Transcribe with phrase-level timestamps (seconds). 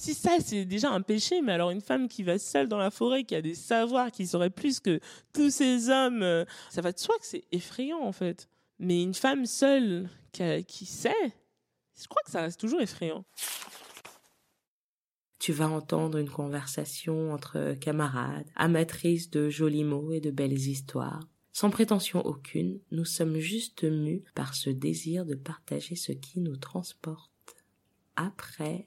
[0.00, 2.90] si ça c'est déjà un péché, mais alors une femme qui va seule dans la
[2.90, 4.98] forêt, qui a des savoirs, qui saurait plus que
[5.34, 8.48] tous ces hommes, euh, ça va de soi que c'est effrayant en fait.
[8.78, 11.34] Mais une femme seule qui, qui sait,
[12.00, 13.26] je crois que ça reste toujours effrayant.
[15.38, 21.28] Tu vas entendre une conversation entre camarades, amatrices de jolis mots et de belles histoires.
[21.52, 26.56] Sans prétention aucune, nous sommes juste mus par ce désir de partager ce qui nous
[26.56, 27.30] transporte.
[28.16, 28.86] Après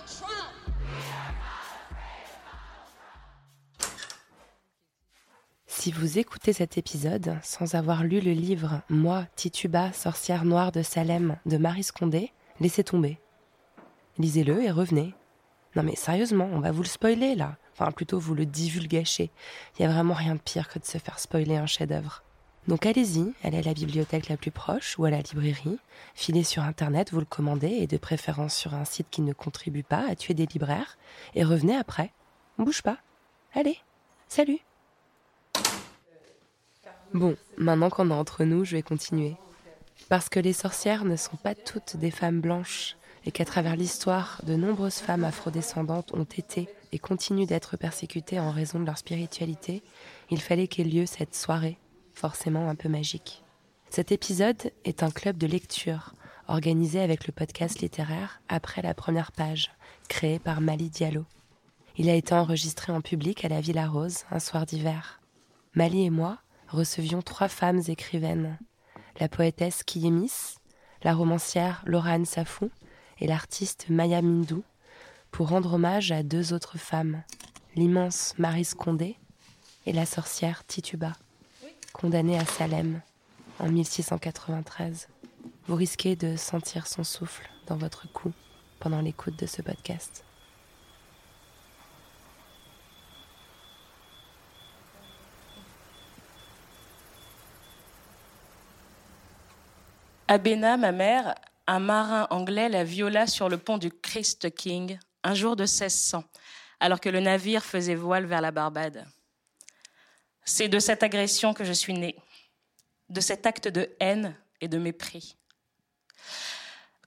[5.81, 10.83] Si vous écoutez cet épisode sans avoir lu le livre Moi, Tituba, sorcière noire de
[10.83, 13.17] Salem de Marie Scondé, laissez tomber.
[14.19, 15.15] Lisez-le et revenez.
[15.75, 17.57] Non mais sérieusement, on va vous le spoiler là.
[17.73, 19.31] Enfin plutôt vous le divulgacher.
[19.73, 22.21] Il y a vraiment rien de pire que de se faire spoiler un chef-d'œuvre.
[22.67, 25.79] Donc allez-y, allez à la bibliothèque la plus proche ou à la librairie,
[26.13, 29.81] filez sur internet, vous le commandez et de préférence sur un site qui ne contribue
[29.81, 30.99] pas à tuer des libraires
[31.33, 32.11] et revenez après.
[32.59, 32.99] Bouge pas.
[33.55, 33.79] Allez,
[34.27, 34.59] salut.
[37.13, 39.35] Bon, maintenant qu'on est entre nous, je vais continuer.
[40.07, 42.95] Parce que les sorcières ne sont pas toutes des femmes blanches
[43.25, 48.51] et qu'à travers l'histoire, de nombreuses femmes afrodescendantes ont été et continuent d'être persécutées en
[48.51, 49.83] raison de leur spiritualité,
[50.29, 51.77] il fallait qu'ait lieu cette soirée,
[52.13, 53.43] forcément un peu magique.
[53.89, 56.13] Cet épisode est un club de lecture
[56.47, 59.71] organisé avec le podcast littéraire Après la première page,
[60.07, 61.25] créé par Mali Diallo.
[61.97, 65.19] Il a été enregistré en public à la Villa Rose un soir d'hiver.
[65.75, 66.39] Mali et moi
[66.71, 68.57] recevions trois femmes écrivaines,
[69.19, 70.55] la poétesse Kiyemis,
[71.03, 72.71] la romancière Laurane Safou
[73.19, 74.63] et l'artiste Maya Mindou,
[75.31, 77.23] pour rendre hommage à deux autres femmes,
[77.75, 79.17] l'immense Marie Scondé
[79.85, 81.13] et la sorcière Tituba,
[81.93, 83.01] condamnée à Salem
[83.59, 85.07] en 1693.
[85.67, 88.31] Vous risquez de sentir son souffle dans votre cou
[88.79, 90.23] pendant l'écoute de ce podcast.
[100.31, 100.37] À
[100.77, 101.35] ma mère,
[101.67, 106.23] un marin anglais la viola sur le pont du Christ King un jour de 1600,
[106.79, 109.05] alors que le navire faisait voile vers la Barbade.
[110.45, 112.15] C'est de cette agression que je suis née,
[113.09, 115.35] de cet acte de haine et de mépris.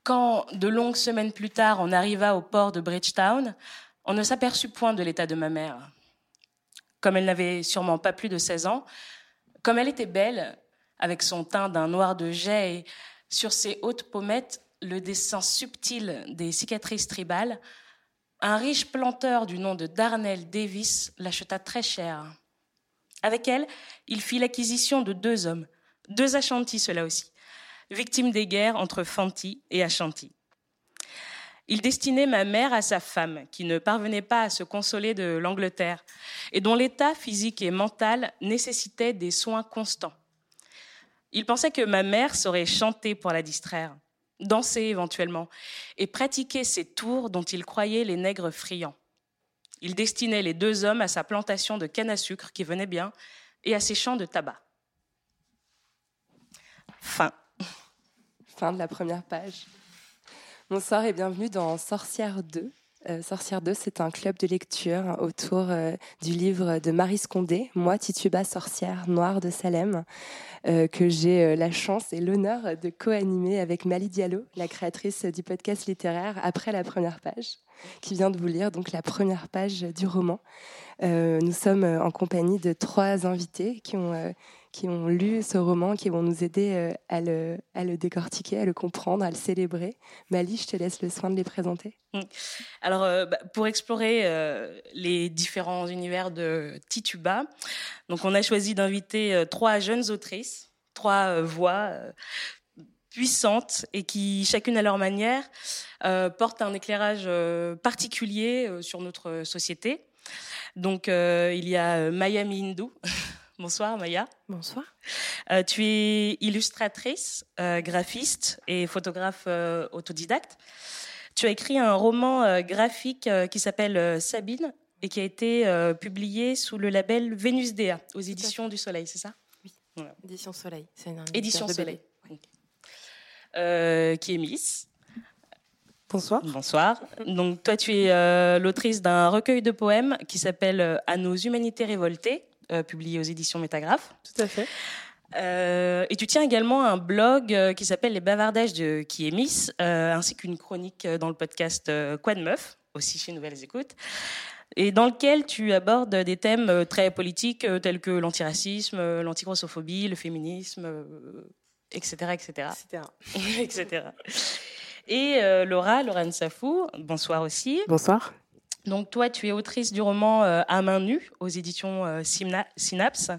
[0.02, 3.54] Quand, de longues semaines plus tard, on arriva au port de Bridgetown,
[4.04, 5.78] on ne s'aperçut point de l'état de ma mère.
[7.00, 8.84] Comme elle n'avait sûrement pas plus de 16 ans,
[9.62, 10.58] comme elle était belle,
[10.98, 12.84] avec son teint d'un noir de jet et
[13.34, 17.60] sur ses hautes pommettes le dessin subtil des cicatrices tribales,
[18.40, 22.32] un riche planteur du nom de Darnell Davis l'acheta très cher.
[23.22, 23.66] Avec elle,
[24.06, 25.66] il fit l'acquisition de deux hommes,
[26.08, 27.32] deux Ashanti ceux-là aussi,
[27.90, 30.30] victimes des guerres entre Fanti et Ashanti.
[31.66, 35.38] Il destinait ma mère à sa femme, qui ne parvenait pas à se consoler de
[35.38, 36.04] l'Angleterre
[36.52, 40.12] et dont l'état physique et mental nécessitait des soins constants.
[41.34, 43.98] Il pensait que ma mère saurait chanter pour la distraire,
[44.38, 45.48] danser éventuellement,
[45.98, 48.94] et pratiquer ces tours dont il croyait les nègres friands.
[49.80, 53.12] Il destinait les deux hommes à sa plantation de canne à sucre qui venait bien
[53.64, 54.62] et à ses champs de tabac.
[57.00, 57.32] Fin.
[58.46, 59.66] Fin de la première page.
[60.70, 62.72] Bonsoir et bienvenue dans Sorcière 2.
[63.10, 65.92] Euh, Sorcière 2, c'est un club de lecture autour euh,
[66.22, 70.04] du livre de Marie Scondé, Moi, Tituba, sorcière noire de Salem,
[70.66, 75.42] euh, que j'ai la chance et l'honneur de co-animer avec Mali Diallo, la créatrice du
[75.42, 77.58] podcast littéraire Après la première page,
[78.00, 80.40] qui vient de vous lire donc la première page du roman.
[81.02, 84.34] Nous sommes en compagnie de trois invités qui ont,
[84.74, 88.72] qui ont lu ce roman, qui vont nous aider euh, à, le, décortiquer, à le
[88.72, 89.96] comprendre, à le célébrer.
[90.30, 91.96] Mali, je te laisse le soin de les présenter.
[92.82, 97.44] Alors, euh, bah, pour explorer euh, les différents univers de Tituba,
[98.08, 101.92] donc on a choisi d'inviter trois jeunes autrices, trois voix
[103.10, 105.44] puissantes et qui, chacune à leur manière,
[106.36, 107.28] portent un éclairage
[107.80, 110.04] particulier sur notre société.
[110.74, 112.92] Donc, il y a Maya Mindou.
[113.56, 114.28] Bonsoir Maya.
[114.48, 114.84] Bonsoir.
[115.52, 120.58] Euh, tu es illustratrice, euh, graphiste et photographe euh, autodidacte.
[121.36, 124.72] Tu as écrit un roman graphique qui s'appelle Sabine
[125.02, 129.18] et qui a été publié sous le label Vénus DA aux éditions du Soleil, c'est
[129.18, 129.34] ça?
[130.22, 130.86] Édition Soleil.
[130.94, 131.98] C'est une Édition Soleil.
[133.56, 134.88] Euh, qui est Miss.
[136.08, 136.40] Bonsoir.
[136.44, 137.02] Bonsoir.
[137.26, 142.44] Donc toi, tu es l'autrice d'un recueil de poèmes qui s'appelle À nos humanités révoltées,
[142.86, 144.14] publié aux éditions Métagraphe.
[144.24, 144.66] Tout à fait.
[145.36, 149.30] Euh, et tu tiens également un blog euh, qui s'appelle Les Bavardages de qui est
[149.30, 153.32] Miss, euh, ainsi qu'une chronique euh, dans le podcast euh, Quoi de meuf, aussi chez
[153.32, 153.96] Nouvelles Écoutes,
[154.76, 159.22] et dans lequel tu abordes des thèmes euh, très politiques euh, tels que l'antiracisme, euh,
[159.22, 161.50] l'antigrossophobie, le féminisme, euh,
[161.90, 162.68] etc., etc
[163.58, 164.06] etc.
[165.06, 167.82] Et euh, Laura, Laurent Safou, bonsoir aussi.
[167.88, 168.32] Bonsoir.
[168.86, 173.30] Donc toi, tu es autrice du roman euh, À main nue aux éditions euh, Synapse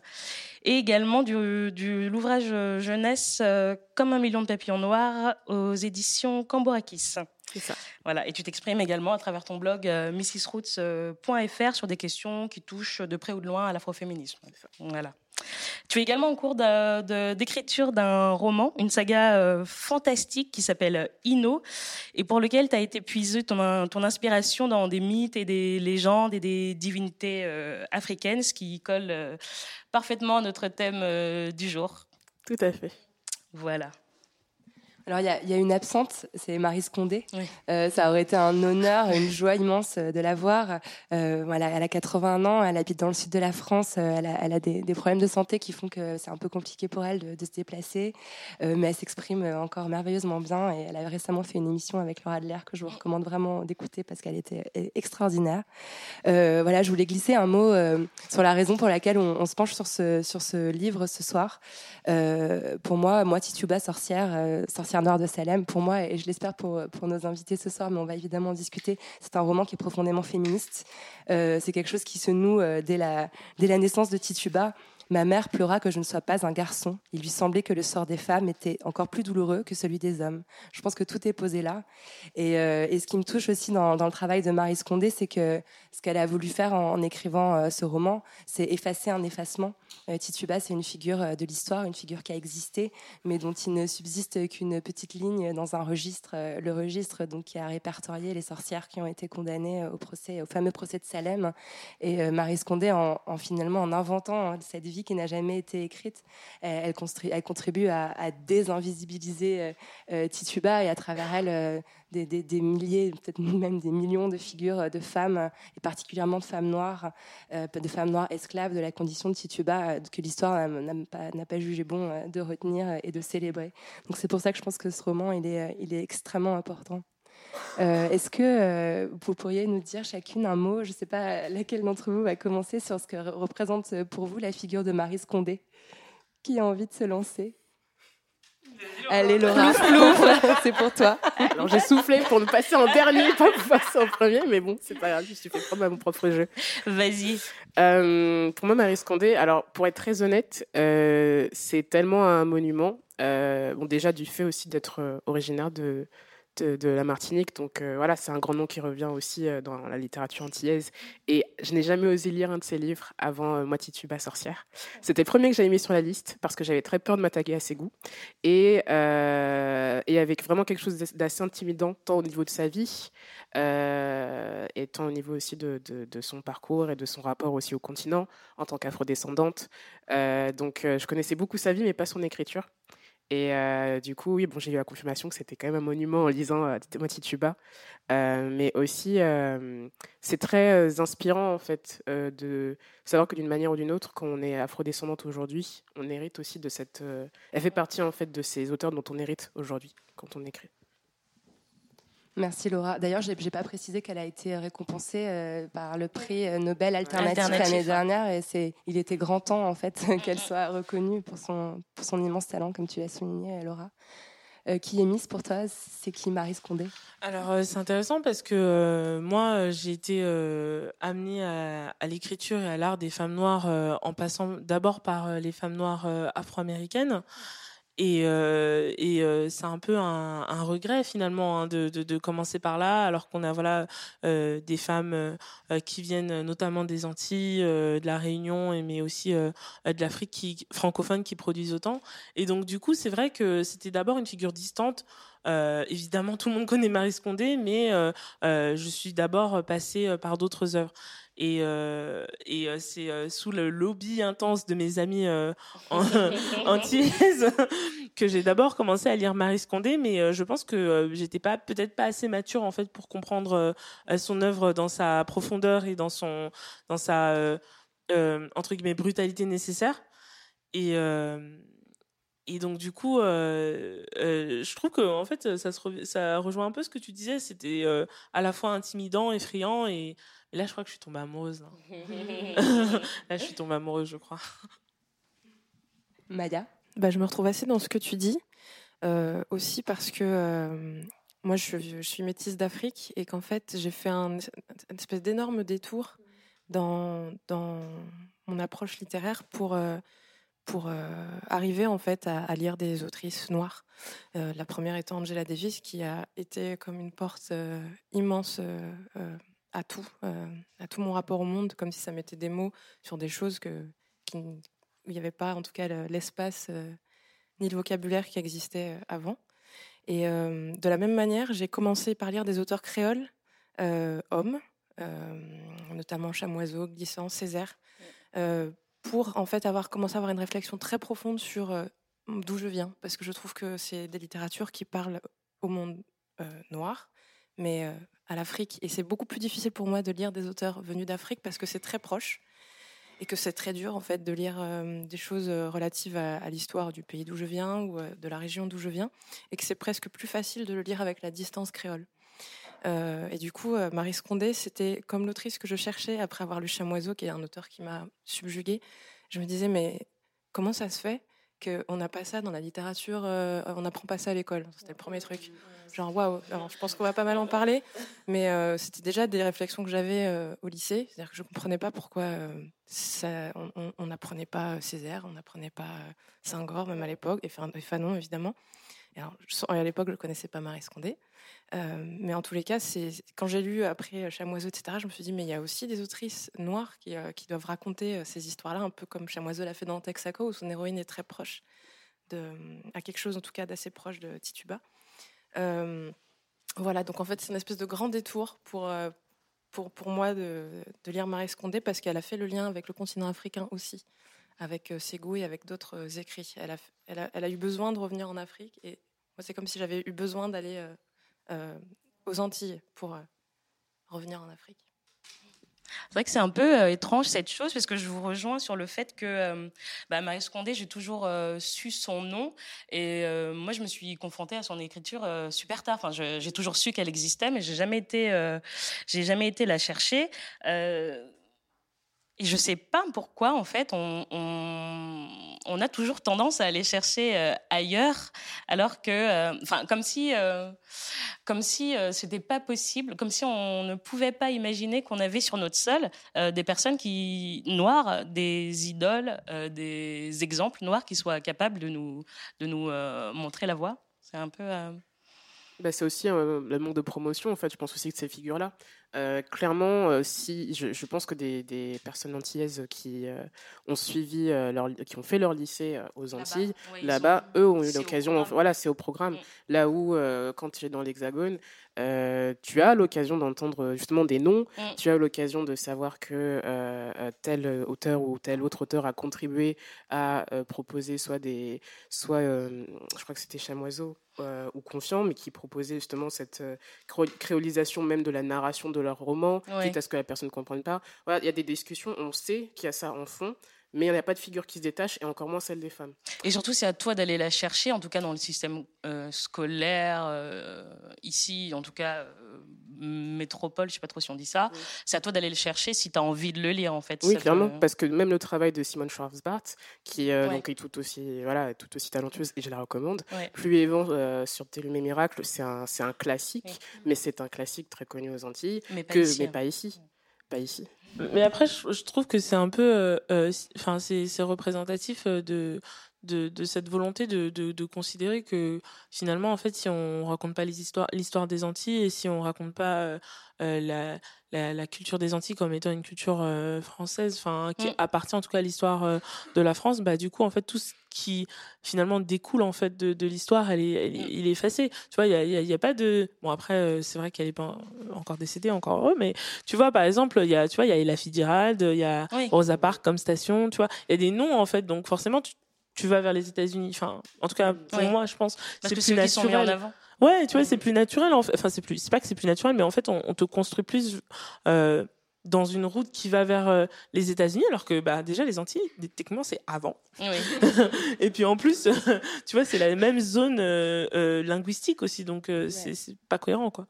[0.64, 5.76] et également du, du l'ouvrage euh, jeunesse euh, Comme un million de papillons noirs aux
[5.76, 7.16] éditions Cambourakis.
[7.52, 7.76] C'est ça.
[8.04, 12.62] Voilà, et tu t'exprimes également à travers ton blog euh, mrsroots.fr sur des questions qui
[12.62, 14.40] touchent de près ou de loin à l'afroféminisme.
[14.80, 15.14] Voilà.
[15.88, 21.62] Tu es également en cours d'écriture d'un roman, une saga euh, fantastique qui s'appelle Ino,
[22.14, 25.80] et pour lequel tu as été puisé ton, ton inspiration dans des mythes et des
[25.80, 29.38] légendes et des divinités euh, africaines, ce qui colle euh,
[29.92, 32.08] parfaitement à notre thème euh, du jour.
[32.48, 32.92] Tout à fait.
[33.54, 33.92] Voilà.
[35.08, 37.28] Alors, il y a, il y a une absente, c'est Marie Scondé.
[37.34, 37.44] Oui.
[37.70, 40.80] Euh, ça aurait été un honneur, une joie immense euh, de la voir.
[41.14, 44.26] Euh, elle a 81 ans, elle habite dans le sud de la France, euh, elle
[44.26, 46.88] a, elle a des, des problèmes de santé qui font que c'est un peu compliqué
[46.88, 48.14] pour elle de, de se déplacer,
[48.64, 52.24] Euh, mais elle s'exprime encore merveilleusement bien et elle a récemment fait une émission avec
[52.24, 54.64] Laura Adler que je vous recommande vraiment d'écouter parce qu'elle était
[54.96, 55.64] extraordinaire.
[56.24, 57.74] Voilà, je voulais glisser un mot
[58.30, 61.22] sur la raison pour laquelle on, on se penche sur ce, sur ce livre ce
[61.22, 61.60] soir.
[62.84, 64.64] Pour moi, moi, Tituba, sorcière, euh,
[65.02, 68.06] noire de Salem, pour moi, et je l'espère pour, nos invités ce soir, mais on
[68.06, 70.86] va évidemment en discuter, c'est un roman qui est profondément féministe.
[71.30, 73.30] Euh, c'est quelque chose qui se noue euh, dès la
[73.78, 74.74] naissance de Tituba.
[75.12, 76.98] Ma mère pleura que je ne sois pas un garçon.
[77.14, 80.20] Il lui semblait que le sort des femmes était encore plus douloureux que celui des
[80.20, 80.44] hommes.
[80.72, 81.84] Je pense que tout est posé là.
[82.36, 85.62] Et, euh, ce qui me touche aussi dans, le travail de Marie Scondé, c'est que
[85.92, 89.74] ce qu'elle a voulu faire en, écrivant euh, ce roman, c'est effacer un effacement.
[90.10, 92.92] Euh, Tituba, c'est une figure de l'histoire, une figure qui a existé,
[93.24, 97.60] mais dont il ne subsiste qu'une petite ligne dans un registre, le registre donc qui
[97.60, 101.54] a répertorié les sorcières qui ont été condamnées au procès, au fameux procès de Salem.
[102.02, 106.24] Et Marie Scondé, en, en finalement en inventant cette vie qui n'a jamais été écrite,
[106.62, 109.74] elle, contribue à, à désinvisibiliser euh,
[110.12, 111.82] euh, Tituba et à travers elle euh,
[112.12, 117.12] des, milliers, peut-être même des millions de figures de femmes, et particulièrement de femmes noires,
[117.52, 122.30] de femmes noires esclaves de la condition de Tituba, que l'histoire n'a- pas, jugé bon
[122.30, 123.74] de retenir et de célébrer.
[124.08, 127.04] Donc c'est pour ça que je pense que ce roman, il est extrêmement important.
[127.80, 131.50] Euh, Est-ce que euh, vous pourriez nous dire chacune un mot, je ne sais pas
[131.50, 134.84] laquelle d'entre vous va commencer, sur ce que re- représente euh, pour vous la figure
[134.84, 135.62] de Marie Scondé?
[136.44, 137.56] Qui a envie de se lancer?
[139.10, 139.72] Allez Laura,
[140.64, 141.18] c'est pour toi.
[141.52, 144.78] Alors j'ai soufflé pour me passer en dernier, pas pour passer en premier, mais bon,
[144.82, 146.48] c'est pas grave, je suis fait prendre à mon propre jeu.
[146.86, 147.40] Vas-y.
[147.80, 153.00] Euh, pour moi, Marie Scondé, alors pour être très honnête, euh, c'est tellement un monument.
[153.22, 156.08] Euh, bon, déjà du fait aussi d'être originaire de,
[156.58, 159.62] de, de la Martinique, donc euh, voilà, c'est un grand nom qui revient aussi euh,
[159.62, 160.92] dans la littérature antillaise.
[161.28, 164.66] Et je n'ai jamais osé lire un de ses livres avant euh, Moi Tituba sorcière.
[165.02, 167.22] C'était le premier que j'avais mis sur la liste parce que j'avais très peur de
[167.22, 167.92] m'attaquer à ses goûts
[168.44, 173.10] et, euh, et avec vraiment quelque chose d'assez intimidant tant au niveau de sa vie
[173.56, 177.54] euh, et tant au niveau aussi de, de, de son parcours et de son rapport
[177.54, 179.70] aussi au continent en tant qu'afrodescendante.
[180.12, 182.64] Euh, donc euh, je connaissais beaucoup sa vie mais pas son écriture.
[183.32, 185.82] Et euh, du coup, oui, bon, j'ai eu la confirmation que c'était quand même un
[185.82, 187.56] monument en lisant euh, Moi Tituba.
[188.12, 189.90] Euh, mais aussi, euh,
[190.22, 194.28] c'est très euh, inspirant en fait de savoir que d'une manière ou d'une autre, quand
[194.28, 197.04] on est afrodescendante aujourd'hui, on hérite aussi de cette.
[197.52, 200.70] elle fait partie en fait de ces auteurs dont on hérite aujourd'hui quand on écrit.
[202.38, 203.00] Merci Laura.
[203.00, 206.96] D'ailleurs, j'ai j'ai pas précisé qu'elle a été récompensée euh, par le prix euh, Nobel
[206.96, 211.22] alternatif, Alternatif, l'année dernière, et c'est, il était grand temps en fait qu'elle soit reconnue
[211.22, 213.90] pour son pour son immense talent, comme tu l'as souligné, Laura.
[214.68, 216.88] Euh, qui est Miss pour toi C'est qui Marie Scondé?
[217.22, 222.60] Alors euh, c'est intéressant parce que euh, moi j'ai été euh, amenée à, à l'écriture
[222.60, 226.08] et à l'art des femmes noires euh, en passant d'abord par euh, les femmes noires
[226.08, 227.22] euh, afro-américaines
[227.98, 233.30] et, euh, euh, c'est un peu un, regret finalement hein, de, commencer par là alors
[233.30, 233.88] qu'on a voilà
[234.26, 235.38] euh, des femmes
[235.86, 239.54] qui viennent notamment des Antilles, de la Réunion mais aussi de
[240.00, 242.02] l'Afrique qui francophone qui produisent autant
[242.36, 245.06] et donc du coup c'est vrai que c'était d'abord une figure distante
[245.46, 247.92] évidemment, tout le monde connaît Marie Scondé, mais
[248.42, 250.94] je suis d'abord passée par d'autres œuvres.
[251.38, 255.28] Et, euh, et euh, c'est euh, sous le lobby intense de mes amis
[256.66, 257.52] antillaises
[258.16, 261.96] que j'ai d'abord commencé à lire Marie Scondé, mais je pense que j'étais pas peut-être
[261.96, 263.76] pas assez mature en fait pour comprendre
[264.18, 266.52] son œuvre dans sa profondeur et dans son
[266.88, 267.60] dans sa
[268.56, 270.02] entre guillemets brutalité nécessaire.
[270.74, 270.96] Et
[272.48, 276.38] et donc du coup, euh, euh, je trouve que en fait, ça se re- ça
[276.38, 277.40] rejoint un peu ce que tu disais.
[277.40, 280.16] C'était euh, à la fois intimidant, effrayant, et,
[280.56, 281.62] et là, je crois que je suis tombée amoureuse.
[281.62, 281.70] Là,
[283.30, 284.40] Là, je suis tombée amoureuse, je crois.
[286.30, 288.38] Maya Bah, je me retrouve assez dans ce que tu dis,
[289.04, 291.04] euh, aussi parce que euh,
[291.44, 295.66] moi, je, je suis métisse d'Afrique et qu'en fait, j'ai fait un, une espèce d'énorme
[295.66, 296.16] détour
[296.70, 297.82] dans, dans
[298.48, 299.98] mon approche littéraire pour, euh,
[300.64, 303.84] pour euh, arriver en fait à, à lire des autrices noires.
[304.38, 308.62] Euh, la première étant Angela Davis, qui a été comme une porte euh, immense
[309.76, 310.48] à tout, euh,
[310.80, 313.60] à tout mon rapport au monde, comme si ça mettait des mots sur des choses
[313.60, 313.86] que,
[314.26, 314.62] qui, où
[315.08, 316.94] il n'y avait pas, en tout cas, le- l'espace euh,
[317.60, 319.38] ni le vocabulaire qui existait euh, avant.
[320.08, 323.28] Et euh, de la même manière, j'ai commencé par lire des auteurs créoles,
[323.82, 324.60] euh, hommes,
[325.02, 325.42] euh,
[325.94, 327.78] notamment Chamoiseau, Glissant, Césaire,
[329.02, 331.74] pour en fait avoir commencé à avoir une réflexion très profonde sur
[332.28, 335.22] d'où je viens, parce que je trouve que c'est des littératures qui parlent
[335.62, 336.04] au monde
[336.70, 337.10] noir,
[337.58, 337.94] mais
[338.28, 338.80] à l'Afrique.
[338.82, 341.66] Et c'est beaucoup plus difficile pour moi de lire des auteurs venus d'Afrique parce que
[341.66, 342.42] c'est très proche
[343.22, 346.50] et que c'est très dur en fait de lire euh, des choses euh, relatives à,
[346.50, 349.10] l'histoire du pays d'où je viens ou euh, de la région d'où je viens
[349.52, 352.06] et que c'est presque plus facile de le lire avec la distance créole.
[353.32, 357.16] Et du coup, Marie Scondé, c'était comme l'autrice que je cherchais après avoir lu Chamoiseau,
[357.16, 358.80] qui est un auteur qui m'a subjuguée.
[359.32, 360.06] Je me disais, mais
[360.52, 361.24] comment ça se fait
[361.66, 364.94] qu'on n'a pas ça dans la littérature, euh, on n'apprend pas ça à l'école C'était
[364.94, 365.52] le premier truc.
[365.94, 367.82] Genre, waouh, je pense qu'on va pas mal en parler,
[368.28, 371.08] mais euh, c'était déjà des réflexions que j'avais euh, au lycée.
[371.10, 372.24] C'est-à-dire que je comprenais pas pourquoi
[373.98, 375.88] on- n'apprenait pas Césaire, on n'apprenait pas
[376.44, 378.54] Senghor, même à l'époque, et et Fanon, évidemment.
[379.18, 379.38] Alors,
[379.70, 381.18] à l'époque, je ne connaissais pas Marie Scondé.
[381.74, 382.80] Euh, mais en tous les cas,
[383.36, 385.88] quand j'ai lu après Chamoiseau, etc., je me suis dit, mais il y a aussi
[385.88, 389.74] des autrices noires qui, euh, doivent raconter euh, ces histoires-là, un peu comme Chamoiseau l'a
[389.74, 391.64] fait dans Texaco, où son héroïne est très proche,
[392.30, 392.52] de,
[392.94, 394.82] à quelque chose en tout cas d'assez proche de Tituba.
[395.58, 396.12] Euh,
[396.78, 399.10] voilà, donc en fait, c'est une espèce de grand détour pour, euh,
[399.72, 402.88] pour, pour moi de, de lire Marie Scondé, parce qu'elle a fait le lien avec
[402.88, 404.06] le continent africain aussi,
[404.58, 406.56] avec euh, goûts et avec d'autres euh, écrits.
[406.58, 409.00] Elle a, eu besoin de revenir en Afrique, et
[409.38, 410.84] moi, c'est comme si j'avais eu besoin d'aller
[411.52, 411.78] euh,
[412.26, 413.18] aux Antilles pour
[414.08, 414.78] revenir en Afrique.
[416.08, 418.76] C'est vrai que c'est un peu étrange cette chose parce que je vous rejoins sur
[418.76, 419.70] le fait que
[420.10, 422.54] bah, Marie Scondé, j'ai toujours su son nom
[422.92, 426.00] et moi je me suis confrontée à son écriture super tard.
[426.02, 428.60] Enfin, j'ai toujours su qu'elle existait, mais j'ai jamais été,
[429.08, 430.30] j'ai jamais été la chercher.
[432.38, 434.26] Et je sais pas pourquoi, en fait, on,
[435.82, 438.32] a toujours tendance à aller chercher euh, ailleurs,
[438.68, 440.72] alors que, euh, enfin, comme si, euh,
[441.46, 445.40] comme si euh, c'était pas possible, comme si on ne pouvait pas imaginer qu'on avait
[445.40, 451.80] sur notre sol des personnes qui noires, des idoles, des exemples noirs qui soient capables
[451.80, 452.24] de nous,
[452.60, 452.90] de nous
[453.34, 454.04] montrer la voie.
[454.22, 454.64] C'est un peu.
[455.80, 458.76] Bah, c'est aussi le manque de promotion, en fait, je pense aussi que ces figures-là.
[459.16, 463.44] Euh, clairement, euh, si je, je pense que des, des personnes antillaises qui euh,
[463.88, 467.92] ont suivi leur, qui ont fait leur lycée aux Antilles, ouais, là-bas, eux ont eu
[467.94, 469.36] l'occasion, voilà, c'est au programme.
[469.36, 469.38] Mm.
[469.70, 470.16] Là où,
[470.56, 471.58] quand tu es dans l'Hexagone,
[472.00, 474.96] euh, tu as l'occasion d'entendre justement des noms, Mm.
[474.98, 479.14] tu as l'occasion de savoir que euh, euh, tel auteur ou tel autre auteur a
[479.14, 479.78] contribué
[480.10, 482.86] à euh, proposer soit des, soit, euh,
[483.18, 486.76] je crois que c'était Chamoiseau euh, ou Confiant, mais qui proposait justement cette euh,
[487.08, 489.86] cré- créolisation même de la narration de leur roman, Ouais.
[489.88, 491.02] quitte à ce que la personne ne comprenne pas.
[491.26, 493.56] Voilà, il y a des discussions, on sait qu'il y a ça en fond,
[493.96, 495.90] mais il n'y a pas de figure qui se détache, et encore moins celle des
[495.90, 496.14] femmes.
[496.44, 499.32] Et surtout, c'est à toi d'aller la chercher, en tout cas dans le système euh,
[499.32, 500.84] scolaire, euh,
[501.24, 502.60] ici, en tout cas, euh,
[503.00, 504.70] métropole, je sais pas trop si on dit ça.
[505.06, 507.22] C'est à toi d'aller le chercher si tu as envie de le lire, en fait.
[507.24, 509.64] Oui, clairement, parce que même le travail de Simone Schwarzbart,
[510.04, 510.50] qui Ouais.
[510.50, 513.50] donc, est tout aussi, voilà, tout aussi talentueuse, et je la recommande, Ouais.
[513.54, 516.80] Plus et vent sur Télumé Miracle, c'est un, un classique, Oui.
[517.06, 519.52] mais c'est un classique très connu aux Antilles, Mais pas que, ici, mais hein.
[519.52, 520.00] pas ici.
[520.50, 520.88] Pas ici.
[521.34, 525.42] Mais après, je, trouve que c'est un peu, euh, euh, enfin, c'est c'est représentatif euh,
[525.42, 525.80] de
[526.26, 530.54] de, de cette volonté de, de, de considérer que finalement, en fait, si on raconte
[530.56, 533.20] pas les histoires, l'histoire des Antilles et si on raconte pas euh,
[533.62, 534.20] euh, la,
[534.52, 537.94] la, la culture des Antilles comme étant une culture euh, française, enfin, qui Mm.
[537.98, 539.20] appartient en tout cas à l'histoire euh,
[539.56, 541.48] de la France, bah, du coup, en fait, tout ce qui
[541.82, 544.90] finalement découle en fait de, de l'histoire, elle est, elle est- il est effacé.
[544.90, 546.30] Tu vois, il y a, y a- il y a pas de.
[546.44, 547.78] Bon, après, c'est vrai qu'elle est pas
[548.14, 549.34] encore décédée, encore heureux, mais
[549.66, 551.98] tu vois, par exemple, il y a, tu vois, il y a Ella Fitzgerald, il
[552.00, 552.50] y a Oui.
[552.52, 555.40] Rosa Parks comme station, tu vois, il y a des noms en fait, donc forcément,
[555.42, 555.54] tu,
[555.96, 556.90] tu vas vers les États-Unis.
[556.92, 558.08] Enfin, en tout cas, pour Oui.
[558.10, 559.70] moi, je pense, Parce c'est que plus c'est sont mis en naturel.
[559.70, 559.94] avant.
[560.22, 561.34] Ouais, tu vois, c'est plus naturel.
[561.34, 561.54] En fait.
[561.56, 563.44] Enfin, c'est plus, c'est pas que c'est plus naturel, mais en fait, on, on te
[563.44, 564.20] construit plus
[564.68, 565.06] euh,
[565.44, 568.82] dans une route qui va vers euh, les États-Unis, alors que bah déjà les Antilles,
[569.16, 569.96] techniquement, c'est avant.
[570.20, 570.26] Oui.
[571.20, 571.88] Et puis en plus,
[572.48, 576.72] tu vois, c'est la même zone euh, linguistique aussi, donc euh, c'est c'est pas cohérent,
[576.72, 576.88] quoi.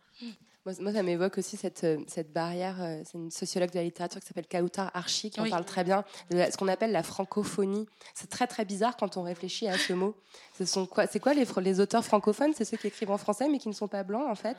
[0.79, 2.77] Moi, ça m'évoque aussi cette, euh, cette barrière.
[2.81, 5.51] euh, C'est une sociologue de la littérature qui s'appelle Kautar Archi qui en Oui.
[5.51, 7.85] parle très bien de ce qu'on appelle la francophonie.
[8.15, 10.15] C'est très très bizarre quand on réfléchit à ce mot.
[10.57, 12.53] Ce sont quoi C'est quoi les, auteurs francophones?
[12.55, 14.57] C'est ceux qui écrivent en français mais qui ne sont pas blancs en fait.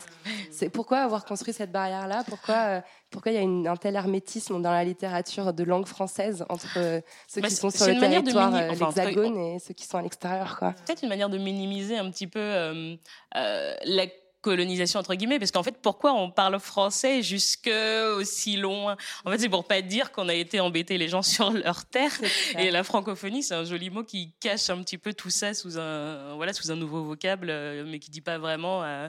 [0.53, 3.77] C'est pourquoi avoir construit cette barrière là Pourquoi euh, pourquoi il y a une- un
[3.77, 7.99] tel hermétisme dans la littérature de langue française entre ceux Bah, qui sont sur le
[7.99, 10.73] territoire, enfin, l'hexagone et ceux qui sont à l'extérieur quoi.
[10.87, 12.95] peut-être une manière de minimiser un petit peu euh,
[13.37, 14.07] euh, la
[14.51, 17.71] colonisation entre guillemets parce qu'en fait pourquoi on parle français jusque
[18.19, 18.97] aussi loin?
[19.25, 22.13] En fait c'est pour pas dire qu'on a été embêter les gens sur leur terre.
[22.59, 25.79] Et la francophonie c'est un joli mot qui cache un petit peu tout ça sous
[25.79, 29.09] un voilà sous un nouveau vocable euh, mais qui dit pas vraiment euh,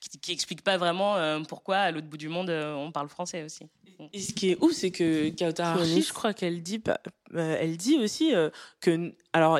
[0.00, 3.08] qui, qui explique pas vraiment euh, pourquoi à l'autre bout du monde euh, on parle
[3.08, 3.64] français aussi.
[4.12, 7.00] Et ce qui est ouf, c'est que Kautar je crois qu'elle dit, pas-
[7.34, 8.48] euh, elle dit aussi euh,
[8.80, 9.58] que, alors,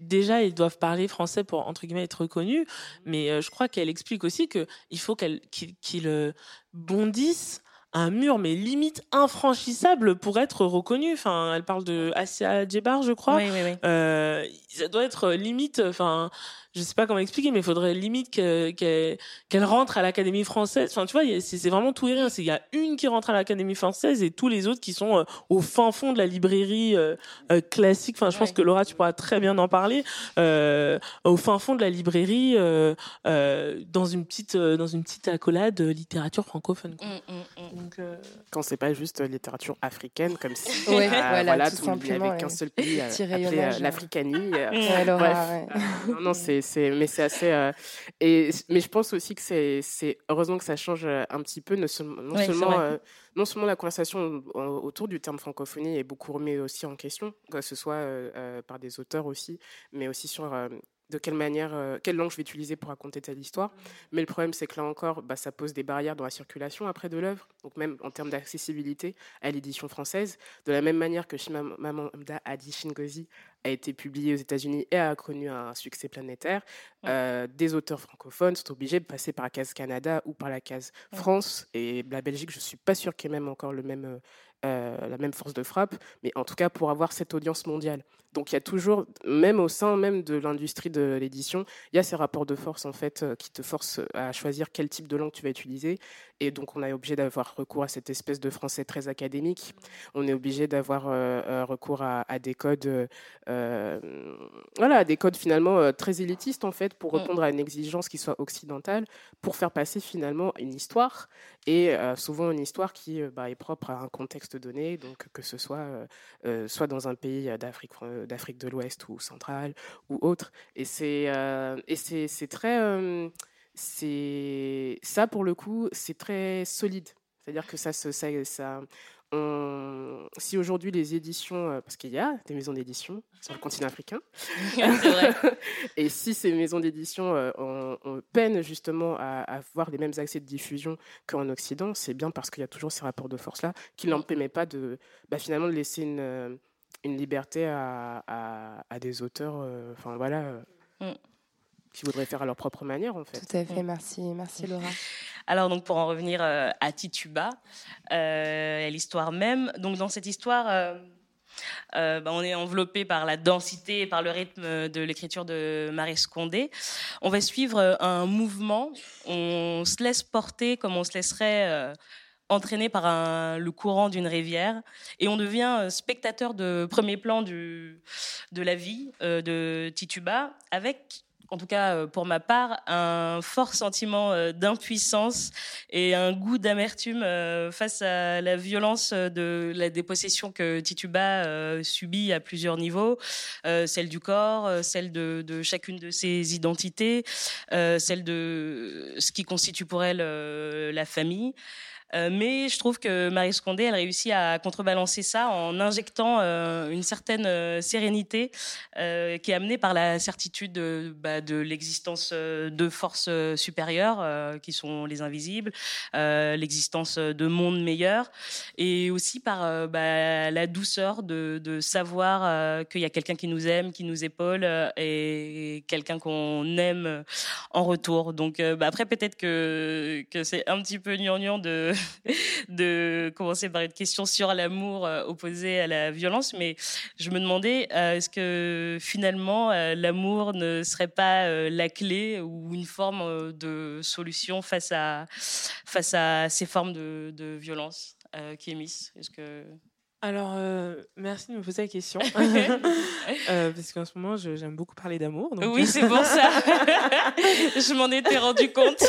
[0.00, 2.66] déjà, ils doivent parler français pour entre guillemets être reconnus,
[3.04, 6.32] mais euh, je crois qu'elle explique aussi que il faut qu'ils, euh,
[6.72, 11.14] bondissent un mur, mais limite infranchissable pour être reconnus.
[11.14, 13.36] Enfin, elle parle de Asia Djebar, je crois.
[13.36, 16.30] oui oui oui Euh, ça doit être limite, enfin,
[16.74, 20.90] je sais pas comment expliquer, mais il faudrait limite que- qu'elle rentre à l'Académie française.
[20.92, 22.28] Enfin, tu vois, c'est vraiment tout et rien.
[22.28, 24.92] C'est- Il y a une qui rentre à l'Académie française et tous les autres qui
[24.92, 27.16] sont euh, au fin fond de la librairie euh,
[27.52, 28.16] euh, classique.
[28.18, 28.54] Enfin, je pense Ouais.
[28.54, 30.04] que Laura, tu pourras très bien en parler.
[30.38, 32.94] Euh, au fin fond de la librairie, euh,
[33.26, 36.96] euh, dans une petite, euh, dans une petite accolade de littérature francophone.
[36.96, 37.06] quoi.
[37.08, 37.76] Mm, mm, mm.
[37.82, 38.16] Donc, euh,
[38.50, 42.46] Quand c'est pas juste littérature africaine, comme si Ouais, euh, voilà, tout tout- simplement, qu'un
[42.46, 42.52] ouais.
[42.52, 44.50] seul pays euh, appelé euh, l'Africanie.
[44.54, 45.66] euh, Ouais, Laura, Bref, ouais.
[45.76, 47.50] euh, non, non, c'est, c'est, mais c'est assez.
[47.50, 47.72] euh,
[48.20, 51.76] et mais je pense aussi que c'est, heureusement que ça change euh, un petit peu,
[51.76, 51.86] non
[52.22, 52.98] non seulement, euh,
[53.36, 57.34] non seulement la conversation au- autour du terme francophonie est beaucoup remise aussi en question,
[57.50, 59.58] que ce soit euh, par des auteurs aussi,
[59.92, 60.52] mais aussi sur
[61.10, 63.72] de quelle manière, euh, quelle langue je vais utiliser pour raconter telle histoire.
[64.12, 66.86] Mais le problème, c'est que là encore, bah, ça pose des barrières dans la circulation
[66.86, 70.38] après de l'œuvre, donc même en termes d'accessibilité à l'édition française.
[70.64, 73.28] De la même manière que Chimamanda Adichie Ngozi
[73.64, 76.62] a été publié aux États-Unis et a connu un succès planétaire,
[77.06, 80.60] euh, des auteurs francophones sont obligés de passer par la case Canada ou par la
[80.60, 81.68] case France.
[81.74, 84.20] Et la Belgique, je suis pas sûre qu'il y ait même encore le même,
[84.64, 87.66] euh, euh, la même force de frappe, mais en tout cas pour avoir cette audience
[87.66, 88.02] mondiale.
[88.32, 91.98] Donc il y a toujours, même au sein même de l'industrie de l'édition, il y
[91.98, 95.08] a ces rapports de force en fait euh, qui te forcent à choisir quel type
[95.08, 95.98] de langue tu vas utiliser.
[96.38, 99.74] Et donc on est obligé d'avoir recours à cette espèce de français très académique.
[100.14, 103.06] On est obligé d'avoir euh, euh, recours à, à des codes, euh,
[103.48, 104.00] euh,
[104.78, 107.16] voilà, à des codes finalement euh, très élitistes en fait pour Mm.
[107.16, 109.04] répondre à une exigence qui soit occidentale,
[109.42, 111.28] pour faire passer finalement une histoire
[111.66, 115.28] et euh, souvent une histoire qui euh, bah, est propre à un contexte donné, donc
[115.32, 116.06] que ce soit euh,
[116.44, 117.56] euh, soit dans un pays euh,
[118.26, 119.74] d'Afrique de l'Ouest ou centrale
[120.08, 120.52] ou autre.
[120.76, 121.26] Et c'est
[122.50, 123.30] très
[125.02, 127.08] ça pour le coup c'est très solide.
[127.44, 128.82] C'est-à-dire que ça se ça, ça
[129.32, 133.58] on- si aujourd'hui les éditions, euh, parce qu'il y a des maisons d'édition sur le
[133.60, 134.18] continent africain,
[134.76, 135.34] vrai.
[135.96, 140.12] Et si ces maisons d'édition euh, ont, ont peine justement à, à avoir les mêmes
[140.16, 143.36] accès de diffusion qu'en Occident, c'est bien parce qu'il y a toujours ces rapports de
[143.36, 146.56] force-là qui n'en permettent pas de, bah, finalement de laisser une, euh,
[147.04, 150.60] une liberté à, à, à des auteurs, euh, enfin voilà, euh,
[151.02, 151.14] Mm.
[151.92, 153.40] Qui voudraient faire à leur propre manière en fait.
[153.40, 154.88] Tout à fait, merci, merci Laura.
[155.46, 157.50] Alors donc pour en revenir euh, à Tituba,
[158.12, 159.72] euh, et l'histoire même.
[159.78, 160.94] Donc dans cette histoire, euh,
[161.96, 165.90] euh, bah, on est enveloppé par la densité et par le rythme de l'écriture de
[165.92, 166.70] Marie Scondé.
[167.22, 168.92] On va suivre un mouvement.
[169.26, 171.92] On se laisse porter comme on se laisserait euh,
[172.48, 174.80] entraîner par un- le courant d'une rivière
[175.18, 178.00] et on devient spectateur de premier plan du,
[178.52, 183.40] de la vie euh, de Tituba avec en tout cas euh, pour ma part, un
[183.42, 185.50] fort sentiment euh, d'impuissance
[185.90, 192.32] et un goût d'amertume euh, face à la violence de la dépossession que Tituba subit
[192.32, 193.18] à plusieurs niveaux,
[193.64, 197.24] celle du corps, celle de, de, chacune de ses identités,
[197.70, 200.18] celle de ce qui constitue pour elle
[200.92, 201.54] la famille.
[202.14, 206.90] Euh, mais je trouve que Marie Scondé, elle réussit à contrebalancer ça en injectant euh,
[206.90, 208.50] une certaine euh, sérénité
[209.42, 215.06] qui est amenée par la certitude de, bah, de l'existence de forces supérieures qui sont
[215.06, 215.72] les invisibles,
[216.12, 218.30] l'existence de mondes meilleurs,
[218.76, 223.66] et aussi par bah, la douceur de, de savoir qu'il y a quelqu'un qui nous
[223.66, 224.64] aime, qui nous épaule,
[224.96, 227.24] et quelqu'un qu'on aime
[227.70, 228.34] en retour.
[228.34, 231.92] Donc bah, après, peut-être que, que c'est un petit peu gnangnan de
[232.68, 236.76] de commencer par une question sur l'amour euh, opposé à la violence, mais
[237.16, 242.74] je me demandais, euh, est-ce que finalement euh, l'amour ne serait pas la clé ou
[242.74, 248.16] une forme de solution face à, face à ces formes de, violence
[248.58, 249.64] qui émissent Est-ce que
[250.22, 250.54] alors,
[251.16, 252.20] merci de me poser la question.
[253.46, 255.52] parce qu'en ce moment, j'aime beaucoup parler d'amour.
[255.56, 256.50] Oui, c'est pour ça.
[256.66, 259.02] je m'en étais rendu compte.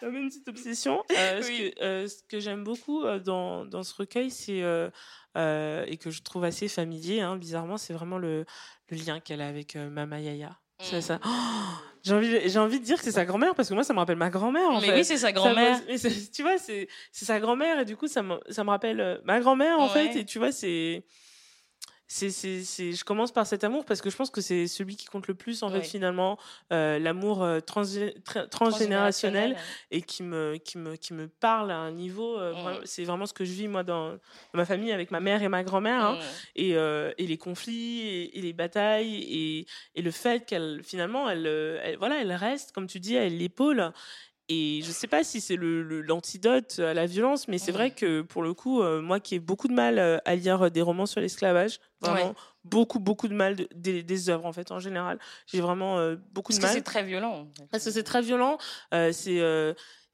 [0.00, 1.02] Comme une petite obsession.
[1.10, 4.60] ce que, ce que j'aime beaucoup dans, dans, ce recueil, c'est.
[4.60, 8.46] et que je trouve assez familier, hein, bizarrement, c'est vraiment le,
[8.88, 10.58] le lien qu'elle a avec Mama Yaya.
[10.80, 11.20] C'est ça.
[11.24, 13.94] Oh, j'ai envie, j'ai envie de dire que c'est sa grand-mère parce que moi, ça
[13.94, 14.68] me rappelle ma grand-mère.
[14.68, 15.80] En mais oui, c'est sa grand-mère.
[16.32, 19.40] tu vois, c'est, c'est sa grand-mère et du coup, ça me, ça me rappelle ma
[19.40, 20.14] grand-mère en fait.
[20.16, 21.04] Et tu vois, c'est,
[22.06, 25.26] c'est, je commence par cet amour parce que je pense que c'est celui qui compte
[25.26, 26.38] le plus en fait finalement
[26.72, 29.56] euh, l'amour euh, transgénérationnel
[29.90, 32.80] et qui me qui me qui me parle à un niveau euh, mmh.
[32.84, 34.16] c'est vraiment ce que je vis moi dans,
[34.52, 36.20] ma famille avec ma mère et ma grand-mère hein, mmh.
[36.56, 41.96] et, et les conflits et, les batailles et, et le fait qu'elle finalement elle, elle,
[41.96, 43.92] voilà elle reste comme tu dis elle l'épaule
[44.48, 48.20] et je ne sais pas si c'est l'antidote à la violence, mais c'est vrai que
[48.20, 51.06] pour le coup, euh, moi qui ai beaucoup de mal euh, à lire des romans
[51.06, 55.62] sur l'esclavage, vraiment beaucoup, beaucoup de mal des, des, œuvres en fait en général, j'ai
[55.62, 56.62] vraiment euh, beaucoup de mal.
[56.62, 57.48] Parce que c'est très violent.
[57.70, 58.58] Parce que c'est très violent.
[58.92, 59.40] c'est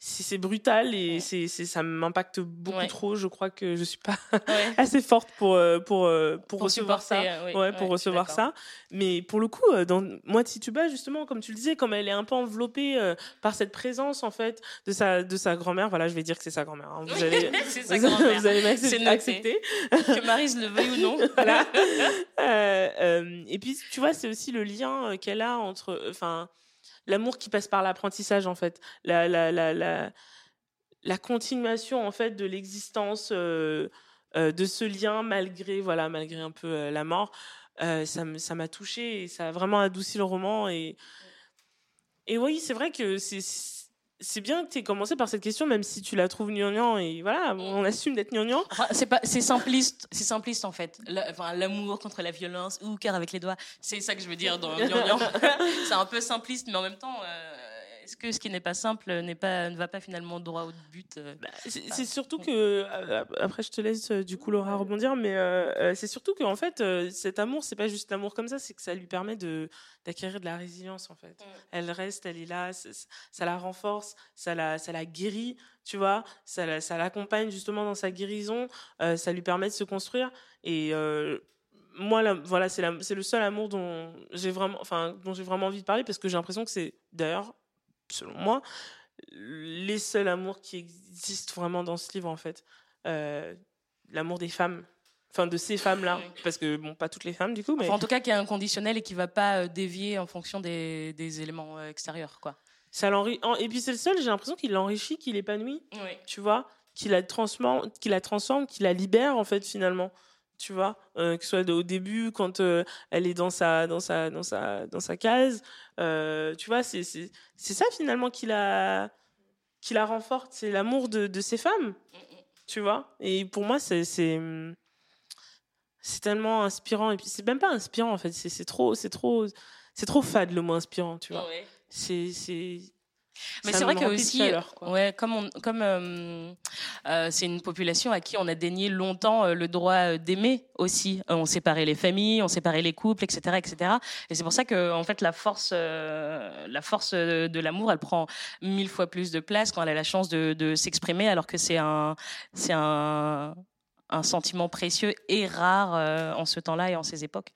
[0.02, 3.16] c'est brutal et c'est ça m'impacte beaucoup trop.
[3.16, 4.16] Je crois que je suis pas
[4.78, 7.20] assez forte pour euh, pour euh, pour, recevoir ça.
[7.20, 8.54] euh, ouais, pour recevoir ça.
[8.90, 12.12] Mais pour le coup dans moi Tituba justement comme tu le disais comme elle est
[12.12, 16.14] un peu enveloppée par cette présence en fait de sa de sa grand-mère voilà je
[16.14, 17.04] vais dire que c'est sa grand-mère hein.
[17.06, 17.50] vous allez
[17.88, 19.60] vous, allez m'accepter
[19.90, 21.18] que Marise le veuille ou non.
[21.34, 21.66] Voilà.
[23.46, 26.48] Et puis tu vois c'est aussi le lien qu'elle a entre enfin
[27.06, 30.12] l'amour qui passe par l'apprentissage en fait, la, la, la, la,
[31.02, 33.88] la continuation en fait de l'existence euh,
[34.36, 37.32] euh, de ce lien malgré voilà malgré un peu euh, la mort.
[37.78, 40.96] ça ça m'a touché et ça a vraiment adouci le roman et
[42.26, 43.40] et oui c'est vrai que c'est
[44.20, 46.98] c'est bien que tu aies commencé par cette question, même si tu la trouves gnangnan
[46.98, 48.62] et voilà, on assume d'être gnangnan.
[48.90, 51.00] c'est pas, c'est simpliste, c'est simpliste en fait.
[51.30, 54.36] enfin, l'amour contre la violence ou cœur avec les doigts, c'est ça que je veux
[54.36, 55.18] dire dans gnangnan.
[55.88, 57.59] c'est un peu simpliste, mais en même temps, euh,
[58.10, 60.72] est-ce que ce qui n'est pas simple n'est pas, ne va pas finalement droit au
[60.90, 64.74] but euh bah, C'est surtout que, euh, après je te laisse euh, du coup Laura
[64.74, 65.36] rebondir, mais
[65.94, 68.94] c'est surtout qu'en fait cet amour, c'est pas juste l'amour comme ça, c'est que ça
[68.94, 71.28] lui permet d'acquérir de la résilience en fait.
[71.28, 71.44] Mmh.
[71.70, 76.24] Elle reste, elle est là, ça, la renforce, ça la, ça la guérit, tu vois,
[76.44, 78.66] ça, ça l'accompagne justement dans sa guérison,
[78.98, 80.32] ça lui permet de se construire
[80.64, 80.92] et
[81.94, 85.86] moi, voilà, c'est le seul amour dont j'ai vraiment, enfin, dont j'ai vraiment envie de
[85.86, 87.54] parler parce que j'ai l'impression que c'est d'ailleurs
[88.12, 88.62] selon moi,
[89.32, 92.64] les seuls amours qui existent vraiment dans ce livre, en fait.
[93.06, 93.54] Euh,
[94.10, 94.84] l'amour des femmes.
[95.32, 96.20] Enfin, de ces femmes-là.
[96.42, 97.76] Parce que, bon, pas toutes les femmes, du coup.
[97.76, 97.88] Mais...
[97.88, 101.40] en tout cas, qui est inconditionnel et qui va pas euh, dévier en fonction des,
[101.40, 102.56] éléments euh, extérieurs, quoi.
[102.90, 103.08] Ça
[103.60, 105.80] Et puis, c'est le seul, j'ai l'impression qu'il l'enrichit, qu'il l'épanouit.
[106.26, 110.10] Tu vois Qu'il la transforme, qu'il la transforme, qu'il la libère, en fait, finalement
[110.60, 113.98] tu vois, euh, que ce soit au début quand euh, elle est dans sa dans
[113.98, 115.62] sa dans sa dans sa case,
[115.98, 119.10] euh, tu vois, c'est c'est c'est ça finalement qui la
[119.80, 121.94] qui la renforce, c'est l'amour de de ces femmes,
[122.66, 123.16] tu vois.
[123.20, 124.38] Et pour moi, c'est c'est
[126.02, 129.10] c'est tellement inspirant et puis c'est même pas inspirant en fait, c'est c'est trop c'est
[129.10, 129.46] trop
[129.94, 131.46] c'est trop fade le mot inspirant, tu vois.
[131.88, 132.80] C'est c'est
[133.64, 134.42] mais c'est vrai que aussi,
[134.82, 136.52] ouais, comme on, comme euh,
[137.06, 141.22] euh, c'est une population à qui on a dénié longtemps euh, le droit d'aimer aussi.
[141.28, 143.92] on séparait les familles, on séparait les couples, etc., etc.
[144.28, 148.26] Et c'est pour ça que en fait la force, la force de l'amour, elle prend
[148.62, 151.58] mille fois plus de place quand elle a la chance de, de s'exprimer, alors que
[151.58, 152.16] c'est un,
[152.52, 153.54] c'est un,
[154.08, 157.52] un sentiment précieux et rare en ce temps-là et en ces époques.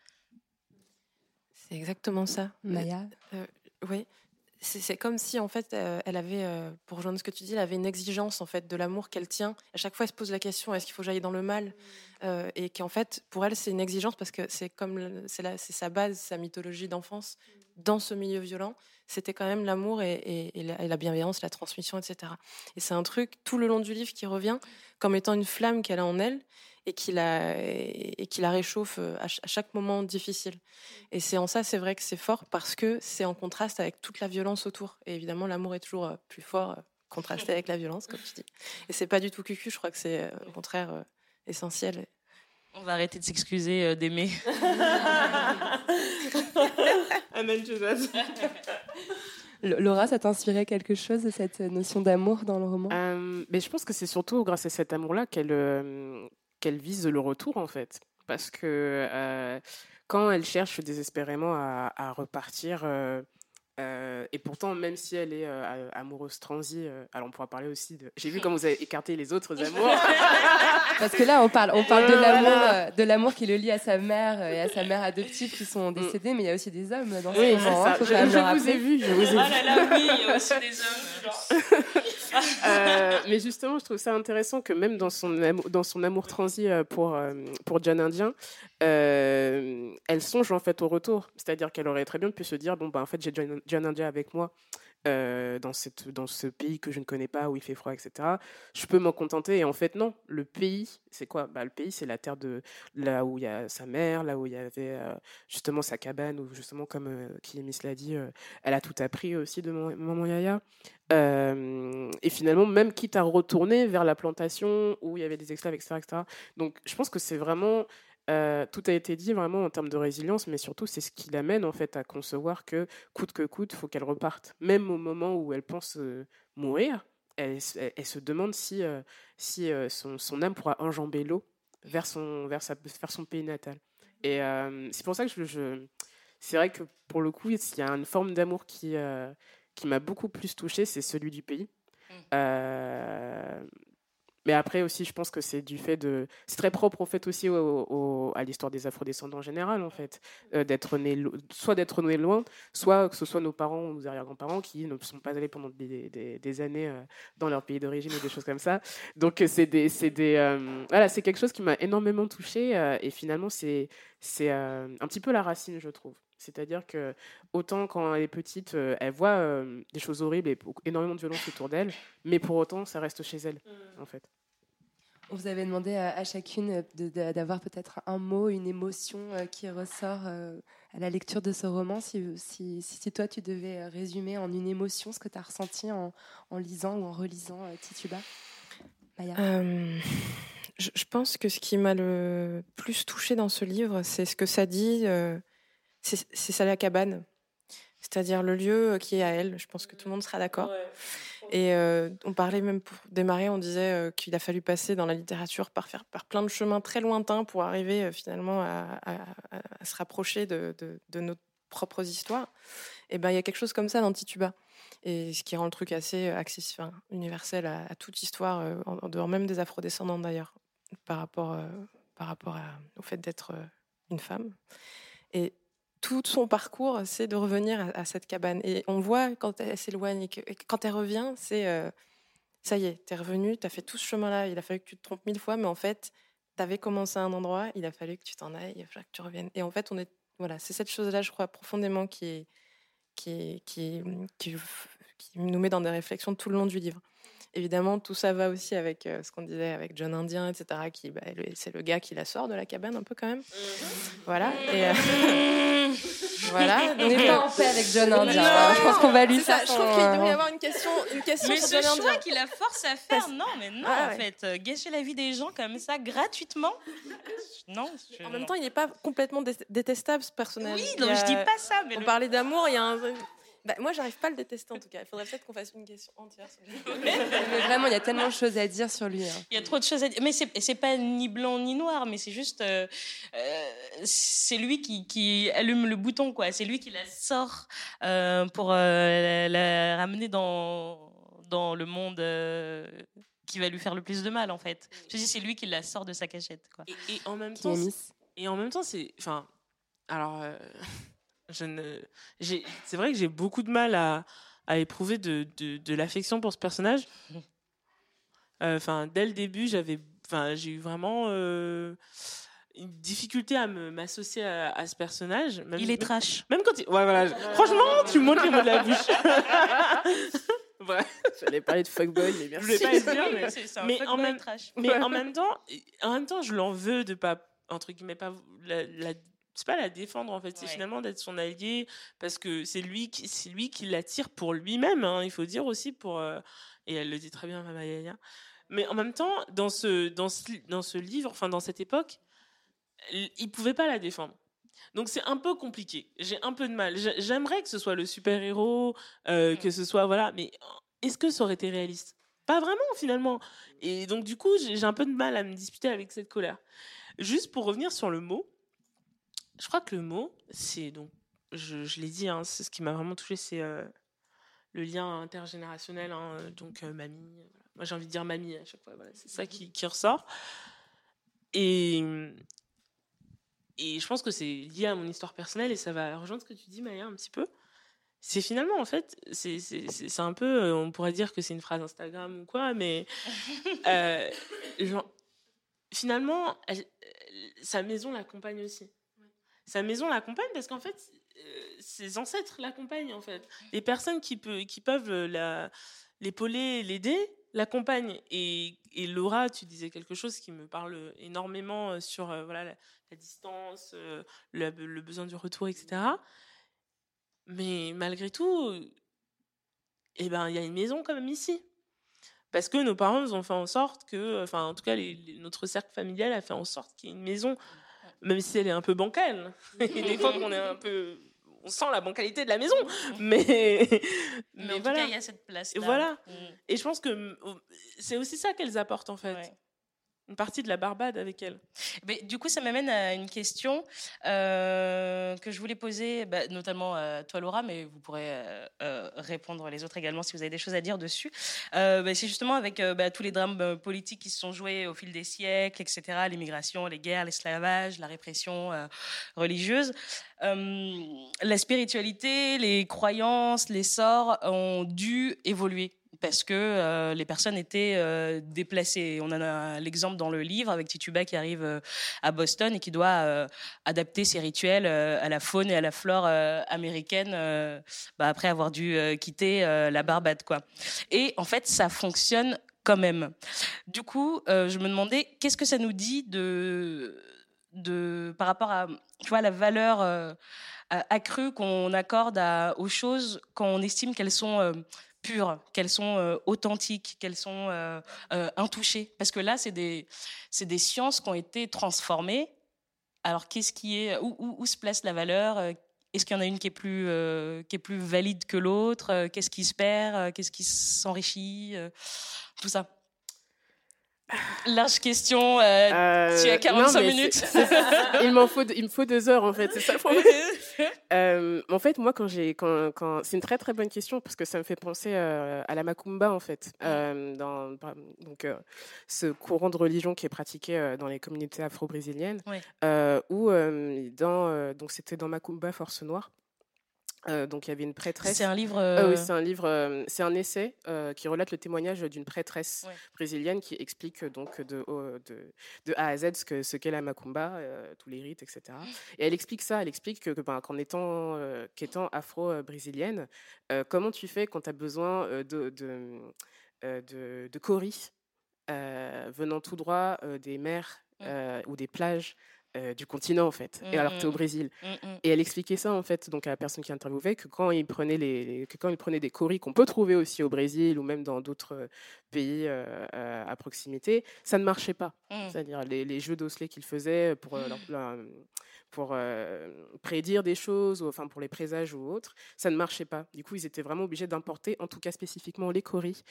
[1.69, 2.51] C'est exactement ça.
[2.63, 3.03] Maya?
[3.33, 3.47] Euh,
[3.89, 4.07] Oui.
[4.67, 7.53] C'est comme si, en fait, euh, elle avait, euh, pour rejoindre ce que tu dis,
[7.53, 9.55] elle avait une exigence, en fait, de l'amour qu'elle tient.
[9.75, 11.43] À chaque fois, elle se pose la question, est-ce qu'il faut que j'aille dans le
[11.43, 11.75] mal?
[12.23, 15.91] Euh, Et qu'en fait, pour elle, c'est une exigence parce que c'est comme, c'est sa
[15.91, 17.37] base, sa mythologie d'enfance.
[17.77, 18.75] Dans ce milieu violent,
[19.07, 22.33] c'était quand même l'amour et, et- et la, et la bienveillance, la transmission, etc.
[22.77, 24.59] Et c'est un truc, tout le long du livre, qui revient
[24.99, 26.41] comme étant une flamme qu'elle a en elle
[26.87, 30.55] et qui la, et, et qui la réchauffe euh, à ch- à chaque moment difficile.
[31.13, 34.01] Et c'est en ça, c'est vrai que c'est fort parce que c'est en contraste avec
[34.01, 34.99] toute la violence autour.
[35.07, 38.35] Et évidemment, l'amour est toujours euh, plus fort euh, contrasté avec la violence, comme tu
[38.35, 38.45] dis.
[38.89, 41.03] Et c'est pas du tout cucu, je crois que c'est au contraire euh,
[41.47, 42.07] essentiel.
[42.77, 44.31] On va arrêter de s'excuser euh, d'aimer.
[47.33, 48.11] Amen, Jesus.
[49.63, 52.89] Laura, ça t'inspirait quelque chose de cette notion d'amour dans le roman?
[52.93, 56.29] Euh, mais je pense que c'est surtout grâce à cet amour-là qu'elle euh,
[56.65, 58.01] qu'elle vise le retour, en fait.
[58.27, 58.63] Parce que
[59.13, 59.61] euh,
[60.07, 63.23] quand elle cherche désespérément à, repartir, euh,
[63.81, 67.67] euh, et pourtant, même si elle est euh, amoureuse transie, euh, alors on pourra parler
[67.67, 68.13] aussi de.
[68.17, 69.91] J'ai vu comment vous avez écarté les autres amours.
[71.01, 72.91] Parce que là, on parle, on parle de l'amour, voilà.
[72.93, 75.91] de l'amour qui le lie à sa mère et à sa mère adoptive qui sont
[75.91, 78.69] décédés, mais il y a aussi des hommes dans ce Oui, c'est hein, Je, vous
[78.69, 79.39] ai vu, je vous ai vu.
[79.39, 81.83] Ah là là, oui, il y a aussi des hommes.
[82.67, 86.27] Euh, mais justement, je trouve ça intéressant que même dans son amour, dans son amour
[86.27, 87.17] transi pour,
[87.65, 88.35] pour John Indien,
[88.85, 91.29] euh, elle songe en fait au retour.
[91.37, 93.33] C'est-à-dire qu'elle aurait très bien pu se dire bon, bah, en fait, j'ai
[93.67, 94.53] John, Indien avec moi
[95.07, 97.95] euh, dans, cette, dans ce pays que je ne connais pas, où il fait froid,
[97.95, 98.37] etc.
[98.75, 99.59] Je peux m'en contenter.
[99.59, 100.15] Et en fait, non.
[100.27, 101.47] Le pays, c'est quoi?
[101.47, 102.63] Bah, Le pays, c'est la terre de
[102.95, 105.15] là où il y a sa mère, là où il y avait euh,
[105.49, 108.17] justement sa cabane, où justement, comme euh, Miss l'a dit,
[108.63, 110.61] elle a tout appris aussi de maman Yaya.
[111.11, 115.75] Et finalement, même quitte à retourner vers la plantation où il y avait des esclaves,
[115.75, 115.97] etc.
[115.97, 116.23] etc.
[116.57, 117.87] Donc, je pense que c'est vraiment.
[118.31, 121.31] Euh, tout a été dit vraiment en termes de résilience, mais surtout, c'est ce qui
[121.31, 124.55] l'amène en fait à concevoir que coûte que coûte, il faut qu'elle reparte.
[124.61, 127.05] Même au moment où elle pense euh, mourir,
[127.37, 129.03] elle, s- elle- elle se demande si, euh,
[129.37, 131.45] si son, son âme pourra enjamber l'eau
[131.85, 133.77] vers son, vers, sa, vers son pays natal.
[134.23, 134.39] Et
[134.93, 135.87] c'est pour ça que je, je-
[136.41, 138.95] c'est vrai que pour le coup, il y a une forme d'amour qui,
[139.75, 141.69] qui m'a beaucoup plus touchée, c'est celui du pays.
[142.33, 143.65] Euh,
[144.47, 146.27] mais après aussi, je pense que c'est du fait de...
[146.47, 149.91] C'est très propre au fait aussi au- au- à l'histoire des afrodescendants en général, en
[149.91, 150.21] fait.
[150.55, 154.07] Euh, d'être né, soit d'être né loin, soit que ce soit nos parents ou nos
[154.07, 157.03] arrière-grands-parents qui ne sont pas allés pendant des, années euh,
[157.39, 158.81] dans leur pays d'origine ou des choses comme ça.
[159.17, 159.89] Donc euh, c'est des...
[159.89, 160.35] c'est des
[160.91, 163.89] voilà, c'est quelque chose qui m'a énormément touchée et finalement, c'est
[164.21, 166.15] c'est un petit peu la racine, je trouve.
[166.45, 167.15] C'est-à-dire que
[167.53, 171.15] autant quand elle est petite, euh, elle voit euh, des choses horribles et beaucoup- énormément
[171.15, 171.93] de violence autour d'elle,
[172.25, 173.61] mais pour autant, ça reste chez elle,
[173.99, 174.23] en fait.
[175.31, 179.71] On vous avait demandé à, à chacune d'avoir peut-être un mot, une émotion euh, qui
[179.71, 180.61] ressort euh,
[180.93, 181.99] à la lecture de ce roman.
[182.03, 185.43] Si, si, si- si toi, tu devais résumer en une émotion ce que tu as
[185.43, 186.13] ressenti en,
[186.51, 188.19] en lisant ou en relisant euh, Tituba.
[189.19, 189.35] Maya.
[189.39, 189.99] Euh,
[190.79, 194.37] je, je pense que ce qui m'a le plus touché dans ce livre, c'est ce
[194.37, 195.05] que ça dit.
[196.13, 197.25] Euh, c'est ça la cabane,
[198.01, 199.59] c'est-à-dire le lieu qui est à elle.
[199.59, 200.71] Je pense que tout le monde sera d'accord.
[201.51, 205.07] Et euh, on parlait même pour démarrer, on disait euh, qu'il a fallu passer dans
[205.07, 208.99] la littérature par faire par plein de chemins très lointains pour arriver euh, finalement à,
[209.05, 211.35] à- à- à se rapprocher de, de- de nos
[211.69, 212.53] propres histoires.
[213.11, 214.55] Et ben il y a quelque chose comme ça dans Tituba.
[215.03, 218.61] Et ce qui rend le truc assez euh, accessible, enfin, universel à, à toute histoire,
[218.61, 220.55] euh, en, en dehors même des afrodescendants d'ailleurs,
[221.05, 221.69] par rapport, euh,
[222.15, 223.65] par rapport à- au fait d'être euh,
[224.11, 224.55] une femme.
[225.35, 225.53] Et
[226.05, 228.61] tout son parcours, c'est de revenir à, cette cabane.
[228.63, 231.91] Et on voit quand elle s'éloigne et, quand elle revient, c'est euh,
[232.63, 234.49] ça y est, t'es revenu, t'as fait tout ce chemin-là.
[234.49, 236.13] Il a fallu que tu te trompes mille fois, mais en fait,
[236.57, 239.07] t'avais commencé à un endroit, il a fallu que tu t'en ailles, il a fallu
[239.07, 239.49] que tu reviennes.
[239.55, 242.47] Et en fait, on est voilà, c'est cette chose-là, je crois profondément qui,
[243.17, 244.03] qui, qui
[245.37, 247.01] nous met dans des réflexions tout le long du livre.
[247.57, 250.67] Évidemment, tout ça va aussi avec euh, ce qu'on disait avec John Indien, etc.
[250.93, 251.21] Qui, bah,
[251.55, 253.43] c'est le gars qui la sort de la cabane un peu quand même.
[254.27, 254.53] Voilà.
[254.73, 254.93] Et, euh,
[256.51, 256.81] voilà.
[256.99, 258.43] On n'est pas euh, en paix avec John Indien.
[258.43, 258.75] Non, hein.
[258.77, 260.59] Je pense qu'on va lui c'est ça, faire Je trouve qu'il devrait y avoir une
[260.59, 262.21] question, une question Mais sur ce John choix Indien.
[262.21, 264.33] qu'il la force à faire, non, mais non, Ah en ouais.
[264.41, 266.73] fait, gâcher la vie des gens comme ça gratuitement,
[267.69, 267.87] non.
[268.19, 270.81] je- En même temps, il n'est pas complètement dé- détestable ce personnage.
[270.81, 272.77] Oui, donc y je a- dis pas ça, mais On le- parlait d'amour, il y
[272.77, 272.99] a un.
[273.67, 275.01] Bah, moi, j'arrive pas à le détester en tout cas.
[275.03, 276.47] Il faudrait peut-être qu'on fasse une question entière.
[276.51, 276.79] sur lui.
[277.03, 277.17] Mais
[277.67, 279.25] vraiment, il y a tellement de choses à dire sur lui.
[279.27, 279.33] hein.
[279.51, 280.21] Il y a trop de choses à dire.
[280.23, 282.61] Mais c'est c'est pas ni blanc ni noir, mais c'est juste.
[282.61, 282.87] euh,
[283.35, 283.71] euh,
[284.05, 286.53] c'est lui qui, qui allume le bouton, quoi.
[286.53, 287.67] C'est lui qui la sort
[288.03, 291.11] euh, pour euh, la, la ramener dans,
[291.49, 292.87] dans le monde euh,
[293.47, 294.89] qui va lui faire le plus de mal, en fait.
[295.11, 296.85] Je dis, c'est lui qui la sort de sa cachette, quoi.
[296.89, 297.75] Et, et en même Qui temps,
[298.37, 299.47] et en même temps, c'est, enfin,
[300.09, 300.55] alors, euh,
[301.51, 302.01] Je ne,
[302.41, 304.25] j'ai, c'est vrai que j'ai beaucoup de mal à,
[304.67, 307.07] à éprouver de, de, de l'affection pour ce personnage.
[308.63, 311.95] Euh, Enfin, dès le début, j'avais, enfin, j'ai eu vraiment euh,
[312.77, 315.61] une difficulté à m'associer à, à ce personnage.
[315.63, 316.45] Même, Il est trash.
[316.49, 316.89] Même quand il...
[316.89, 317.27] Ouais, voilà.
[317.55, 319.07] Franchement, tu me montres les mots de la bouche.
[320.89, 321.05] ouais.
[321.41, 322.67] J'allais parler de fuckboy, mais Je merci.
[322.67, 323.45] voulais pas le dire, mais,
[323.81, 324.73] un mais en même, trash.
[324.77, 325.59] mais en même temps,
[326.03, 327.39] en même temps, je l'en veux de pas
[327.71, 329.15] entre guillemets pas la, la-
[329.55, 331.87] c'est pas la défendre en fait, c'est finalement d'être son allié
[332.19, 335.05] parce que c'est lui qui c'est lui qui l'attire pour lui-même.
[335.05, 336.41] hein, il faut dire aussi pour euh,
[336.87, 338.17] et elle le dit très bien, Mama Yaya.
[338.71, 342.19] Mais en même temps, dans ce dans ce dans ce livre, enfin dans cette époque,
[343.13, 344.35] il pouvait pas la défendre.
[344.95, 346.11] Donc c'est un peu compliqué.
[346.19, 346.97] J'ai un peu de mal.
[346.97, 348.95] J'ai- J'aimerais que ce soit le super héros,
[349.29, 349.57] Mm.
[349.57, 350.51] que ce soit voilà, mais
[351.03, 352.17] est-ce que ça aurait été réaliste?
[352.47, 353.41] Pas vraiment finalement.
[353.81, 356.59] Et donc du coup, j'ai un peu de mal à me disputer avec cette colère.
[357.19, 358.51] Juste pour revenir sur le mot,
[359.59, 361.11] je crois que le mot, c'est donc,
[361.53, 363.85] je, je l'ai dit, hein, c'est ce qui m'a vraiment touché, c'est euh,
[364.73, 366.13] le lien intergénérationnel.
[366.13, 367.51] hein, donc euh, mamie, voilà.
[367.77, 368.95] moi j'ai envie de dire mamie à chaque fois.
[368.97, 370.27] Voilà, c'est ça qui, qui ressort.
[371.53, 372.03] Et
[373.79, 376.47] et je pense que c'est lié à mon histoire personnelle et ça va rejoindre ce
[376.49, 377.49] que tu dis, Maya, un petit peu.
[378.21, 381.83] C'est finalement, en fait, c'est un peu, euh, on pourrait dire que c'est une phrase
[381.83, 383.07] Instagram ou quoi, mais
[383.87, 384.31] euh,
[384.79, 385.11] genre,
[385.93, 386.87] finalement, elle-
[387.63, 388.91] sa maison l'accompagne aussi.
[389.67, 393.49] Sa maison l'accompagne parce qu'en fait, euh, ses ancêtres l'accompagnent, en fait.
[393.73, 395.69] Les personnes qui, peut, qui peuvent euh,
[396.21, 397.19] l'épauler, l'aider,
[397.55, 398.21] l'accompagnent.
[398.31, 403.95] Et, Laura, tu disais quelque chose qui me parle énormément euh, sur voilà, la, distance,
[404.53, 406.03] le, besoin du retour, etc.
[407.47, 408.73] Mais malgré tout,
[410.17, 411.63] eh ben, il y a une maison quand même ici.
[412.51, 414.97] Parce que nos parents nous ont fait en sorte que, enfin, en tout cas,
[415.39, 417.57] notre cercle familial a fait en sorte qu'il y ait une maison,
[418.23, 419.53] même si elle est un peu bancale.
[419.81, 421.19] Et des fois qu'on est un peu,
[421.63, 422.77] on sent la bancalité de la maison,
[423.19, 424.01] mais, Mais,
[424.55, 424.99] mais en tout voilà.
[425.01, 425.75] cas, il y a cette place.
[425.75, 426.19] Et voilà.
[426.69, 427.37] Et je pense que mm,
[427.99, 429.37] c'est aussi ça qu'elles apportent en fait.
[430.29, 431.61] Une partie de la Barbade avec elles.
[432.07, 433.85] Mais du coup, ça m'amène à une question
[434.25, 439.11] euh, que je voulais poser, bah, notamment à toi, Laura, mais vous pourrez euh, euh,
[439.17, 441.31] répondre les autres également si vous avez des choses à dire dessus.
[441.73, 445.13] Bah, c'est justement avec bah, tous les drames politiques qui se sont joués au fil
[445.13, 448.71] des siècles, etc., l'immigration, les guerres, l'esclavage, la répression
[449.37, 449.93] religieuse.
[450.41, 455.93] La spiritualité, les croyances, les sorts ont dû évoluer
[456.25, 459.19] parce que euh, les personnes étaient euh, déplacées.
[459.23, 461.81] On a l'exemple dans le livre avec Tituba qui arrive euh,
[462.23, 463.47] à Boston et qui doit
[463.85, 467.33] adapter ses rituels à la faune et à la flore américaine
[468.19, 470.43] bah, après avoir dû quitter la Barbade.
[470.45, 470.61] Quoi.
[471.11, 473.33] Et en fait, ça fonctionne quand même.
[473.87, 477.21] Du coup, je me demandais qu'est-ce que ça nous dit de,
[477.73, 478.87] de, par rapport à
[479.21, 480.37] tu vois, la valeur
[480.91, 482.41] accrue qu'on accorde
[482.79, 484.73] aux choses quand on estime qu'elles sont
[485.25, 488.01] pures, qu'elles sont euh, authentiques, qu'elles sont euh,
[488.33, 489.11] euh, intouchées.
[489.19, 490.07] Parce que là, c'est des,
[490.61, 492.49] des sciences qui ont été transformées.
[493.25, 495.59] Alors, qu'est-ce qui est, où, où, où se place la valeur
[496.13, 497.07] Est-ce qu'il y en a une qui est plus,
[497.69, 501.75] qui est plus valide que l'autre Qu'est-ce qui se perd Qu'est-ce qui s'enrichit
[502.61, 502.87] Tout ça.
[504.67, 505.59] Large question.
[505.59, 507.45] tu as 45 non, minutes.
[508.23, 509.71] il m'en faut, il me faut deux heures en fait.
[509.73, 510.23] C'est ça le problème.
[511.13, 514.37] Euh, en fait, moi, quand j'ai, quand, quand, c'est une très très bonne question parce
[514.37, 518.45] que ça me fait penser euh, à la macumba en fait, euh, dans par- donc
[518.45, 518.57] euh,
[519.07, 522.41] ce courant de religion qui est pratiqué euh, dans les communautés afro-brésiliennes,
[522.85, 526.31] euh, où euh, dans, euh, donc c'était dans Macumba Force Noire.
[527.29, 528.37] Euh, donc il y avait une prêtresse.
[528.37, 530.77] C'est un livre, Ah oui, euh, c'est un livre, euh, c'est un essai
[531.17, 532.95] qui relate le témoignage d'une prêtresse Ouais.
[533.15, 535.53] brésilienne qui explique donc de, au- de,
[535.87, 537.61] de A à Z ce que ce qu'est la macumba,
[537.99, 538.79] tous les rites, etc.
[539.19, 541.39] Et elle explique ça, elle explique que, ben, qu'en étant
[541.77, 543.27] qu'étant afro-brésilienne,
[543.89, 546.21] comment tu fais quand tu as besoin de de,
[546.83, 548.11] de, de cori
[548.69, 552.37] venant tout droit des mers euh, ou des plages
[552.77, 554.37] euh, du continent en fait, et alors que tu es au Mm, mm.
[554.37, 554.71] Brésil.
[554.83, 554.87] Mm.
[555.23, 557.87] Et elle expliquait ça en fait donc à la personne qui interviewait que quand il
[557.87, 560.99] prenait les, les- que quand il prenait des coris qu'on peut trouver aussi au Brésil
[560.99, 561.87] ou même dans d'autres euh,
[562.31, 563.07] pays euh,
[563.47, 565.15] à proximité, ça ne marchait pas.
[565.31, 565.49] Mm.
[565.51, 568.19] C'est-à-dire les, les jeux d'osselets qu'ils faisaient pour euh, leur- leur-
[568.91, 569.17] pour
[570.03, 573.27] prédire des choses ou enfin pour les présages ou autres, ça ne marchait pas.
[573.35, 576.23] Du coup, ils étaient vraiment obligés d'importer, en tout cas spécifiquement les coris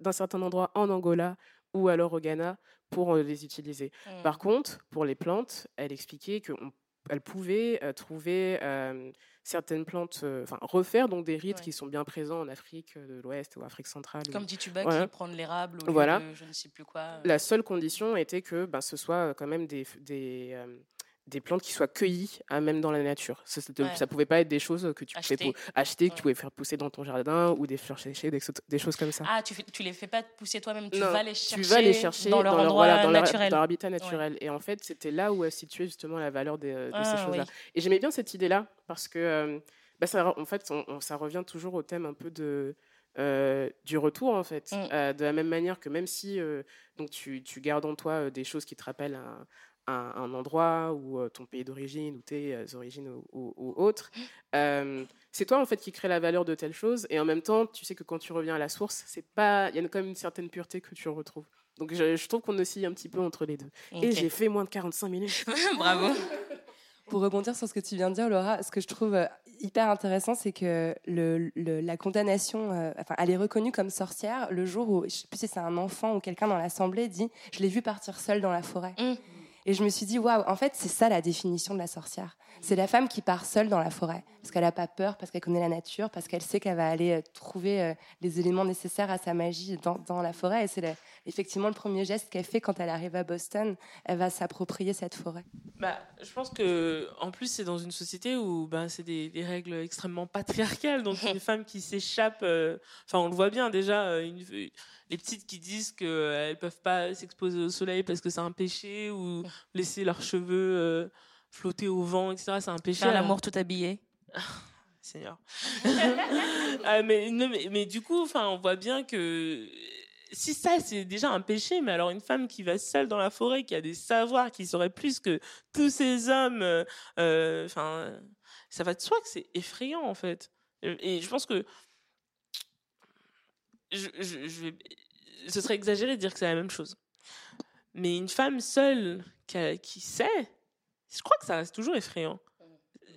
[0.00, 1.36] d'un certain endroit en Angola
[1.72, 2.58] ou alors au Ghana
[2.90, 3.90] pour les utiliser.
[4.06, 4.22] Mm.
[4.22, 9.10] Par contre, pour les plantes, elle expliquait qu'elle pouvait euh, trouver euh,
[9.42, 11.62] certaines plantes, euh, enfin refaire donc des rites Ouais.
[11.64, 14.22] qui sont bien présents en Afrique de l'Ouest ou Afrique centrale.
[14.28, 15.02] ou- Comme Tituba Voilà.
[15.02, 16.20] qui prend l'érable lieu Voilà.
[16.34, 17.20] je ne sais plus quoi.
[17.24, 19.84] La seule condition était que ben, ce soit quand même des,
[21.26, 23.42] des plantes qui soient cueillies hein, même dans la nature.
[23.44, 23.96] Ça, Ouais.
[23.96, 25.36] ça pouvait pas être des choses que tu Acheter.
[25.36, 28.30] pouvais pou- acheter, que tu pouvais faire pousser dans ton jardin ou des fleurs séchées,
[28.30, 29.24] des, des choses comme ça.
[29.28, 31.92] Ah, tu, tu les fais pas pousser toi-même, tu vas les chercher, tu vas les
[31.92, 33.50] chercher dans leur endroit voilà, dans leur- naturel.
[33.50, 34.38] dans leur habitat naturel.
[34.40, 37.44] Et en fait, c'était là où est située justement la valeur de ces Ah, choses-là.
[37.46, 37.52] oui.
[37.74, 39.58] Et j'aimais bien cette idée-là parce que euh,
[39.98, 42.76] bah, ça, en fait, on- on- ça revient toujours au thème un peu de
[43.18, 44.88] euh, du retour en fait, Mm.
[44.92, 46.62] Euh, de la même manière que même si euh,
[46.98, 49.46] donc tu, tu gardes en toi des choses qui te rappellent un,
[49.86, 53.74] un, un endroit ou euh, ton pays d'origine ou tes euh, origines ou, ou, ou
[53.82, 54.20] autres, Mm.
[54.56, 57.42] euh, c'est toi en fait qui crée la valeur de telle chose et en même
[57.42, 59.82] temps tu sais que quand tu reviens à la source, c'est pas, il y a
[59.88, 61.46] quand même une certaine pureté que tu retrouves.
[61.78, 63.70] Donc je, je trouve qu'on oscille un petit peu entre les deux.
[63.92, 65.44] Et j'ai fait moins de 45 minutes.
[65.78, 66.08] Bravo.
[67.08, 69.16] Pour rebondir sur ce que tu viens de dire, Laura, ce que je trouve
[69.60, 74.48] hyper intéressant, c'est que le, le- la condamnation, euh, enfin, elle est reconnue comme sorcière
[74.50, 77.30] le jour où, je sais plus si c'est un enfant ou quelqu'un dans l'assemblée dit,
[77.52, 78.94] je l'ai vue partir seule dans la forêt.
[78.98, 79.14] Mm.
[79.66, 82.38] Et je me suis dit, waouh, en fait, c'est ça la définition de la sorcière.
[82.60, 85.30] C'est la femme qui part seule dans la forêt, parce qu'elle n'a pas peur, parce
[85.30, 88.64] qu'elle connaît la nature, parce qu'elle sait qu'elle va aller euh, trouver euh, les éléments
[88.64, 90.64] nécessaires à sa magie dans, dans la forêt.
[90.64, 90.96] Et c'est
[91.26, 93.76] effectivement le premier geste qu'elle fait quand elle arrive à Boston.
[94.04, 95.44] Elle va s'approprier cette forêt.
[95.78, 99.44] Bah, je pense que en plus c'est dans une société où ben c'est des, des
[99.44, 104.20] règles extrêmement patriarcales donc une femme qui s'échappe euh, enfin on le voit bien déjà
[104.22, 104.42] une-
[105.10, 108.40] les petites qui disent que euh, elles peuvent pas s'exposer au soleil parce que c'est
[108.40, 109.42] un péché ou
[109.74, 111.08] laisser leurs cheveux euh,
[111.50, 114.00] flotter au vent etc c'est un péché Faire Alors- l'amour tout habillé.
[115.00, 115.38] Seigneur.
[116.84, 119.68] Ah, mais, non, mais, mais du coup, enfin, on voit bien que
[120.32, 123.30] si ça, c'est déjà un péché, mais alors une femme qui va seule dans la
[123.30, 125.38] forêt, qui a des savoirs, qui saurait plus que
[125.72, 126.84] tous ces hommes, euh,
[127.20, 127.68] euh,
[128.68, 130.50] ça va de soi que c'est effrayant, en fait.
[130.82, 131.64] Et je pense que
[133.92, 134.78] je, je- je vais-
[135.48, 136.96] ce serait exagéré de dire que c'est la même chose.
[137.94, 140.50] Mais une femme seule qui, a- qui sait,
[141.14, 142.38] je crois que ça reste toujours effrayant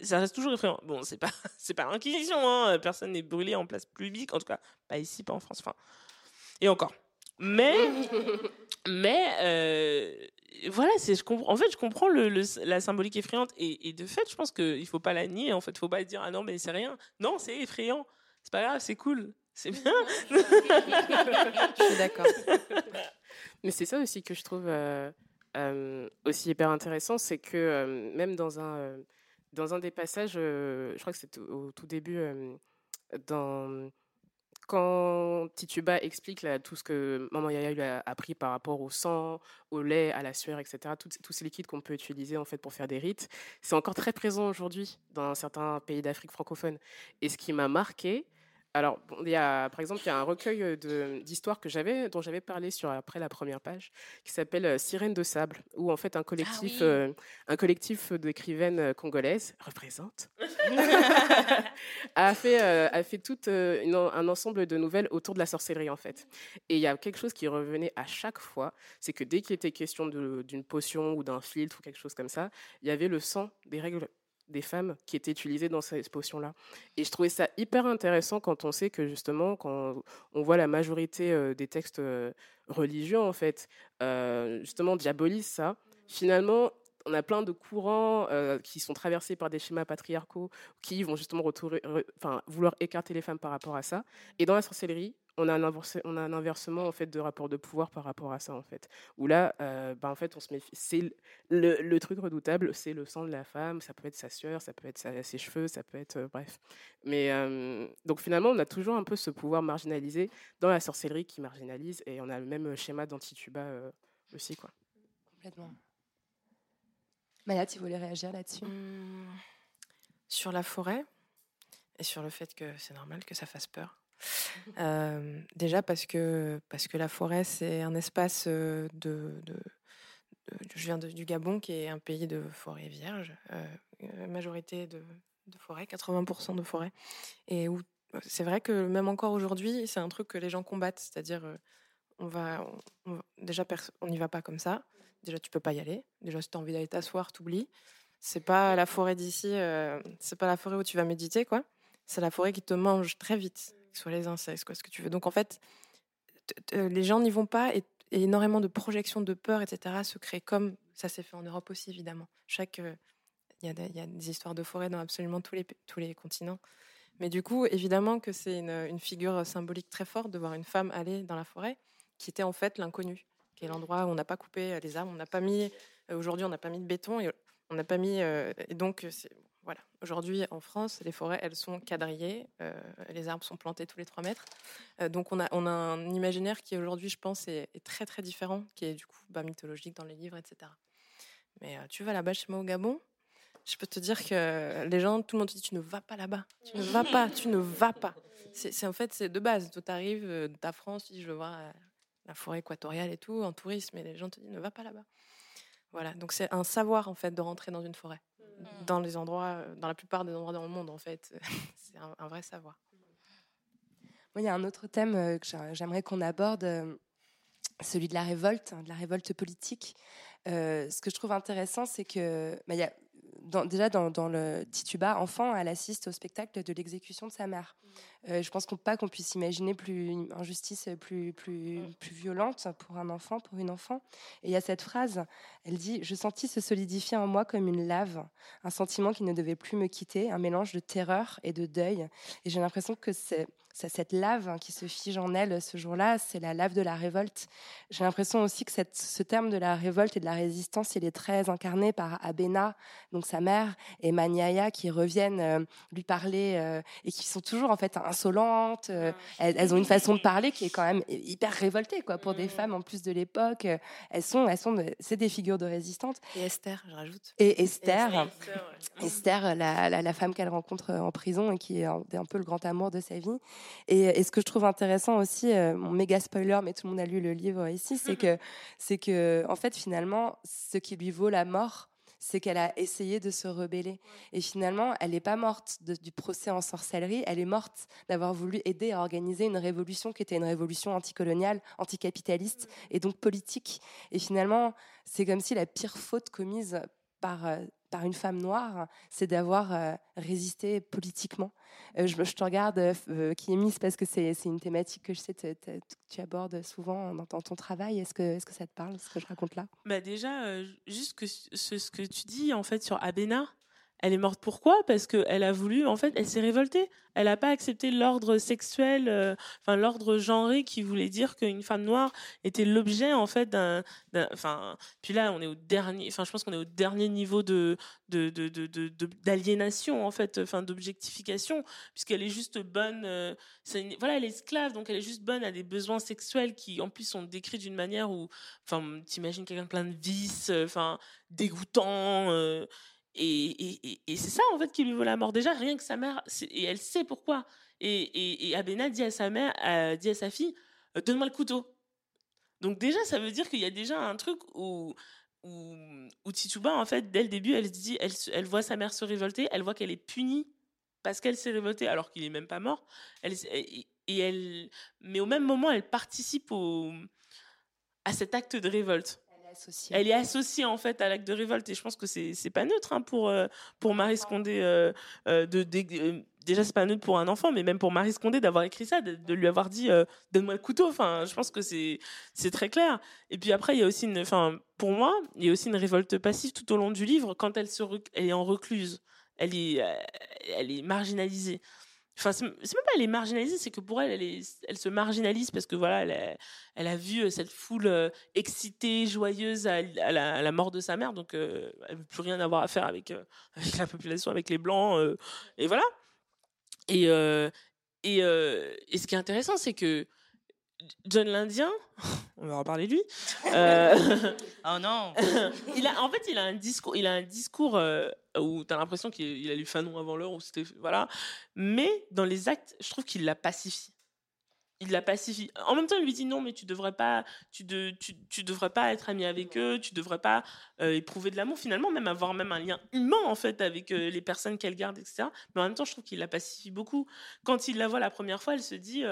[0.01, 0.79] ça reste toujours effrayant.
[0.83, 2.79] Bon, c'est pas, c'est pas l'inquisition, hein.
[2.79, 5.59] Personne n'est brûlé en place publique, en tout cas, pas ici, pas en France.
[5.59, 5.73] Enfin,
[6.61, 6.93] et encore.
[7.37, 7.75] Mais,
[8.87, 10.15] mais, euh,
[10.69, 11.51] voilà, c'est, je comprends.
[11.51, 14.51] En fait, je comprends le, le- la symbolique effrayante, et, et de fait, je pense
[14.51, 15.53] qu'il faut pas la nier.
[15.53, 16.97] En fait, faut pas dire ah non, mais c'est rien.
[17.19, 18.05] Non, c'est effrayant.
[18.43, 19.93] C'est pas grave, c'est cool, c'est bien.
[20.29, 22.25] Je suis d'accord.
[23.63, 25.11] Mais c'est ça aussi que je trouve euh, euh,
[26.25, 28.97] aussi hyper intéressant, c'est que même dans un,
[29.53, 32.19] dans un des passages, je crois que c'est au, tout début,
[34.69, 39.41] quand Tituba explique tout ce que Maman Yaya lui a appris par rapport au sang,
[39.71, 42.71] au lait, à la sueur, etc., tous ces liquides qu'on peut utiliser en fait pour
[42.71, 43.29] faire des rites,
[43.61, 46.77] c'est encore très présent aujourd'hui dans certains pays d'Afrique francophone.
[47.21, 48.27] Et ce qui m'a marqué,
[48.73, 52.07] alors, il y a, par exemple, il y a un recueil euh, d'histoires que j'avais,
[52.07, 53.91] dont j'avais parlé sur après la première page,
[54.23, 56.77] qui s'appelle euh, Sirène de sable, où en fait un collectif, oui.
[56.81, 57.11] euh,
[57.47, 60.29] un collectif d'écrivaines congolaises représente
[62.15, 65.45] a fait, euh, a fait tout euh, une- un ensemble de nouvelles autour de la
[65.45, 66.27] sorcellerie en fait.
[66.69, 69.53] Et il y a quelque chose qui revenait à chaque fois, c'est que dès qu'il
[69.53, 72.49] était question d'une potion ou d'un filtre ou quelque chose comme ça,
[72.81, 74.07] il y avait le sang des règles
[74.49, 76.53] des femmes qui étaient utilisées dans ces potions-là.
[76.97, 80.67] Et je trouvais ça hyper intéressant quand on sait que justement, quand on voit la
[80.67, 82.31] majorité euh, des textes euh,
[82.67, 83.67] religieux, en fait,
[84.01, 85.75] euh, justement, diabolisent ça,
[86.07, 86.71] finalement,
[87.05, 90.49] on a plein de courants euh, qui sont traversés par des schémas patriarcaux
[90.81, 91.43] qui vont justement
[92.47, 94.03] vouloir écarter les femmes par rapport à ça.
[94.37, 98.03] Et dans la sorcellerie, on a un, inversement en fait de rapport de pouvoir par
[98.03, 98.89] rapport à ça en fait.
[99.17, 100.71] Où là, euh, bah, en fait, on se méfie.
[100.73, 101.13] C'est
[101.49, 103.81] le, truc redoutable, c'est le sang de la femme.
[103.81, 106.27] Ça peut être sa sueur, ça peut être sa- ses cheveux, ça peut être euh,
[106.31, 106.59] bref.
[107.05, 110.29] Mais euh, donc finalement, on a toujours un peu ce pouvoir marginalisé
[110.59, 113.65] dans la sorcellerie qui marginalise, et on a le même schéma d'antituba
[114.33, 114.71] aussi quoi.
[115.35, 115.73] Complètement.
[117.49, 118.63] Maya, tu voulais réagir là-dessus?
[118.63, 119.25] Hum,
[120.27, 121.03] Sur la forêt
[121.97, 123.97] et sur le fait que c'est normal que ça fasse peur.
[124.77, 130.59] Euh, déjà parce que, parce que la forêt, c'est un espace euh, de, de- de-
[130.75, 135.03] Je viens de- du Gabon, qui est un pays de forêt vierge, euh, majorité de,
[135.47, 136.91] de forêt, 80% de forêt.
[137.47, 137.81] Et où
[138.21, 140.99] c'est vrai que même encore aujourd'hui, c'est un truc que les gens combattent.
[140.99, 141.57] C'est-à-dire,
[142.19, 142.63] on va,
[143.05, 143.65] on- on- déjà,
[144.01, 144.83] on n'y va pas comme ça.
[145.23, 146.03] Déjà, tu peux pas y aller.
[146.21, 147.67] Déjà, si tu as envie d'aller t'asseoir, t'oublies.
[148.21, 151.63] C'est pas la forêt d'ici, euh, c'est pas la forêt où tu vas méditer, quoi.
[152.05, 154.89] C'est la forêt qui te mange très vite, que soit les insectes, quoi, ce que
[154.89, 155.09] tu veux.
[155.09, 155.59] Donc, en fait,
[156.65, 160.41] t- les gens n'y vont pas et, énormément de projections de peur, etc., se créent
[160.41, 162.27] comme ça s'est fait en Europe aussi, évidemment.
[162.47, 162.95] Chaque, euh,
[163.61, 166.59] il y, a des- histoires de forêt dans absolument tous les, tous les continents.
[167.19, 170.63] Mais du coup, évidemment que c'est une, une figure symbolique très forte de voir une
[170.63, 171.77] femme aller dans la forêt,
[172.17, 173.25] qui était en fait l'inconnu,
[173.59, 175.69] qui est l'endroit où on n'a pas coupé euh, les arbres, on n'a pas mis,
[176.09, 177.19] euh, aujourd'hui, on n'a pas mis de béton.
[177.19, 177.29] Et
[177.69, 178.21] On n'a pas mis.
[178.21, 179.05] euh, et donc,
[179.63, 179.81] voilà.
[180.01, 182.47] Aujourd'hui, en France, les forêts, elles sont quadrillées.
[183.09, 184.45] les arbres sont plantés tous les 3 mètres.
[185.11, 188.63] Donc, on a, on a un imaginaire qui, aujourd'hui, je pense, est, très, très différent,
[188.75, 190.71] qui est du coup bah, mythologique dans les livres, etc.
[191.61, 192.99] Mais tu vas là-bas chez moi au Gabon,
[193.65, 196.01] je peux te dire que les gens, tout le monde te dit tu ne vas
[196.01, 198.15] pas là-bas, tu ne vas pas, tu ne vas pas.
[198.53, 199.69] C'est en fait c'est de base.
[199.69, 201.59] Toi, t'arrives ta France, tu dis je veux voir
[202.29, 204.83] la forêt équatoriale et tout en tourisme, et les gens te disent ne va pas
[204.83, 205.03] là-bas.
[205.91, 208.21] Voilà, donc c'est un savoir en fait de rentrer dans une forêt,
[208.85, 211.33] dans les endroits, euh, dans la plupart des endroits dans le monde en fait,
[211.77, 212.77] c'est un, un vrai savoir.
[214.35, 216.95] Moi, il y a un autre thème euh, que j'a- j'aimerais qu'on aborde, euh,
[217.81, 219.95] celui de la révolte, hein, de la révolte politique.
[220.47, 222.93] Euh, ce que je trouve intéressant, c'est que bah, il y a,
[223.43, 227.47] dans- déjà dans, dans le Tituba, enfant, elle assiste au spectacle de l'exécution de sa
[227.47, 227.75] mère.
[228.27, 232.67] Euh, je pense qu'on pas qu'on puisse imaginer plus une injustice plus plus plus violente
[232.79, 234.01] pour un enfant, pour une enfant.
[234.43, 235.25] Et il y a cette phrase,
[235.63, 238.25] elle dit "Je sentis se solidifier en moi comme une lave,
[238.63, 242.07] un sentiment qui ne devait plus me quitter, un mélange de terreur et de deuil."
[242.45, 245.77] Et j'ai l'impression que c'est c'est cette lave hein, qui se fige en elle ce
[245.77, 247.47] jour-là, c'est la lave de la révolte.
[247.89, 251.05] J'ai l'impression aussi que cette, ce terme de la révolte et de la résistance, il
[251.05, 252.75] est très incarné par Abena,
[253.13, 255.59] donc sa mère, et Maniaya, qui reviennent euh,
[255.93, 258.89] lui parler euh, et qui sont toujours en fait insolentes.
[258.89, 262.17] euh, elles, elles ont une façon de parler qui est quand même hyper révoltée, quoi,
[262.17, 263.65] pour des femmes en plus de l'époque.
[263.65, 263.77] euh,
[264.09, 266.17] Elles sont, elles sont, de- c'est des figures de résistante.
[266.35, 267.33] Et Esther, je rajoute.
[267.37, 269.05] Et Esther, Esther, ouais.
[269.05, 272.37] Esther, la, la, la femme qu'elle rencontre en prison et qui est un, un peu
[272.37, 273.39] le grand amour de sa vie.
[273.87, 276.91] Et, et ce que je trouve intéressant aussi, euh, mon méga spoiler, mais tout le
[276.91, 278.37] monde a lu le livre ici, c'est que,
[278.77, 281.89] c'est que, en fait, finalement, ce qui lui vaut la mort,
[282.21, 283.97] c'est qu'elle a essayé de se rebeller.
[284.33, 288.33] Et finalement, elle n'est pas morte de- du procès en sorcellerie, elle est morte d'avoir
[288.33, 293.81] voulu aider à organiser une révolution qui était une révolution anticoloniale, anticapitaliste et donc politique.
[294.11, 294.73] Et finalement,
[295.05, 296.81] c'est comme si la pire faute commise
[297.21, 301.51] par, euh, par une femme noire, c'est d'avoir euh, résisté politiquement.
[301.97, 305.13] Euh, je, je te regarde, euh, euh, Kiemi, c'est parce que c'est une thématique que
[305.13, 305.55] je sais que
[306.09, 307.99] tu abordes souvent dans, ton travail.
[307.99, 309.67] Est-ce que, est que ça te parle, ce que je raconte là?
[309.85, 313.45] Bah déjà, euh, juste ce, ce que tu dis en fait sur Abena,
[314.01, 314.75] elle est morte pourquoi?
[314.87, 316.89] Parce qu'elle a voulu, en fait, elle s'est révoltée.
[317.15, 321.83] Elle n'a pas accepté l'ordre sexuel, euh, enfin l'ordre genré qui voulait dire qu'une femme
[321.83, 322.11] noire
[322.43, 323.83] était l'objet en fait d'un,
[324.31, 324.77] enfin.
[325.01, 327.77] Puis là, on est au dernier, enfin je pense qu'on est au dernier niveau de
[328.09, 333.03] de de de- d'aliénation en fait, enfin d'objectification, puisqu'elle est juste bonne.
[333.05, 333.33] euh,
[333.99, 336.89] voilà, elle est esclave, donc elle est juste bonne à des besoins sexuels qui en
[336.89, 338.29] plus sont décrits d'une manière où
[338.65, 342.31] enfin t'imagines quelqu'un plein de vices euh, enfin dégoûtant
[343.19, 345.33] et, c'est ça en fait qui lui vaut la mort.
[345.33, 347.45] Déjà rien que sa mère et elle sait pourquoi.
[347.81, 349.53] Et, et, Abena dit à sa mère
[349.97, 350.55] dit à sa fille
[350.97, 351.65] euh, donne-moi le couteau.
[352.61, 354.95] Donc déjà ça veut dire qu'il y a déjà un truc où
[355.43, 355.75] où,
[356.25, 359.05] où Tituba en fait dès le début elle dit elle, elle voit sa mère se
[359.05, 360.47] révolter elle voit qu'elle est punie
[361.01, 362.85] parce qu'elle s'est révoltée alors qu'il est même pas mort.
[363.23, 364.69] Et elle
[365.01, 366.91] mais au même moment elle participe au
[368.05, 369.21] à cet acte de révolte.
[369.91, 370.65] Elle est associée.
[370.65, 373.01] En fait à l'acte de révolte et je pense que c'est c'est pas neutre hein,
[373.01, 373.47] pour euh,
[373.79, 374.93] pour Marie Scondé euh,
[375.27, 378.39] euh, de, euh, déjà c'est pas neutre pour un enfant mais même pour Marie Scondé
[378.39, 381.61] d'avoir écrit ça de, lui avoir dit euh, donne-moi le couteau enfin je pense que
[381.61, 381.99] c'est
[382.33, 382.99] c'est très clair.
[383.29, 385.75] Et puis après il y a aussi enfin pour moi il y a aussi une
[385.75, 387.67] révolte passive tout au long du livre quand elle
[388.13, 389.01] elle est en recluse.
[389.37, 389.81] Elle est
[390.57, 391.61] elle est marginalisée
[392.19, 392.53] Enfin, c'est même
[392.85, 394.21] pas elle est marginalisée, c'est que pour elle,
[394.67, 396.37] elle, se marginalise parce que voilà,
[396.75, 401.13] elle a, vu euh, cette foule euh, excitée, joyeuse à, la, mort de sa mère,
[401.13, 403.23] donc euh, elle veut plus rien avoir à faire avec, euh,
[403.77, 404.99] la population, avec les blancs,
[405.57, 405.83] et voilà.
[406.89, 407.51] Et ce
[409.07, 410.05] qui est intéressant, c'est que
[411.05, 411.71] John l'Indien,
[412.37, 413.03] on va en parler de lui.
[413.53, 414.33] euh,
[414.65, 415.13] Oh non
[415.75, 418.73] il a, en fait, il a un discours, il a un discours euh, où tu
[418.73, 421.07] as l'impression qu'il il a lu Fanon avant l'heure, ou c'était voilà.
[421.55, 423.93] Mais dans les actes, je trouve qu'il la pacifie.
[424.81, 425.51] Il la pacifie.
[425.67, 428.45] En même temps, il lui dit non, mais tu devrais pas, tu, de, tu, tu
[428.45, 430.45] devrais pas être ami avec eux, tu devrais pas
[430.79, 431.59] euh, éprouver de l'amour.
[431.59, 434.97] Finalement, même avoir même un lien humain en fait avec euh, les personnes qu'elle garde,
[434.97, 435.25] etc.
[435.53, 437.07] Mais en même temps, je trouve qu'il la pacifie beaucoup.
[437.43, 439.03] Quand il la voit la première fois, elle se dit.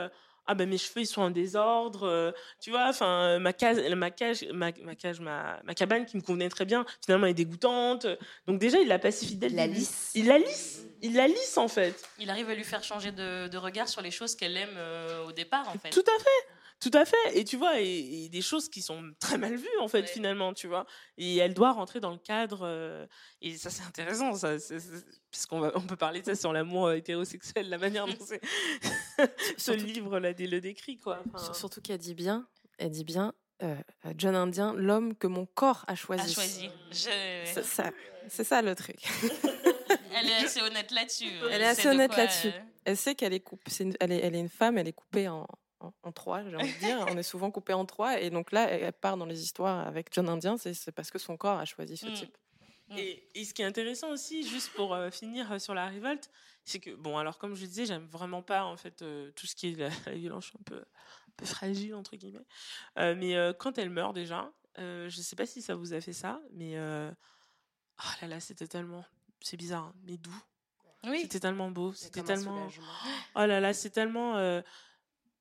[0.48, 2.32] Euh, ah ben mes cheveux ils sont en désordre euh,
[2.62, 6.22] tu vois enfin ma case ma cage ma, ma cage ma, ma cabane qui me
[6.22, 8.08] convenait très bien finalement elle est dégoûtante.
[8.48, 10.12] Donc déjà il la pacifie dès le La lisse.
[10.16, 10.84] il la lisse.
[11.02, 11.94] Il la lisse en fait.
[12.18, 15.26] Il arrive à lui faire changer de, de regard sur les choses qu'elle aime euh,
[15.26, 15.90] au départ, en fait.
[15.92, 16.48] tout à fait
[16.80, 19.68] tout à fait et tu vois et, et des choses qui sont très mal vues
[19.82, 20.08] en fait Ouais.
[20.08, 20.86] finalement tu vois
[21.18, 23.08] et elle doit rentrer dans le cadre euh,
[23.42, 26.54] et ça c'est intéressant ça c'est- c'est- puisqu'on va on peut parler de ça sur
[26.54, 28.42] l'amour euh, hétérosexuel la manière dont c'est
[29.58, 32.48] ce Surtout- livre là le décrit quoi Enfin, Sur- Surtout qu'elle dit bien,
[32.78, 33.76] elle dit bien, euh,
[34.16, 36.30] John Indien, l'homme que mon corps a choisi.
[36.30, 36.70] A choisi.
[36.92, 37.90] Je- C'est ça,
[38.30, 38.98] c'est ça le truc.
[40.20, 41.30] Elle est assez honnête là-dessus.
[41.52, 42.52] Elle est assez honnête là-dessus.
[42.86, 43.44] Elle sait qu'elle est
[43.80, 45.48] une- elle, est, elle est une femme, elle est coupée en,
[45.80, 46.98] en, en trois, j'ai envie de dire.
[47.16, 48.20] On est souvent coupé en trois.
[48.20, 51.38] Et donc là, elle, part dans les histoires avec John Indien, c'est parce que son
[51.38, 52.14] corps a choisi ce Mm.
[52.14, 52.38] type.
[52.96, 56.32] Et, et ce qui est intéressant aussi, juste pour euh, finir euh, sur la révolte,
[56.64, 59.56] c'est que, bon, alors comme je disais, j'aime vraiment pas en fait euh, tout ce
[59.56, 62.46] qui est la, la violence un peu, un peu fragile, entre guillemets.
[62.98, 64.50] Euh, mais euh, quand elle meurt déjà,
[64.80, 67.12] euh, je sais pas si ça vous a fait ça, mais euh,
[68.00, 69.04] oh là là, c'était tellement,
[69.42, 70.44] c'est bizarre, hein, mais doux.
[71.04, 71.24] Oui.
[71.24, 72.70] C'était tellement beau, c'était tellement.
[73.36, 74.62] Oh là là, c'est tellement.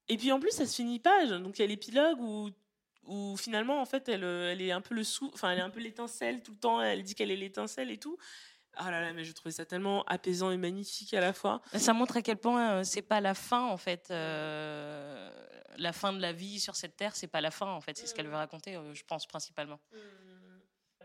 [0.09, 1.27] Et puis en plus, ça se finit pas.
[1.39, 2.51] Donc il y a l'épilogue où,
[3.07, 5.31] où finalement, en fait, elle, euh, elle est un peu le sou.
[5.35, 6.81] Enfin, elle est un peu l'étincelle tout le temps.
[6.83, 8.17] Elle dit qu'elle est l'étincelle et tout.
[8.79, 11.63] Ah là là, mais je trouvais ça tellement apaisant et magnifique à la fois.
[11.75, 14.09] Ça montre à quel point euh, c'est pas la fin en fait.
[14.11, 15.31] euh,
[15.79, 17.97] la fin de la vie sur cette terre, c'est pas la fin en fait.
[17.97, 19.81] C'est ce qu'elle veut raconter, euh, je pense principalement.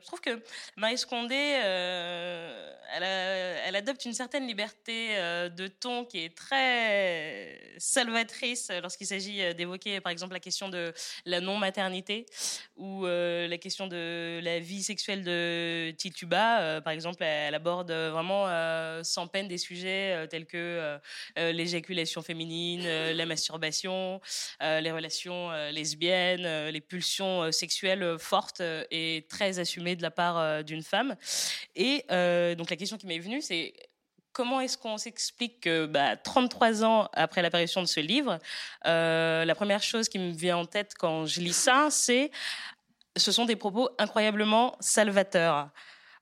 [0.01, 0.41] Je trouve que
[0.77, 6.35] Marie Scondé, euh, elle, a- elle adopte une certaine liberté euh, de ton qui est
[6.35, 10.91] très salvatrice lorsqu'il s'agit euh, d'évoquer, par exemple, la question de
[11.25, 12.25] la non-maternité
[12.77, 16.61] ou euh, la question de la vie sexuelle de Tituba.
[16.61, 20.97] Euh, par exemple, elle aborde vraiment euh, sans peine des sujets euh, tels que euh,
[21.37, 24.19] euh, l'éjaculation féminine, euh, la masturbation,
[24.63, 29.59] euh, les relations euh, lesbiennes, euh, les pulsions euh, sexuelles euh, fortes euh, et très
[29.59, 31.15] assumées de la part euh, d'une femme.
[31.75, 33.73] Et euh, donc la question qui m'est venue, c'est
[34.33, 38.39] comment est-ce qu'on s'explique que bah, 33 ans après l'apparition de ce livre,
[38.85, 42.31] euh, la première chose qui me vient en tête quand je lis ça, c'est
[43.17, 45.69] ce sont des propos incroyablement salvateurs.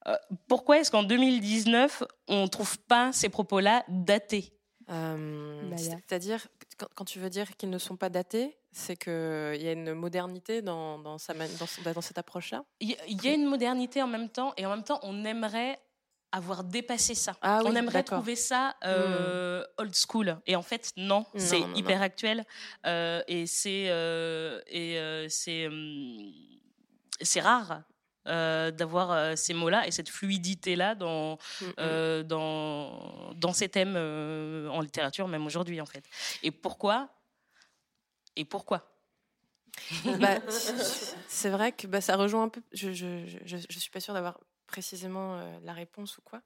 [0.08, 0.16] Euh,
[0.48, 4.54] pourquoi est-ce qu'en 2019, on ne trouve pas ces propos-là datés?
[4.90, 5.98] Euh, Maya.
[6.08, 6.48] C'est-à-dire,
[6.96, 9.12] quand, tu veux dire qu'ils ne sont pas datés, c'est qu'il
[9.62, 13.28] y a une modernité dans, dans, sa, man- dans, son- dans cette approche-là Il y,
[13.30, 15.80] a une modernité en même temps, et en même temps, on aimerait
[16.32, 17.36] avoir dépassé ça.
[17.42, 20.38] Ah oui, on aimerait trouver ça euh, old school.
[20.46, 22.04] Et en fait, non, Non, c'est hyper non.
[22.06, 22.46] actuel.
[22.86, 26.32] euh, et c'est euh, et euh, c'est hum,
[27.22, 27.82] c'est rare.
[28.28, 33.96] Euh, d'avoir euh, ces mots-là et cette fluidité-là dans, Mm, euh, dans, dans ces thèmes
[33.96, 36.04] euh, en littérature, même aujourd'hui, en fait.
[36.44, 37.10] Et pourquoi?
[38.36, 38.86] Et pourquoi?
[40.20, 40.40] Bah,
[41.28, 42.62] c'est vrai que bah, ça rejoint un peu.
[42.74, 46.42] Je, je, je, je suis pas sûre d'avoir précisément euh, la réponse ou quoi,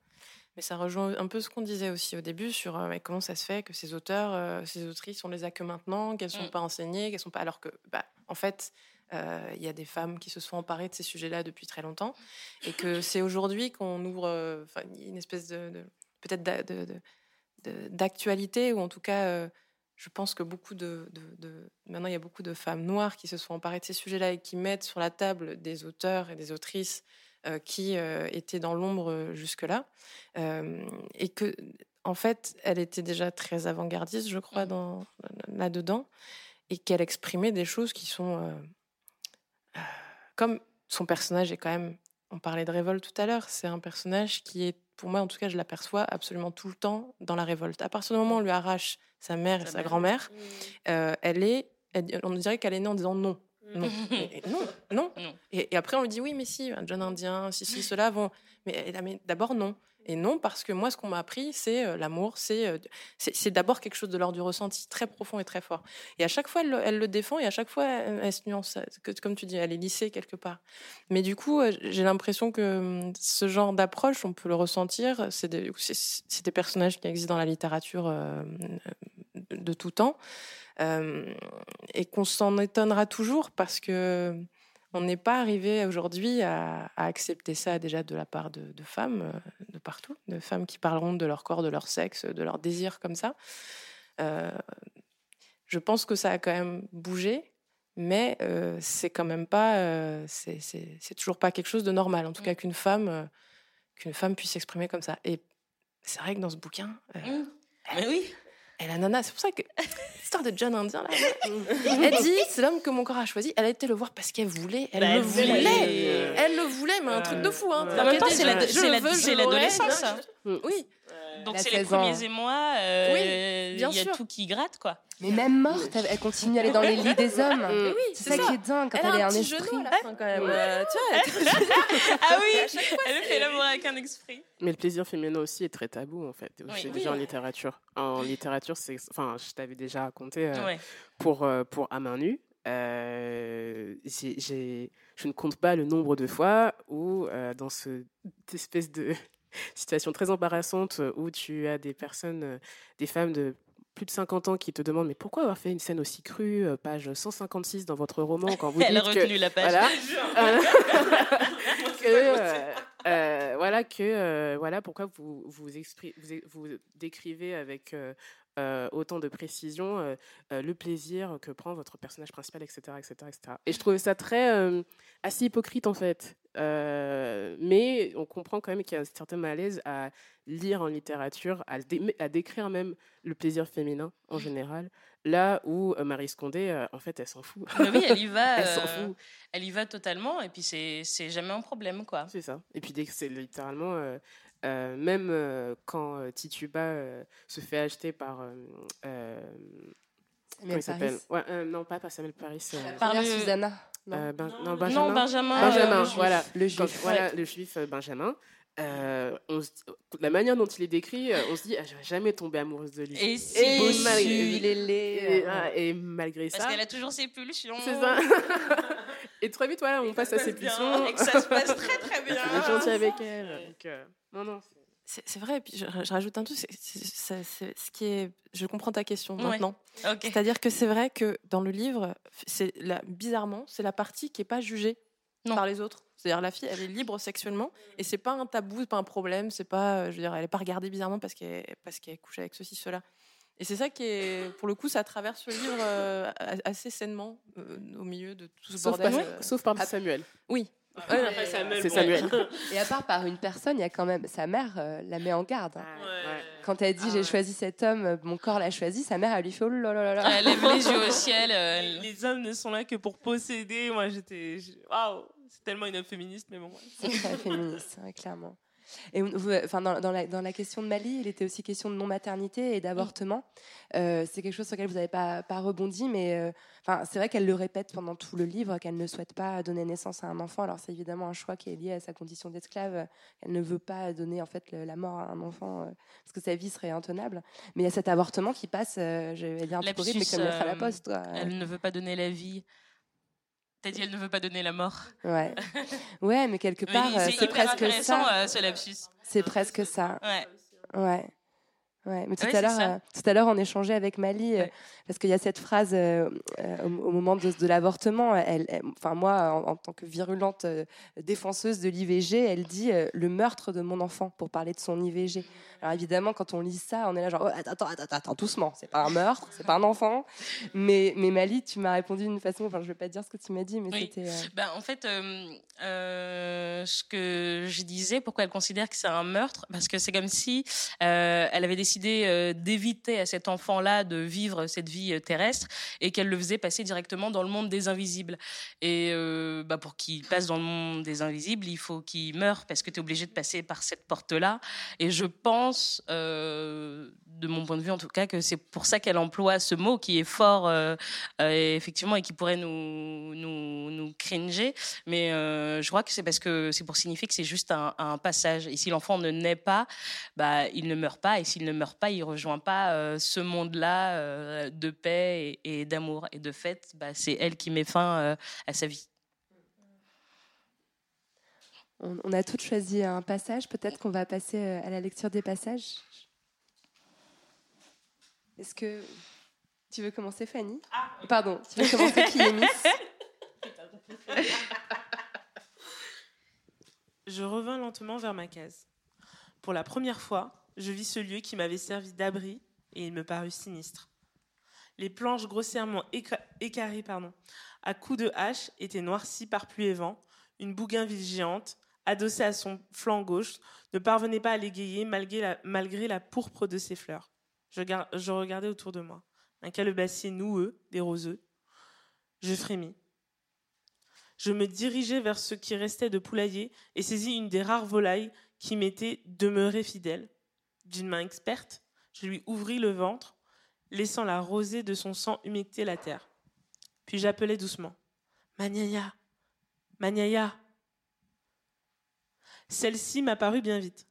[0.55, 3.21] mais ça rejoint un peu ce qu'on disait aussi au début sur euh, mais comment
[3.21, 6.29] ça se fait que ces auteurs, euh, ces autrices, on les a que maintenant, qu'elles
[6.31, 6.51] sont Mm.
[6.51, 7.39] pas enseignées, qu'elles sont pas.
[7.41, 8.92] Alors que, bah, en fait, euh,
[9.55, 12.13] il y a des femmes qui se sont emparées de ces sujets-là depuis très longtemps,
[12.65, 14.65] et que c'est aujourd'hui qu'on ouvre euh,
[14.99, 15.85] une espèce de, de-
[16.21, 16.43] peut-être
[17.89, 19.25] d'actualité ou en tout cas.
[19.25, 19.49] euh,
[19.95, 23.15] je pense que beaucoup de, de- de- maintenant il y a beaucoup de femmes noires
[23.15, 26.31] qui se sont emparées de ces sujets-là et qui mettent sur la table des auteurs
[26.31, 27.03] et des autrices
[27.45, 29.87] euh, qui euh, étaient dans l'ombre euh, jusque-là
[30.39, 30.83] Euh,
[31.13, 31.55] et que
[32.03, 35.05] en fait elle était déjà très avant-gardiste, je crois, dans
[35.47, 36.09] là-dedans
[36.71, 38.61] et qu'elle exprimait des choses qui sont euh, euh,
[40.35, 41.97] comme son personnage est quand même.
[42.31, 43.47] On parlait de révolte tout à l'heure.
[43.49, 46.73] C'est un personnage qui est, pour moi en tout cas, je l'aperçois absolument tout le
[46.75, 47.81] temps dans la révolte.
[47.81, 49.85] À partir du moment où on lui arrache sa mère et Sa sa mère.
[49.87, 50.31] grand-mère,
[50.89, 53.39] euh, elle est, elle- on dirait qu'elle est née en disant non.
[53.75, 54.59] Non, Et- et non,
[54.91, 55.11] non.
[55.17, 55.35] Non.
[55.51, 58.09] Et, et après, on lui dit oui, mais si, un John Indien, si, si, ceux-là
[58.11, 58.29] vont.
[58.65, 59.75] Mais, a- mais d'abord, non.
[60.05, 62.81] Et non, parce que moi, ce qu'on m'a appris, c'est l'amour, c'est
[63.17, 65.83] c'est d'abord quelque chose de l'ordre du ressenti très profond et très fort.
[66.19, 68.77] Et à chaque fois, elle, le- défend et à chaque fois, elle, se nuance.
[69.21, 70.59] Comme tu dis, elle est lissée quelque part.
[71.09, 75.27] Mais du coup, j'ai l'impression que hum, ce genre d'approche, on peut le ressentir.
[75.31, 75.71] C'est des,
[76.53, 78.43] personnages qui existent dans la littérature euh,
[79.35, 80.17] de, de tout temps.
[80.79, 81.31] Euh,
[81.93, 84.35] et qu'on s'en étonnera toujours parce que
[84.93, 88.83] on n'est pas arrivé aujourd'hui à, à accepter ça déjà de la part de, de
[88.83, 89.39] femmes euh,
[89.69, 92.99] de partout, de femmes qui parleront de leur corps, de leur sexe, de leur désir
[92.99, 93.35] comme ça.
[94.21, 94.51] Euh,
[95.67, 97.51] je pense que ça a quand même bougé,
[97.95, 102.25] mais euh, c'est quand même pas, euh, c'est- toujours pas quelque chose de normal.
[102.25, 103.29] En tout cas, qu'une femme,
[103.95, 105.17] qu'une femme puisse s'exprimer comme ça.
[105.23, 105.41] Et
[106.01, 107.43] c'est vrai que dans ce bouquin, Mmh.
[107.95, 108.33] Mais oui.
[108.79, 109.61] Et la nana, c'est pour ça que
[110.21, 111.09] l'histoire de John Indien, là,
[111.85, 113.53] elle dit c'est l'homme que mon corps a choisi.
[113.55, 114.89] Elle a été le voir parce qu'elle voulait.
[114.91, 115.45] Elle Bah, le voulait.
[115.47, 116.33] voulait.
[116.37, 117.71] Elle le voulait, mais un truc de fou.
[117.71, 117.87] Hein.
[117.99, 118.55] En même temps, c'est la-
[119.35, 120.03] l'adolescence.
[120.45, 120.85] Oui.
[121.45, 121.97] Donc Elle a c'est les 16 ans.
[122.01, 122.73] premiers émois.
[122.77, 124.15] euh, Oui, il bien y a sûr.
[124.15, 124.97] tout qui gratte, quoi.
[125.21, 127.65] Mais même morte, elle, elle continue à aller dans les lits des hommes.
[127.69, 129.67] Oui, C'est ça, qui est dingue quand Elle elle, a est un petit esprit.
[129.71, 130.43] genou à la fin, quand même.
[130.49, 131.57] Euh, tu vois, elle-
[132.21, 132.59] Ah oui,
[133.07, 134.43] elle fait l'amour avec un esprit.
[134.61, 136.51] Mais le plaisir féminin aussi est très tabou, en fait.
[136.57, 136.91] C'est Oui.
[136.91, 137.79] déjà en littérature.
[137.95, 138.97] En littérature, c'est.
[139.11, 140.47] Enfin, je t'avais déjà raconté.
[140.47, 140.79] euh, Ouais.
[141.19, 146.15] pour, euh, pour À main nue, euh, j'ai- j'ai- je ne compte pas le nombre
[146.15, 148.03] de fois où, euh, dans ce-
[148.47, 149.13] cette espèce de
[149.75, 152.57] situation très embarrassante où tu as des personnes, euh,
[152.99, 153.55] des femmes de
[153.95, 156.65] plus de 50 ans qui te demandent mais pourquoi avoir fait une scène aussi crue,
[156.65, 159.71] euh, page 156 dans votre roman quand vous Elle a dites que retenu la page.
[159.71, 160.59] voilà,
[162.01, 162.71] que, euh,
[163.07, 165.69] euh, voilà que euh, voilà pourquoi vous vous
[166.95, 167.95] décrivez avec
[168.59, 170.15] euh, autant de précision euh,
[170.51, 173.39] euh, le plaisir que prend votre personnage principal, etc., etc., etc.
[173.65, 174.83] Et je trouvais ça très
[175.23, 176.35] assez hypocrite en fait.
[177.59, 180.11] Mais on comprend quand même qu'il y a un certain malaise à
[180.45, 184.89] lire en littérature, à, le dé- à décrire même le plaisir féminin en général,
[185.23, 187.63] là où Marie Scondé, en fait, elle s'en fout.
[187.79, 188.59] Mais oui, elle y va.
[188.59, 189.15] Elle s'en fout.
[189.51, 192.27] elle y va totalement, et puis c'est c'est jamais un problème, quoi.
[192.27, 192.61] C'est ça.
[192.73, 194.17] Et puis dès que c'est littéralement,
[194.63, 198.41] euh, même euh, quand euh, Tituba euh, se fait acheter par.
[198.41, 198.53] euh,
[199.05, 199.41] euh,
[200.61, 201.45] comment il s'appelle Paris.
[201.47, 202.65] ouais, euh, Non, pas, pas Samuel Paris.
[202.73, 203.71] euh, Par le- Susanna.
[204.07, 204.17] Non.
[204.17, 205.13] euh, Ben- non, Non, Benjamin.
[205.13, 205.61] Benjamin.
[205.69, 206.15] Benjamin, euh, le juif.
[206.15, 206.43] voilà.
[206.55, 206.99] Le Quand- juif.
[207.01, 208.35] voilà, le juif euh, Benjamin.
[208.79, 209.69] euh, on se-
[210.19, 212.91] la manière dont il est décrit, on se dit, ah, je vais jamais tomber amoureuse
[212.91, 213.17] de lui.
[213.17, 213.77] Et si Et
[214.57, 215.15] il est laid.
[215.39, 217.75] et, ah, et malgré Parce ça, qu'elle a toujours ses pulsions.
[217.85, 218.17] c'est ça.
[219.45, 221.05] et très vite, voilà, on passe à ses pulsions.
[221.07, 222.35] Et que ça se passe très très bien.
[222.53, 223.67] On est gentil avec elle.
[223.67, 224.61] Donc, euh, non, non.
[225.05, 228.91] c'est- vrai, et puis je, je rajoute un truc, c'est- ce qui est, je comprends
[228.91, 229.43] ta question Ouais.
[229.43, 229.75] maintenant.
[230.21, 232.15] C'est-à-dire que c'est vrai que dans le livre,
[232.47, 234.97] c'est la, bizarrement, c'est la partie qui est pas jugée
[235.45, 235.55] Non.
[235.55, 235.99] par les autres.
[236.15, 239.03] C'est-à-dire la fille, elle est libre sexuellement et c'est pas un tabou, c'est pas un
[239.03, 241.99] problème, c'est pas, euh, je veux dire, elle est pas regardée bizarrement parce qu'elle parce
[241.99, 243.01] qu'elle couche avec ceci cela.
[243.59, 246.89] Et c'est ça qui est, pour le coup, ça traverse le livre euh, a- assez
[246.89, 249.11] sainement euh, au milieu de tout ce Sauf, bordel.
[249.11, 249.41] par, euh.
[249.41, 250.21] sauf par Samuel.
[250.49, 250.67] Oui.
[250.95, 251.89] Ouais, Après Samuel, C'est.
[251.89, 252.29] Samuel.
[252.71, 255.17] Et à part par une personne, il y a quand même sa mère euh, la
[255.19, 255.77] met en garde.
[255.77, 255.85] hein.
[256.01, 256.41] Ouais.
[256.63, 259.43] Quand elle dit j'ai choisi cet homme, euh, mon corps l'a choisi, sa mère elle
[259.43, 260.29] lui fait oh là là là là.
[260.37, 261.49] Elle lève les yeux au ciel.
[261.51, 263.89] euh, elle- Les hommes ne sont là que pour posséder.
[263.89, 264.57] Moi, j'étais.
[264.89, 265.23] Waouh!
[265.49, 266.67] C'est tellement une œuvre féministe, mais bon.
[266.69, 266.79] ouais.
[266.99, 268.55] C'est très féministe, ouais, clairement.
[269.13, 269.21] Et
[269.63, 272.75] enfin, dans, dans la, dans la question de Mali, il était aussi question de non-maternité
[272.75, 273.43] et d'avortement.
[273.95, 276.51] Euh, c'est quelque chose sur lequel vous n'avez pas, pas rebondi, mais euh,
[276.85, 279.85] enfin, c'est vrai qu'elle le répète pendant tout le livre, qu'elle ne souhaite pas donner
[279.85, 280.63] naissance à un enfant.
[280.63, 283.07] Alors c'est évidemment un choix qui est lié à sa condition d'esclave.
[283.41, 285.85] Elle ne veut pas donner en fait le- la mort à un enfant euh,
[286.23, 287.41] parce que sa vie serait intenable.
[287.75, 290.25] Mais il y a cet avortement qui passe, je vais dire un truc horrible, mais
[290.37, 291.05] comme la poste.
[291.05, 291.23] quoi.
[291.35, 292.63] Elle ne veut pas donner la vie.
[293.83, 294.97] T'as dit elle ne veut pas donner la mort.
[295.25, 295.53] Ouais.
[296.21, 298.43] ouais, mais quelque part, euh, c'est presque ça.
[298.43, 298.95] euh, ce lapsus.
[299.21, 300.19] C'est presque ça.
[300.23, 300.47] Ouais.
[301.01, 301.29] Ouais.
[302.05, 304.71] Ouais, mais tout à l'heure, euh, tout à l'heure, on échangeait avec Mali euh, Ouais.
[305.07, 306.29] parce qu'il y a cette phrase euh,
[306.83, 308.35] au, au moment de, de l'avortement.
[308.35, 310.65] Elle, elle- enfin moi, en, en tant que virulente
[311.21, 315.45] défenseuse de l'IVG, elle dit le meurtre de mon enfant pour parler de son IVG.
[315.81, 318.73] Alors évidemment, quand on lit ça, on est là genre Oh, attends, attends, attends, doucement.
[318.75, 320.25] C'est pas un meurtre, c'est pas un enfant.
[320.73, 322.65] Mais, mais Mali, tu m'as répondu d'une façon.
[322.65, 324.11] Enfin, je vais pas te dire ce que tu m'as dit, mais Oui.
[324.13, 324.29] c'était.
[324.55, 325.05] Ben, en fait,
[326.85, 330.27] ce que je disais, pourquoi elle considère que c'est un meurtre, parce que c'est comme
[330.27, 330.65] si
[330.99, 335.67] elle avait décidé euh, d'éviter à cet enfant-là de vivre cette vie euh, terrestre
[336.01, 338.37] et qu'elle le faisait passer directement dans le monde des invisibles.
[338.81, 342.65] Et euh, bah, pour qu'il passe dans le monde des invisibles, il faut qu'il meure
[342.65, 344.59] parce que tu es obligé de passer par cette porte-là.
[344.99, 348.99] Et je pense, de mon point de vue en tout cas, que c'est pour ça
[348.99, 350.71] qu'elle emploie ce mot qui est fort,
[351.39, 354.73] effectivement, et qui pourrait nous, cringer.
[355.07, 358.17] Mais je crois que c'est parce que c'est pour signifier que c'est juste un, un
[358.17, 358.67] passage.
[358.67, 359.87] Et si l'enfant ne naît pas,
[360.37, 361.39] bah, il ne meurt pas.
[361.39, 365.81] Et s'il ne meurt pas, il rejoint pas euh, ce monde-là euh, de paix et,
[365.81, 366.27] et d'amour.
[366.31, 368.35] Et de fait, bah, c'est elle qui met fin euh,
[368.67, 369.07] à sa vie.
[371.99, 373.67] on, on a toutes choisi un passage.
[373.69, 375.95] Peut-être qu'on va passer à la lecture des passages.
[378.57, 379.01] Est-ce que
[379.91, 380.81] tu veux commencer, Fanny?
[381.27, 382.83] Pardon, tu veux commencer, qui est Miss?
[387.27, 388.87] Je revins lentement vers ma case.
[389.61, 392.61] Pour la première fois, je vis ce lieu qui m'avait servi d'abri
[392.93, 394.09] et il me parut sinistre.
[394.97, 397.33] Les planches grossièrement éca- écarrées pardon,
[397.81, 400.23] à coups de hache étaient noircies par pluie et vent.
[400.59, 403.55] Une bougainville géante, adossée à son flanc gauche,
[403.93, 407.31] ne parvenait pas à l'égayer malgré la, pourpre de ses fleurs.
[407.71, 409.23] Je regardais autour de moi.
[409.61, 411.41] Un calebassier noueux, des roseux.
[412.41, 412.95] Je frémis.
[414.37, 418.31] Je me dirigeai vers ce qui restait de poulailler et saisis une des rares volailles
[418.59, 420.29] qui m'était demeurée fidèle.
[420.85, 421.81] D'une main experte,
[422.13, 423.35] je lui ouvris le ventre,
[423.91, 426.29] laissant la rosée de son sang humecter la terre.
[427.05, 427.95] Puis j'appelai doucement
[428.57, 429.13] Maniaya
[429.99, 430.55] Maniaya
[432.69, 434.07] Celle-ci m'apparut bien vite.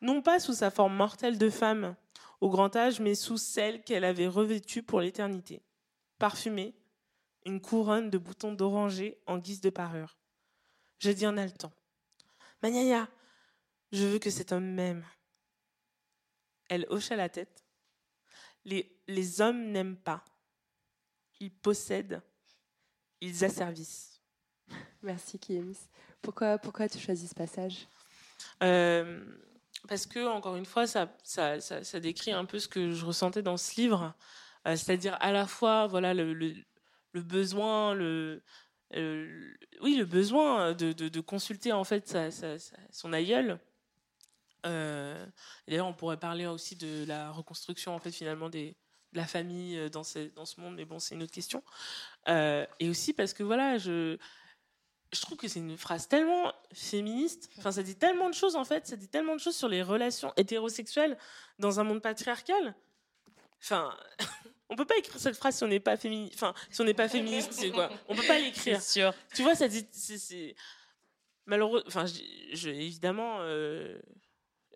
[0.00, 1.96] Non pas sous sa forme mortelle de femme,
[2.40, 5.62] au grand âge, mais sous celle qu'elle avait revêtue pour l'éternité.
[6.18, 6.74] Parfumée,
[7.44, 10.18] une couronne de boutons d'oranger en guise de parure.
[10.98, 11.72] Je dis en haletant
[12.62, 13.08] Maniaya,
[13.92, 15.04] je veux que cet homme m'aime.
[16.68, 17.64] Elle hocha la tête.
[18.64, 20.24] Les, les hommes n'aiment pas.
[21.40, 22.20] Ils possèdent.
[23.20, 24.20] Ils asservissent.
[25.02, 25.78] Merci Kiemis.
[26.22, 27.86] Pourquoi, pourquoi tu choisis ce passage?
[28.62, 29.24] Euh,
[29.88, 33.04] parce que, encore une fois, ça, ça, ça, ça décrit un peu ce que je
[33.04, 34.14] ressentais dans ce livre.
[34.66, 36.54] Euh, C'est-à-dire à la fois voilà, le, le,
[37.12, 38.42] le besoin, le,
[38.94, 43.60] euh, oui, le besoin de, de, de consulter en fait sa, sa, sa- son aïeul.
[44.66, 45.24] Euh,
[45.68, 48.76] D'ailleurs, on pourrait parler aussi de la reconstruction en fait finalement des,
[49.12, 51.62] de la famille euh, dans ce, dans ce monde, mais bon, c'est une autre question.
[52.28, 54.18] Euh, et aussi parce que voilà, je,
[55.12, 57.48] je trouve que c'est une phrase tellement féministe.
[57.58, 58.86] Enfin, ça dit tellement de choses en fait.
[58.86, 61.16] Ça dit tellement de choses sur les relations hétérosexuelles
[61.58, 62.74] dans un monde patriarcal.
[63.62, 63.96] Enfin,
[64.68, 66.34] on peut pas écrire cette phrase si on n'est pas féministe.
[66.34, 67.90] Enfin, si on n'est pas féministe, c'est quoi?
[68.08, 68.82] On peut pas l'écrire.
[68.82, 69.14] Sûr.
[69.34, 70.54] Tu vois, ça dit, c'est- c'est
[71.46, 71.82] malheureux.
[71.86, 72.20] Enfin, je,
[72.52, 73.98] je- évidemment, euh,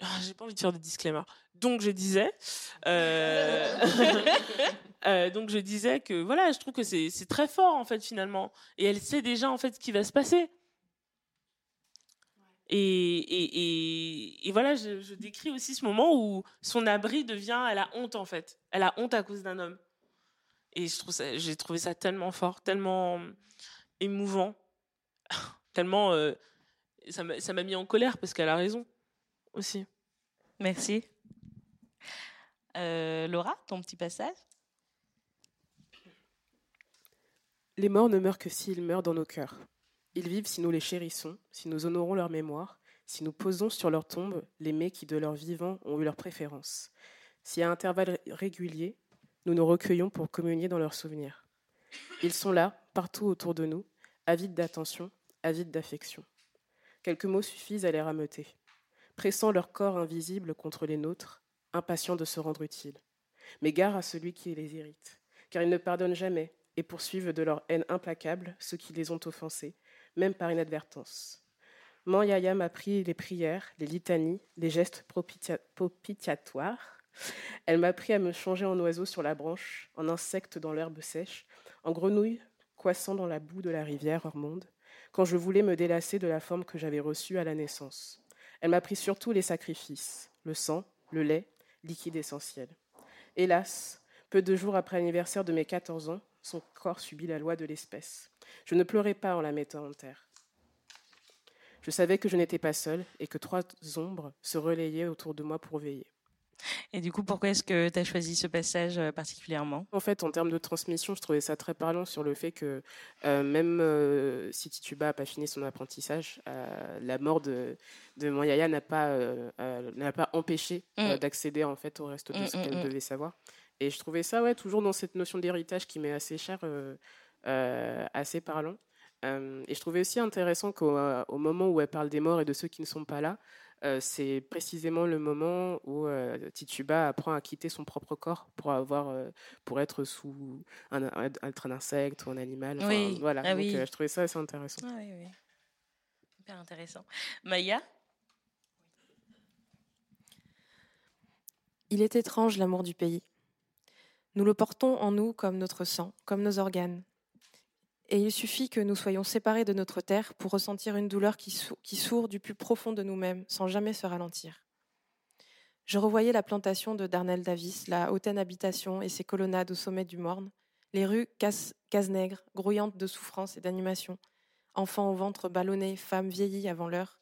[0.00, 1.22] ah, j'ai pas envie de faire de disclaimer.
[1.54, 2.32] Donc je disais,
[2.86, 3.78] euh,
[5.06, 8.50] euh, donc je disais que voilà, je trouve que c'est très fort en fait finalement,
[8.78, 10.50] et elle sait déjà en fait ce qui va se passer.
[12.72, 17.66] Et, et, et, et voilà, je, je décris aussi ce moment où son abri devient,
[17.70, 19.78] elle a honte en fait, elle a honte à cause d'un homme.
[20.72, 23.20] Et je trouve ça, j'ai trouvé ça tellement fort, tellement
[23.98, 24.54] émouvant,
[25.74, 26.32] tellement euh,
[27.10, 28.86] ça m'a mis en colère parce qu'elle a raison
[29.52, 29.86] aussi.
[30.58, 31.04] Merci.
[32.76, 34.36] Euh, Laura, ton petit passage
[37.76, 39.58] Les morts ne meurent que s'ils meurent dans nos cœurs.
[40.14, 43.90] Ils vivent si nous les chérissons, si nous honorons leur mémoire, si nous posons sur
[43.90, 46.92] leur tombe les mets qui de leurs vivants ont eu leur préférence,
[47.42, 48.96] si à intervalles réguliers,
[49.46, 51.48] nous nous recueillons pour communier dans leurs souvenirs.
[52.22, 53.84] Ils sont là, partout autour de nous,
[54.26, 55.10] avides d'attention,
[55.42, 56.24] avides d'affection.
[57.02, 58.46] Quelques mots suffisent à les rameuter,
[59.20, 61.42] pressant leur corps invisible contre les nôtres,
[61.74, 62.98] impatients de se rendre utiles.
[63.60, 67.42] Mais gare à celui qui les irrite, car ils ne pardonnent jamais et poursuivent de
[67.42, 69.76] leur haine implacable ceux qui les ont offensés,
[70.16, 71.44] même par inadvertance.
[72.06, 76.96] Manyaya m'a appris les prières, les litanies, les gestes propitia- propitiatoires.
[77.66, 81.02] Elle m'a appris à me changer en oiseau sur la branche, en insecte dans l'herbe
[81.02, 81.46] sèche,
[81.84, 82.40] en grenouille
[82.74, 84.64] coissant dans la boue de la rivière Ormonde,
[85.12, 88.22] quand je voulais me délasser de la forme que j'avais reçue à la naissance.
[88.60, 91.48] Elle m'a appris surtout les sacrifices, le sang, le lait,
[91.84, 92.68] liquide essentiel.
[93.36, 97.56] Hélas, peu de jours après l'anniversaire de mes 14 ans, son corps subit la loi
[97.56, 98.30] de l'espèce.
[98.64, 100.28] Je ne pleurais pas en la mettant en terre.
[101.82, 103.62] Je savais que je n'étais pas seule et que trois
[103.96, 106.06] ombres se relayaient autour de moi pour veiller.
[106.92, 109.86] Et du coup, pourquoi est-ce que tu as choisi ce passage euh, particulièrement?
[109.92, 112.82] En fait, en termes de transmission, je trouvais ça très parlant sur le fait que
[113.24, 117.76] euh, même euh, si Tituba n'a pas fini son apprentissage, euh, la mort de,
[118.16, 119.16] de Moyaya n'a pas,
[119.58, 121.16] n'a pas empêché Mm.
[121.16, 123.32] d'accéder en fait au reste de Mm, ce mm, qu'elle devait savoir.
[123.80, 126.60] Et je trouvais ça, ouais, toujours dans cette notion d'héritage qui m'est assez chère,
[127.44, 128.76] assez parlant.
[129.22, 130.96] Et je trouvais aussi intéressant qu'au
[131.28, 133.38] au moment où elle parle des morts et de ceux qui ne sont pas là,
[134.00, 139.08] c'est précisément le moment où euh, Tituba apprend à quitter son propre corps pour avoir,
[139.08, 139.30] euh,
[139.64, 142.78] pour être sous un, un- être un insecte ou un animal.
[142.78, 143.16] Enfin, Oui.
[143.20, 143.42] Voilà.
[143.44, 143.74] Ah Donc, oui.
[143.76, 144.82] euh, je trouvais ça assez intéressant.
[144.84, 145.28] Ah oui, oui.
[146.40, 147.04] Hyper intéressant.
[147.44, 147.80] Maya?
[151.90, 153.22] Il est étrange l'amour du pays.
[154.36, 157.02] Nous le portons en nous comme notre sang, comme nos organes.
[158.12, 161.52] Et il suffit que nous soyons séparés de notre terre pour ressentir une douleur qui,
[161.52, 164.64] sou- qui sourd du plus profond de nous-mêmes, sans jamais se ralentir.
[165.86, 170.04] Je revoyais la plantation de Darnell Davis, la hautaine habitation et ses colonnades au sommet
[170.04, 170.50] du Morne,
[170.92, 174.18] les rues casse, casse-nègres, grouillantes de souffrance et d'animation,
[174.74, 177.20] enfants au ventre ballonné, femmes vieillies avant l'heure,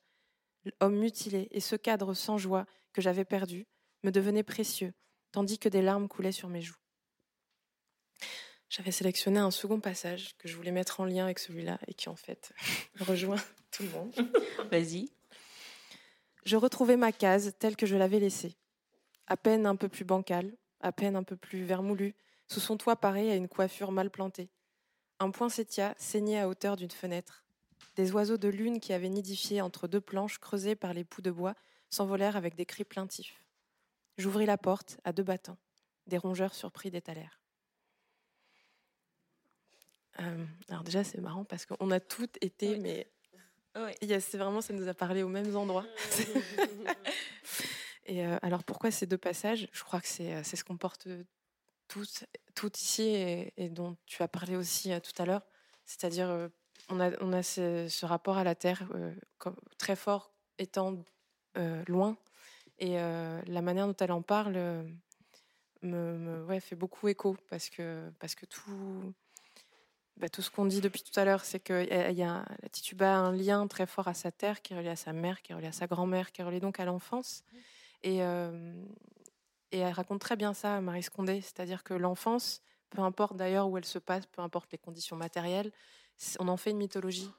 [0.81, 3.67] hommes mutilés, et ce cadre sans joie que j'avais perdu
[4.05, 4.95] me devenait précieux,
[5.33, 6.77] tandis que des larmes coulaient sur mes joues.
[8.71, 12.09] J'avais sélectionné un second passage que je voulais mettre en lien avec celui-là et qui
[12.09, 12.53] en fait
[13.01, 14.15] rejoint tout le monde.
[14.71, 15.11] Vas-y.
[16.45, 18.57] Je retrouvais ma case telle que je l'avais laissée,
[19.27, 22.15] à peine un peu plus bancale, à peine un peu plus vermoulue,
[22.47, 24.51] sous son toit pareil à une coiffure mal plantée.
[25.19, 27.45] Un poinsettia saignait à hauteur d'une fenêtre.
[27.97, 31.31] Des oiseaux de lune qui avaient nidifié entre deux planches creusées par les poux de
[31.31, 31.55] bois
[31.91, 33.45] s'envolèrent avec des cris plaintifs.
[34.17, 35.59] J'ouvris la porte à deux battants.
[36.07, 37.38] Des rongeurs surpris d'étalèrent.
[40.21, 43.07] Euh, alors déjà, c'est marrant parce qu'on a toutes été, mais
[43.75, 45.87] a- c'est vraiment, ça nous a parlé aux mêmes endroits.
[48.07, 49.69] Et euh, alors pourquoi ces deux passages?
[49.73, 51.07] Je crois que c'est euh, c'est ce qu'on porte
[51.89, 52.07] tout,
[52.55, 55.43] tout ici et, et dont tu as parlé aussi tout à l'heure,
[55.85, 56.49] c'est-à-dire
[56.89, 61.05] on a, on a ce, ce rapport à la terre euh, comme- très fort étant
[61.87, 62.17] loin.
[62.79, 64.55] Et la manière dont elle en parle
[65.83, 69.13] me, me- ouais, fait beaucoup écho parce que, parce que tout,
[70.19, 72.45] bah, tout ce qu'on dit depuis tout à l'heure, c'est que y a, y a-
[72.63, 75.13] la Tituba a un lien très fort à sa terre, qui est relié à sa
[75.13, 77.45] mère, qui est relié à sa grand-mère, qui est relié donc à l'enfance.
[78.03, 78.85] Et, euh,
[79.71, 83.85] elle raconte très bien ça, Marie Scondé, c'est-à-dire que l'enfance, peu importe d'ailleurs où elle
[83.85, 85.73] se passe, peu importe les conditions matérielles,
[86.39, 87.31] on en fait une mythologie.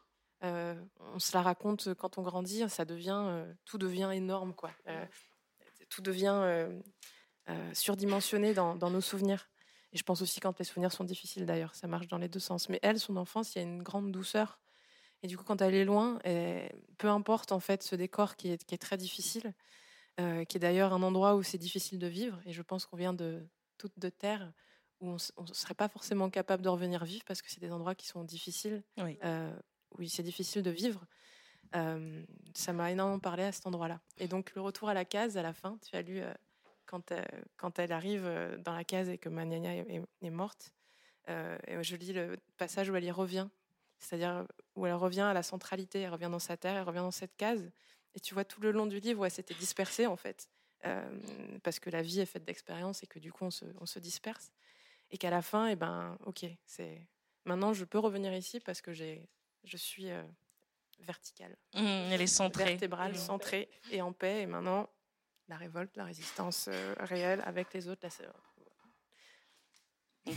[0.43, 0.75] Euh,
[1.13, 4.71] on se la raconte quand on grandit, ça devient, euh, tout devient énorme, quoi.
[5.89, 6.69] Tout devient
[7.73, 9.49] surdimensionné dans nos souvenirs.
[9.94, 12.40] Et je pense aussi quand les souvenirs sont difficiles d'ailleurs, ça marche dans les deux
[12.40, 12.70] sens.
[12.70, 14.60] Mais elle, son enfance, il y a une grande douceur.
[15.24, 18.52] Et du coup, quand elle est loin, et peu importe en fait ce décor qui
[18.52, 19.54] est, qui est très difficile,
[20.20, 22.40] euh, qui est d'ailleurs un endroit où c'est difficile de vivre.
[22.46, 23.46] Et je pense qu'on vient de
[23.78, 24.52] toutes de terre
[25.02, 27.96] où on ne serait pas forcément capable de revenir vivre parce que c'est des endroits
[27.96, 29.18] qui sont difficiles, Oui.
[29.24, 29.54] euh,
[29.98, 31.06] où c'est difficile de vivre.
[31.76, 32.24] Euh,
[32.54, 34.02] ça m'a énormément parlé à cet endroit-là.
[34.18, 36.34] Et donc le retour à la case à la fin, tu as lu euh,
[36.90, 37.22] quand, euh,
[37.58, 40.74] quand elle arrive euh, dans la case et que ma gna est, est- morte.
[41.30, 43.48] euh, et je lis le passage où elle y revient,
[44.00, 47.12] c'est-à-dire où elle revient à la centralité, elle revient dans sa terre, elle revient dans
[47.12, 47.72] cette case.
[48.16, 50.50] Et tu vois tout le long du livre où elle s'était dispersée en fait,
[50.86, 53.86] euh, parce que la vie est faite d'expériences et que du coup on se, on
[53.86, 54.52] se disperse.
[55.12, 57.08] Et qu'à la fin, et ben, ok, c'est
[57.46, 59.30] maintenant je peux revenir ici parce que j'ai,
[59.64, 60.24] je suis euh,
[61.00, 61.80] verticale, Mmh,
[62.14, 62.66] elle est centrée.
[62.66, 63.16] vertébrale, Mmh.
[63.16, 64.42] centrée et en paix.
[64.42, 64.90] Et maintenant,
[65.50, 68.08] la révolte, la résistance euh, réelle avec les autres.
[70.26, 70.34] Là,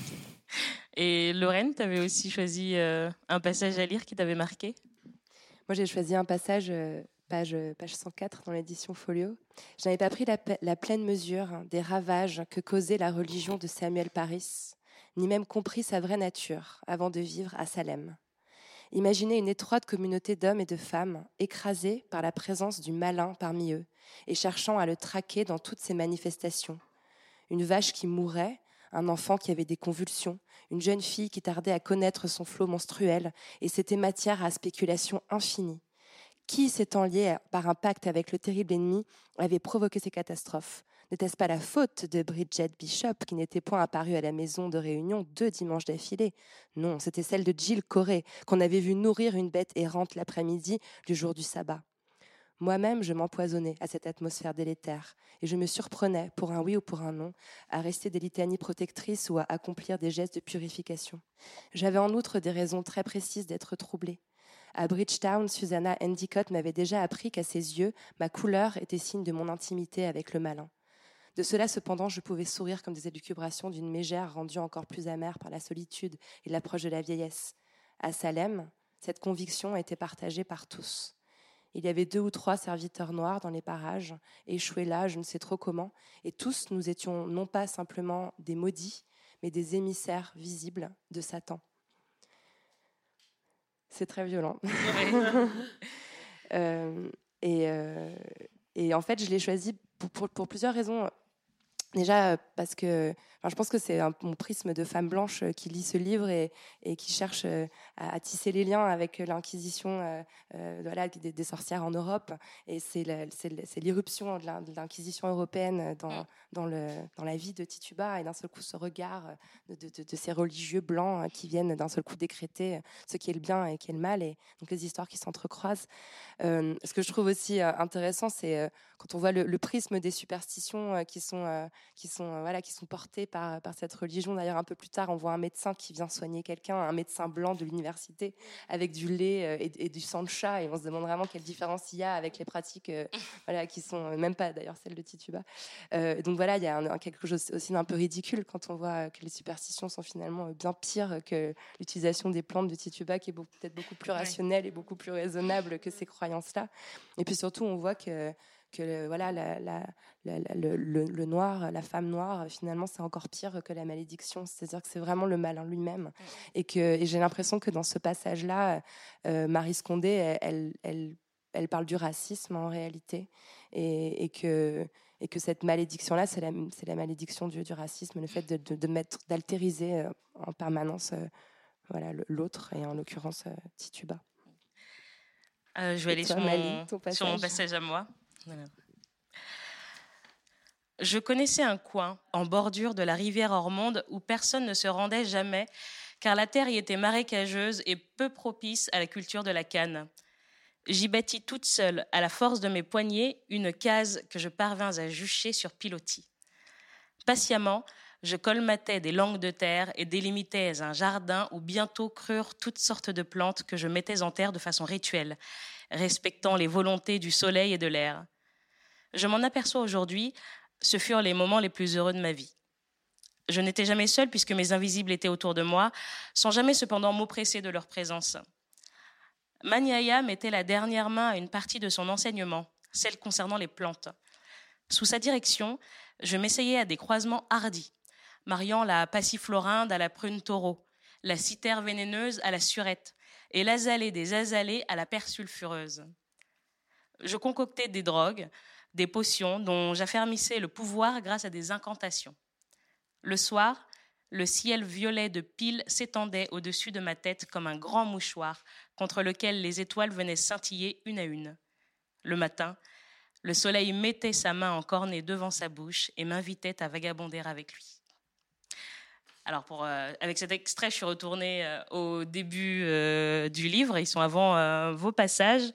[0.97, 4.75] Et Lorraine, tu avais aussi choisi euh, un passage à lire qui t'avait marqué?
[5.69, 9.37] Moi, j'ai choisi un passage, euh, page, page 104 dans l'édition Folio.
[9.79, 13.67] Je n'avais pas pris la pleine mesure hein, des ravages que causait la religion de
[13.67, 14.73] Samuel Paris,
[15.17, 18.17] ni même compris sa vraie nature avant de vivre à Salem.
[18.95, 23.72] Imaginez une étroite communauté d'hommes et de femmes écrasés par la présence du malin parmi
[23.72, 23.86] eux
[24.26, 26.78] et cherchant à le traquer dans toutes ses manifestations.
[27.49, 28.61] Une vache qui mourait,
[28.93, 30.38] un enfant qui avait des convulsions,
[30.70, 33.32] une jeune fille qui tardait à connaître son flot menstruel,
[33.62, 35.80] et c'était matière à spéculation infinie.
[36.47, 39.07] Qui, s'étant lié par un pacte avec le terrible ennemi,
[39.38, 40.84] avait provoqué ces catastrophes?
[41.13, 44.79] N'était-ce pas la faute de Bridget Bishop, qui n'était point apparue à la maison de
[44.79, 46.33] réunion deux dimanches d'affilée?
[46.75, 51.15] Non, c'était celle de Jill Corey, qu'on avait vu nourrir une bête errante l'après-midi du
[51.15, 51.83] jour du sabbat.
[52.61, 56.81] Moi-même, je m'empoisonnais à cette atmosphère délétère, et je me surprenais, pour un oui ou
[56.81, 57.35] pour un non,
[57.69, 61.21] à rester des litanies protectrices ou à accomplir des gestes de purification.
[61.75, 64.23] J'avais en outre des raisons très précises d'être troublée.
[64.73, 69.33] À Bridgetown, Susanna Endicott m'avait déjà appris qu'à ses yeux, ma couleur était signe de
[69.33, 70.71] mon intimité avec le malin.
[71.37, 75.39] De cela, cependant, je pouvais sourire comme des élucubrations d'une mégère rendue encore plus amère
[75.39, 77.55] par la solitude et l'approche de la vieillesse.
[78.01, 78.68] À Salem,
[79.01, 81.16] cette conviction était partagée par tous.
[81.74, 84.14] Il y avait deux ou trois serviteurs noirs dans les parages,
[84.47, 88.55] échoués là, je ne sais trop comment, et tous nous étions non pas simplement des
[88.55, 89.07] maudits,
[89.43, 91.61] mais des émissaires visibles de Satan.
[93.89, 94.59] C'est très violent.
[96.55, 97.11] Euh,
[97.41, 98.14] et, euh,
[98.74, 101.09] et en fait, je l'ai choisi pour, pour, pour plusieurs raisons.
[101.95, 105.53] Déjà euh, parce que enfin, je pense que c'est mon prisme de femme blanche euh,
[105.53, 106.53] qui lit ce livre et,
[106.84, 107.66] et qui cherche euh,
[107.97, 110.22] à, à tisser les liens avec l'inquisition euh,
[110.55, 112.32] euh, voilà, des, des sorcières en Europe.
[112.68, 113.03] Et c'est
[113.76, 118.24] l'irruption de l'in- de l'inquisition européenne dans, dans, le, dans la vie de Tituba et
[118.24, 119.24] d'un seul coup ce regard
[119.68, 123.16] de, de, de- de ces religieux blancs euh, qui viennent d'un seul coup décréter ce
[123.16, 125.88] qui est le bien et qui est le mal et donc les histoires qui s'entrecroisent.
[126.45, 130.11] Euh, ce que je trouve aussi intéressant, c'est quand on voit le, le prisme des
[130.11, 134.35] superstitions qui sont qui sont voilà qui sont portées par par cette religion.
[134.37, 137.26] D'ailleurs, un peu plus tard, on voit un médecin qui vient soigner quelqu'un, un médecin
[137.28, 138.35] blanc de l'université
[138.68, 141.24] avec du lait euh, et, et du sang de chat, et on se demande vraiment
[141.24, 143.07] quelle différence il y a avec les pratiques euh,
[143.49, 145.43] voilà qui sont euh, même pas d'ailleurs celles de Tituba.
[145.95, 148.70] Euh, donc voilà, il y a un, un- quelque chose aussi d'un peu ridicule quand
[148.70, 153.18] on voit que les superstitions sont finalement bien pires que l'utilisation des plantes de Tituba,
[153.18, 156.68] qui est peut-être beaucoup plus rationnelle et beaucoup plus raisonnable que ces croyances-là.
[157.18, 158.33] Et puis surtout, on voit que
[158.73, 159.87] que le- voilà la- la-
[160.25, 163.85] la- la- le, le- le noir, la femme noire, finalement, c'est encore pire que la
[163.85, 164.47] malédiction.
[164.47, 166.11] C'est-à-dire que c'est vraiment le mal en lui-même.
[166.55, 168.83] Et que et j'ai l'impression que dans ce passage-là,
[169.27, 171.16] euh, Marie Scondé, elle, elle, elle,
[171.53, 173.29] elle parle du racisme en réalité,
[173.73, 174.87] et, et que
[175.20, 178.57] et que cette malédiction-là, c'est la, c'est la malédiction du, du racisme, le fait de,
[178.57, 181.29] de, de mettre, d'altériser euh, en permanence euh,
[181.91, 184.18] voilà, l'autre, et en l'occurrence euh, Tituba.
[185.79, 187.01] Euh, je vais Et aller sur, mon, sur
[187.39, 188.07] passage à moi.
[191.01, 195.24] Je connaissais un coin en bordure de la rivière Ormonde où personne ne se rendait
[195.24, 195.66] jamais,
[196.20, 200.09] car la terre y était marécageuse et peu propice à la culture de la canne.
[200.86, 204.99] J'y bâtis toute seule, à la force de mes poignets, une case que je parvins
[204.99, 206.28] à jucher sur pilotis.
[207.26, 207.84] Patiemment,
[208.22, 213.11] je colmatais des langues de terre et délimitais un jardin où bientôt crurent toutes sortes
[213.11, 215.36] de plantes que je mettais en terre de façon rituelle,
[215.93, 218.24] respectant les volontés du soleil et de l'air.
[219.14, 220.34] Je m'en aperçois aujourd'hui,
[220.80, 222.57] ce furent les moments les plus heureux de ma vie.
[223.49, 225.93] Je n'étais jamais seule puisque mes invisibles étaient autour de moi,
[226.34, 228.36] sans jamais cependant m'oppresser de leur présence.
[229.62, 234.09] Maniaya mettait la dernière main à une partie de son enseignement, celle concernant les plantes.
[234.90, 235.78] Sous sa direction,
[236.20, 237.93] je m'essayais à des croisements hardis,
[238.47, 240.86] mariant la passiflorinde à la prune taureau,
[241.22, 243.14] la citère vénéneuse à la surette,
[243.53, 246.05] et l'azalée des azalées à la persulfureuse.
[247.21, 248.49] Je concoctais des drogues,
[248.95, 252.35] des potions dont j'affermissais le pouvoir grâce à des incantations.
[253.23, 253.87] Le soir,
[254.31, 258.65] le ciel violet de pile s'étendait au-dessus de ma tête comme un grand mouchoir
[258.97, 261.57] contre lequel les étoiles venaient scintiller une à une.
[262.23, 262.77] Le matin,
[263.43, 267.73] le soleil mettait sa main en cornée devant sa bouche et m'invitait à vagabonder avec
[267.75, 268.02] lui.
[269.45, 273.99] Alors, euh, avec cet extrait, je suis retournée euh, au début euh, du livre.
[273.99, 275.72] Ils sont avant vos passages.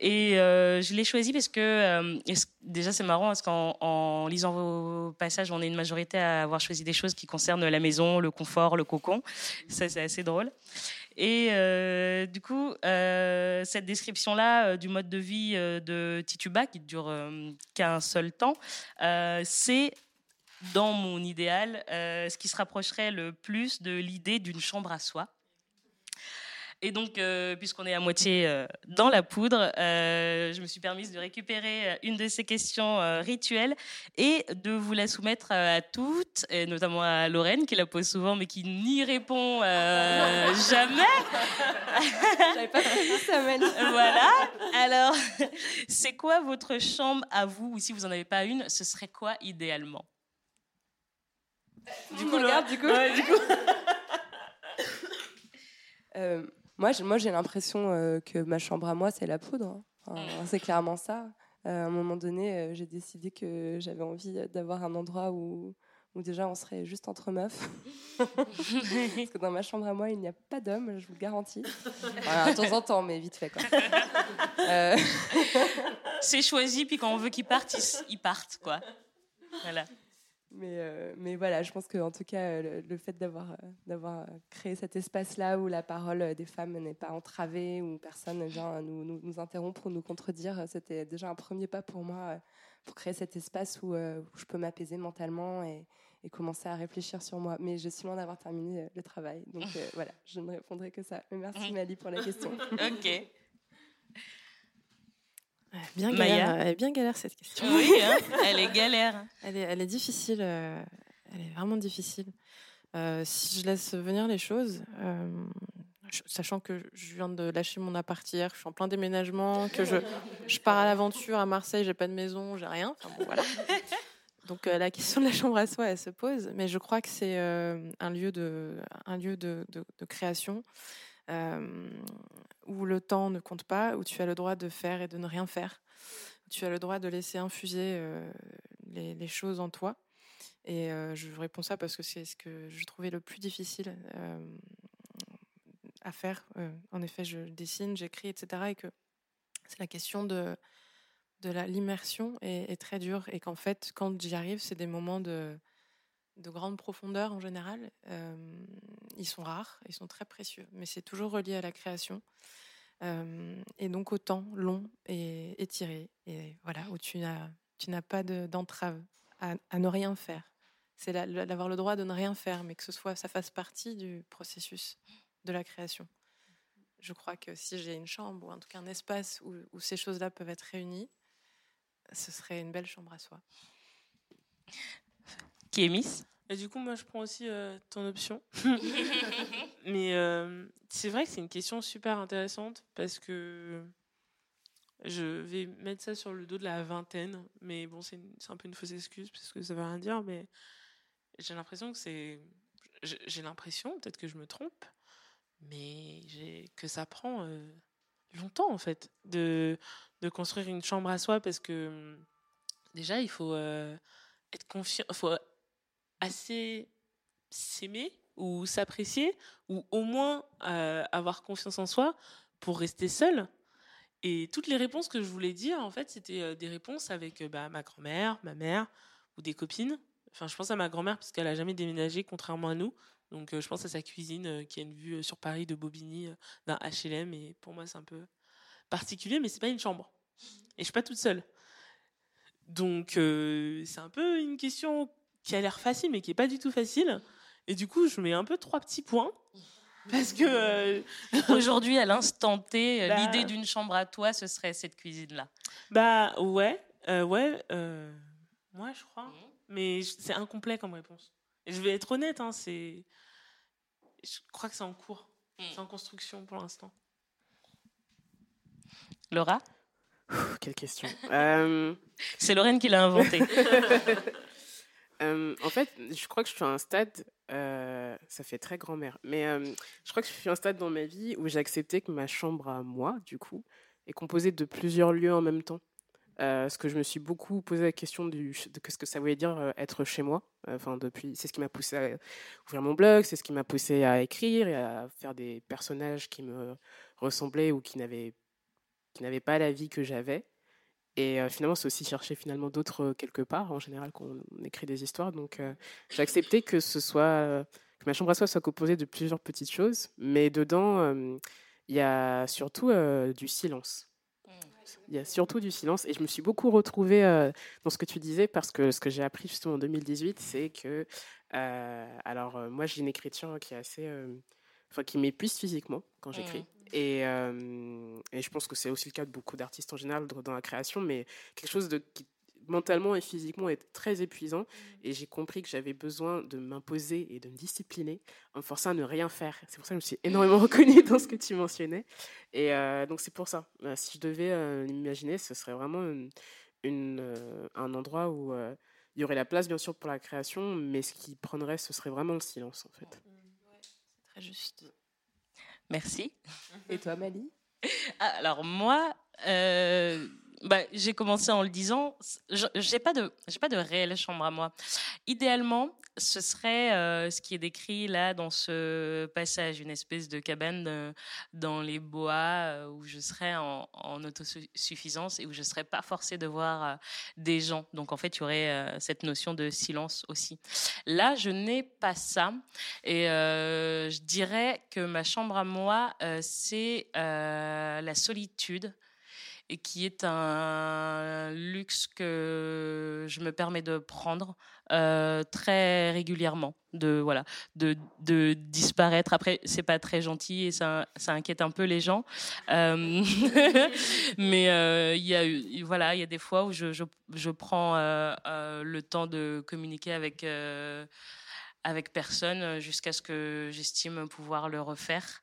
[0.00, 2.18] Et je l'ai choisi parce que,
[2.62, 6.60] déjà, c'est marrant parce qu'en en lisant vos passages, on est une majorité à avoir
[6.60, 9.22] choisi des choses qui concernent la maison, le confort, le cocon.
[9.68, 10.50] Ça, c'est assez drôle.
[11.16, 11.48] Et
[12.32, 17.12] du coup, cette description-là du mode de vie de Tituba, qui dure
[17.74, 18.54] qu'un seul temps,
[19.44, 19.92] c'est
[20.74, 24.98] dans mon idéal, euh, ce qui se rapprocherait le plus de l'idée d'une chambre à
[24.98, 25.28] soi.
[26.84, 31.12] Et donc, euh, puisqu'on est à moitié euh, dans la poudre, je me suis permise
[31.12, 33.76] de récupérer une de ces questions rituelles
[34.16, 38.34] et de vous la soumettre à toutes, et notamment à Lorraine, qui la pose souvent,
[38.34, 39.60] mais qui n'y répond
[40.70, 41.06] jamais.
[42.54, 44.30] J'avais pas prévu ça, Voilà.
[44.74, 45.14] Alors,
[45.88, 49.06] c'est quoi votre chambre à vous, ou si vous n'en avez pas une, ce serait
[49.06, 50.04] quoi idéalement?
[52.18, 52.86] Du coup, regarde, du coup.
[56.16, 59.82] Euh, moi, j'ai, moi, j'ai l'impression euh, que ma chambre à moi, c'est la poudre.
[60.06, 60.14] Hein.
[60.14, 60.46] Mm.
[60.46, 61.26] c'est clairement ça.
[61.64, 65.74] Euh, à un moment donné, j'ai décidé que j'avais envie d'avoir un endroit où,
[66.14, 67.70] où déjà on serait juste entre meufs.
[68.18, 71.18] Parce que dans ma chambre à moi, il n'y a pas d'hommes, je vous le
[71.18, 71.62] garantis.
[71.62, 73.48] de temps en temps, mais vite fait.
[73.48, 73.62] Quoi.
[76.20, 78.58] c'est choisi, puis quand on veut qu'ils partent, ils, ils partent.
[78.62, 78.80] quoi.
[79.62, 79.84] Voilà.
[80.54, 84.74] Mais, euh, mais voilà, je pense qu'en tout cas, le, fait d'avoir, euh, d'avoir créé
[84.74, 89.04] cet espace-là où la parole des femmes n'est pas entravée, où personne ne vient nous,
[89.04, 92.38] nous, nous, interrompre ou nous contredire, c'était déjà un premier pas pour moi euh,
[92.84, 95.86] pour créer cet espace où, où je peux m'apaiser mentalement et,
[96.24, 97.56] et, commencer à réfléchir sur moi.
[97.60, 99.44] Mais je suis loin d'avoir terminé le travail.
[99.46, 101.22] Donc voilà, je ne répondrai que ça.
[101.30, 102.50] Mais merci Mali pour la question.
[102.72, 103.26] ok.
[105.96, 107.64] Bien galère, elle est bien galère cette question.
[107.74, 109.24] Oui, hein, elle est galère.
[109.42, 110.40] Elle est, elle est difficile.
[110.40, 110.82] Euh,
[111.34, 112.26] elle est vraiment difficile.
[112.94, 115.44] Euh, si je laisse venir les choses, euh,
[116.26, 119.84] sachant que je viens de lâcher mon appart hier, je suis en plein déménagement, que
[119.86, 119.96] je,
[120.46, 122.94] je pars à l'aventure à Marseille, j'ai pas de maison, j'ai rien.
[122.98, 123.42] Enfin, bon, voilà.
[124.46, 127.08] Donc la question de la chambre à soi, elle se pose, mais je crois que
[127.08, 130.64] c'est un lieu de, un lieu de, de, de création
[131.30, 131.88] euh,
[132.66, 135.18] où le temps ne compte pas, où tu as le droit de faire et de
[135.18, 135.82] ne rien faire,
[136.50, 138.32] tu as le droit de laisser infuser euh,
[138.92, 139.96] les, choses en toi.
[140.64, 143.96] Et euh, je réponds ça parce que c'est ce que je trouvais le plus difficile
[146.02, 146.44] à faire.
[146.90, 148.62] en effet, je dessine, j'écris, etc.
[148.70, 148.88] Et que
[149.68, 150.56] c'est la question de,
[151.44, 153.24] l'immersion est, très dure.
[153.32, 155.58] Et qu'en fait, quand j'y arrive, c'est des moments de,
[156.36, 157.90] de grande profondeur en général.
[158.08, 158.64] Euh,
[159.16, 162.22] ils sont rares, ils sont très précieux, mais c'est toujours relié à la création.
[163.02, 169.02] Euh, et donc au temps long et étiré, et voilà, où tu n'as, pas d'entrave
[169.40, 170.52] à, ne rien faire.
[170.96, 173.96] C'est d'avoir le droit de ne rien faire, mais que ce soit, ça fasse partie
[173.96, 174.98] du processus
[175.44, 176.06] de la création.
[177.00, 179.80] Je crois que si j'ai une chambre, ou en tout cas un espace où, où
[179.80, 181.10] ces choses-là peuvent être réunies,
[182.12, 183.40] ce serait une belle chambre à soi
[185.76, 186.24] Miss?
[186.52, 188.42] Et du coup, moi, je prends aussi euh, ton option.
[189.86, 193.82] Mais euh, c'est vrai que c'est une question super intéressante parce que
[195.06, 197.42] je vais mettre ça sur le dos de la vingtaine.
[197.62, 198.20] Mais bon, c'est
[198.50, 200.22] un peu une fausse excuse parce que ça veut rien dire.
[200.24, 200.46] Mais
[201.38, 202.38] j'ai l'impression que c'est.
[203.02, 204.84] J'ai l'impression, peut-être que je me trompe,
[205.62, 206.20] mais
[206.76, 207.66] que ça prend euh,
[208.34, 209.78] longtemps en fait de,
[210.20, 212.18] de construire une chambre à soi parce que
[212.92, 215.34] déjà, il faut être confiant, faut
[216.22, 216.88] assez
[217.50, 219.36] s'aimer ou s'apprécier
[219.68, 222.16] ou au moins euh, avoir confiance en soi
[222.60, 223.48] pour rester seul.
[224.22, 227.42] Et toutes les réponses que je voulais dire, en fait, c'était euh, des réponses avec
[227.42, 228.86] euh, bah, ma grand-mère, ma mère
[229.36, 229.98] ou des copines.
[230.30, 232.94] Enfin, je pense à ma grand-mère parce qu'elle a jamais déménagé, contrairement à nous.
[233.32, 236.28] Donc, je pense à sa cuisine qui a une vue sur Paris de Bobigny
[236.66, 237.32] d'un HLM.
[237.32, 238.26] Et pour moi, c'est un peu
[238.90, 240.12] particulier, mais c'est pas une chambre.
[240.76, 241.42] Et je suis pas toute seule.
[242.68, 245.10] Donc, c'est un peu une question
[245.42, 247.20] qui a l'air facile, mais qui est pas du tout facile.
[247.66, 249.30] Et du coup, je mets un peu trois petits points.
[250.10, 250.42] Parce que.
[250.44, 251.02] euh,
[251.48, 253.14] Aujourd'hui, à l'instant T, Bah.
[253.16, 255.48] l'idée d'une chambre à toi, ce serait cette cuisine-là.
[255.90, 256.80] bah, ouais.
[257.08, 257.62] euh, ouais.
[257.70, 258.12] Euh,
[258.72, 259.32] moi, je crois.
[259.68, 261.32] Mais c'est incomplet comme réponse.
[261.66, 263.04] Et je vais être honnête, hein, c'est.
[264.24, 265.28] Je crois que c'est en cours.
[265.58, 266.92] C'est en construction pour l'instant.
[269.30, 269.58] Laura?
[270.60, 271.08] Quelle question.
[271.30, 271.94] Euh,
[272.38, 273.40] C'est Lorraine qui l'a inventé.
[275.22, 278.78] Euh, en fait, je crois que je suis à un stade, euh, ça fait très
[278.78, 279.64] grand-mère, mais euh,
[280.04, 282.10] je crois que je suis à un stade dans ma vie où j'ai accepté que
[282.10, 283.64] ma chambre à moi, du coup,
[284.06, 285.80] est composée de plusieurs lieux en même temps.
[286.38, 289.72] Parce que je me suis beaucoup posé la question de ce que ça voulait dire
[289.76, 290.42] être chez moi.
[290.66, 290.98] Enfin,
[291.34, 292.18] c'est ce qui m'a poussé à
[292.66, 296.28] ouvrir mon blog, c'est ce qui m'a poussé à écrire et à faire des personnages
[296.28, 296.74] qui me
[297.18, 298.34] ressemblaient ou qui n'avaient
[299.40, 300.44] pas la vie que j'avais.
[301.16, 304.64] Et euh, finalement, c'est aussi chercher finalement d'autres euh, quelque part, en général, quand on
[304.64, 305.32] écrit des histoires.
[305.32, 305.74] Donc, euh,
[306.08, 307.64] j'ai accepté que ce soit,
[307.98, 311.14] que ma chambre à soi soit composée de plusieurs petites choses, mais dedans,
[311.88, 312.90] il y a surtout
[313.36, 314.12] du silence.
[315.08, 316.04] Il y a surtout du silence.
[316.06, 317.52] Et je me suis beaucoup retrouvée euh,
[317.84, 320.70] dans ce que tu disais, parce que ce que j'ai appris justement en 2018, c'est
[320.70, 321.06] que,
[321.54, 324.08] euh, alors, euh, moi, j'ai une écriture qui est assez.
[324.90, 326.66] Enfin, qui m'épuise physiquement quand j'écris.
[326.92, 330.26] Et, euh, et je pense que c'est aussi le cas de beaucoup d'artistes en général
[330.26, 332.26] dans la création, mais quelque chose de, qui
[332.68, 334.66] mentalement et physiquement est très épuisant.
[335.02, 338.20] Et j'ai compris que j'avais besoin de m'imposer et de me discipliner
[338.54, 339.56] en me forçant à ne rien faire.
[339.68, 342.04] C'est pour ça que je me suis énormément reconnue dans ce que tu mentionnais.
[342.52, 343.68] Et euh, donc c'est pour ça.
[343.82, 346.30] Euh, si je devais euh, l'imaginer, ce serait vraiment une,
[346.82, 347.34] une,
[347.74, 348.54] un endroit où
[349.14, 351.92] il y aurait la place bien sûr pour la création, mais ce qui prendrait, ce
[351.92, 353.20] serait vraiment le silence en fait.
[354.30, 354.86] Très juste.
[355.90, 356.32] Merci.
[356.88, 357.50] Et toi, Mali?
[358.20, 359.14] Ah, Alors moi,
[359.46, 360.26] euh,
[360.62, 362.16] bah, j'ai commencé en le disant,
[362.48, 364.72] je- j'ai pas de, j'ai pas de réelle chambre à moi.
[365.26, 370.40] Idéalement, ce serait euh, ce qui est décrit là dans ce passage, une espèce de
[370.40, 371.12] cabane euh,
[371.52, 373.88] dans les bois euh, où je serais en,
[374.24, 376.98] autosuffisance et où je serais pas forcée de voir
[377.36, 377.86] des gens.
[377.94, 380.58] Donc en fait, il y aurait cette notion de silence aussi.
[381.06, 382.52] Là, je n'ai pas ça
[383.04, 388.94] et je dirais que ma chambre à moi, c'est la solitude
[389.68, 394.54] et qui est un luxe que je me permets de prendre
[394.92, 397.44] euh, très régulièrement, de voilà,
[397.76, 399.32] de, de disparaître.
[399.32, 402.24] Après, c'est pas très gentil et ça, ça inquiète un peu les gens,
[402.70, 403.22] Euh,
[404.38, 405.42] mais euh, il y a
[405.84, 407.04] voilà, il y a des fois où je, je,
[407.34, 410.44] je prends le temps de communiquer avec
[411.84, 415.42] avec personne euh, jusqu'à ce que j'estime pouvoir le refaire.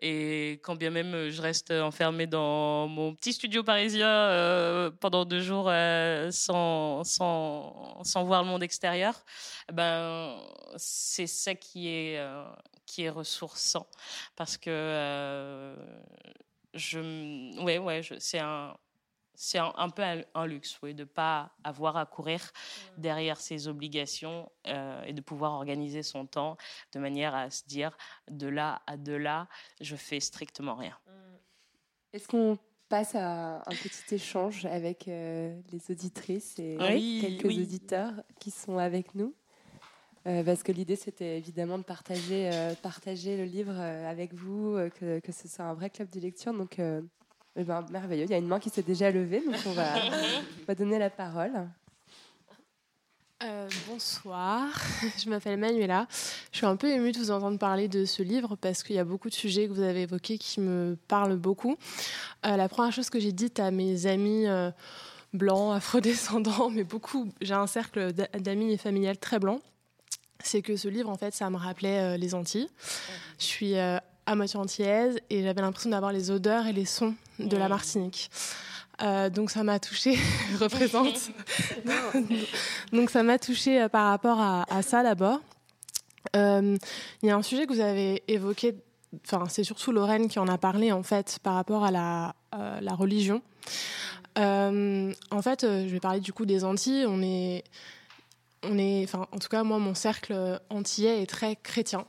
[0.00, 5.24] Et quand bien même euh, je reste enfermée dans mon petit studio parisien euh, pendant
[5.24, 9.14] deux jours euh, sans, sans, sans voir le monde extérieur,
[9.72, 10.36] ben,
[10.76, 12.44] c'est ça qui est, euh,
[12.86, 13.86] qui est ressourçant.
[14.36, 15.74] Parce que
[16.74, 18.76] je, ouais, ouais, c'est un,
[19.40, 22.50] c'est un, un peu un, un luxe, oui, de ne pas avoir à courir
[22.96, 26.56] derrière ses obligations euh, et de pouvoir organiser son temps
[26.92, 27.96] de manière à se dire
[28.28, 29.48] de là à de là,
[29.80, 30.98] je fais strictement rien.
[32.12, 32.58] Est-ce qu'on
[32.88, 37.60] passe à un petit échange avec euh, les auditrices et Oui, quelques oui.
[37.62, 39.34] auditeurs qui sont avec nous?
[40.26, 45.20] Euh, parce que l'idée, c'était évidemment de partager, euh, partager le livre avec vous, que,
[45.20, 46.52] que ce soit un vrai club de lecture.
[46.52, 47.02] Donc, euh,
[47.58, 48.24] eh ben, merveilleux.
[48.24, 50.98] Il y a une main qui s'est déjà levée, donc on va, on va donner
[50.98, 51.52] la parole.
[53.42, 54.68] Euh, bonsoir,
[55.18, 56.06] je m'appelle Manuela.
[56.52, 58.98] Je suis un peu émue de vous entendre parler de ce livre parce qu'il y
[58.98, 61.76] a beaucoup de sujets que vous avez évoqués qui me parlent beaucoup.
[62.46, 64.70] Euh, la première chose que j'ai dite à mes amis euh,
[65.32, 69.60] blancs, afrodescendants, mais beaucoup, j'ai un cercle d'a- d'amis et familial très blanc,
[70.42, 72.68] c'est que ce livre, en fait, ça me rappelait euh, les Antilles.
[73.38, 74.00] Je suis à
[74.34, 78.30] moitié antillaise et j'avais l'impression d'avoir les odeurs et les sons de la Martinique.
[79.02, 80.18] Euh, donc ça m'a touchée,
[80.60, 81.30] représente.
[82.92, 85.40] donc ça m'a touchée euh, par rapport à, à ça d'abord.
[86.36, 86.76] Euh,
[87.22, 88.74] Il y a un sujet que vous avez évoqué,
[89.24, 92.80] enfin c'est surtout Lorraine qui en a parlé en fait par rapport à la, euh,
[92.80, 93.42] la religion.
[94.36, 97.06] En fait, je vais parler du coup des Antilles.
[97.08, 97.64] On est
[98.62, 102.04] on est, enfin, en tout cas, moi, mon cercle antillais est très chrétien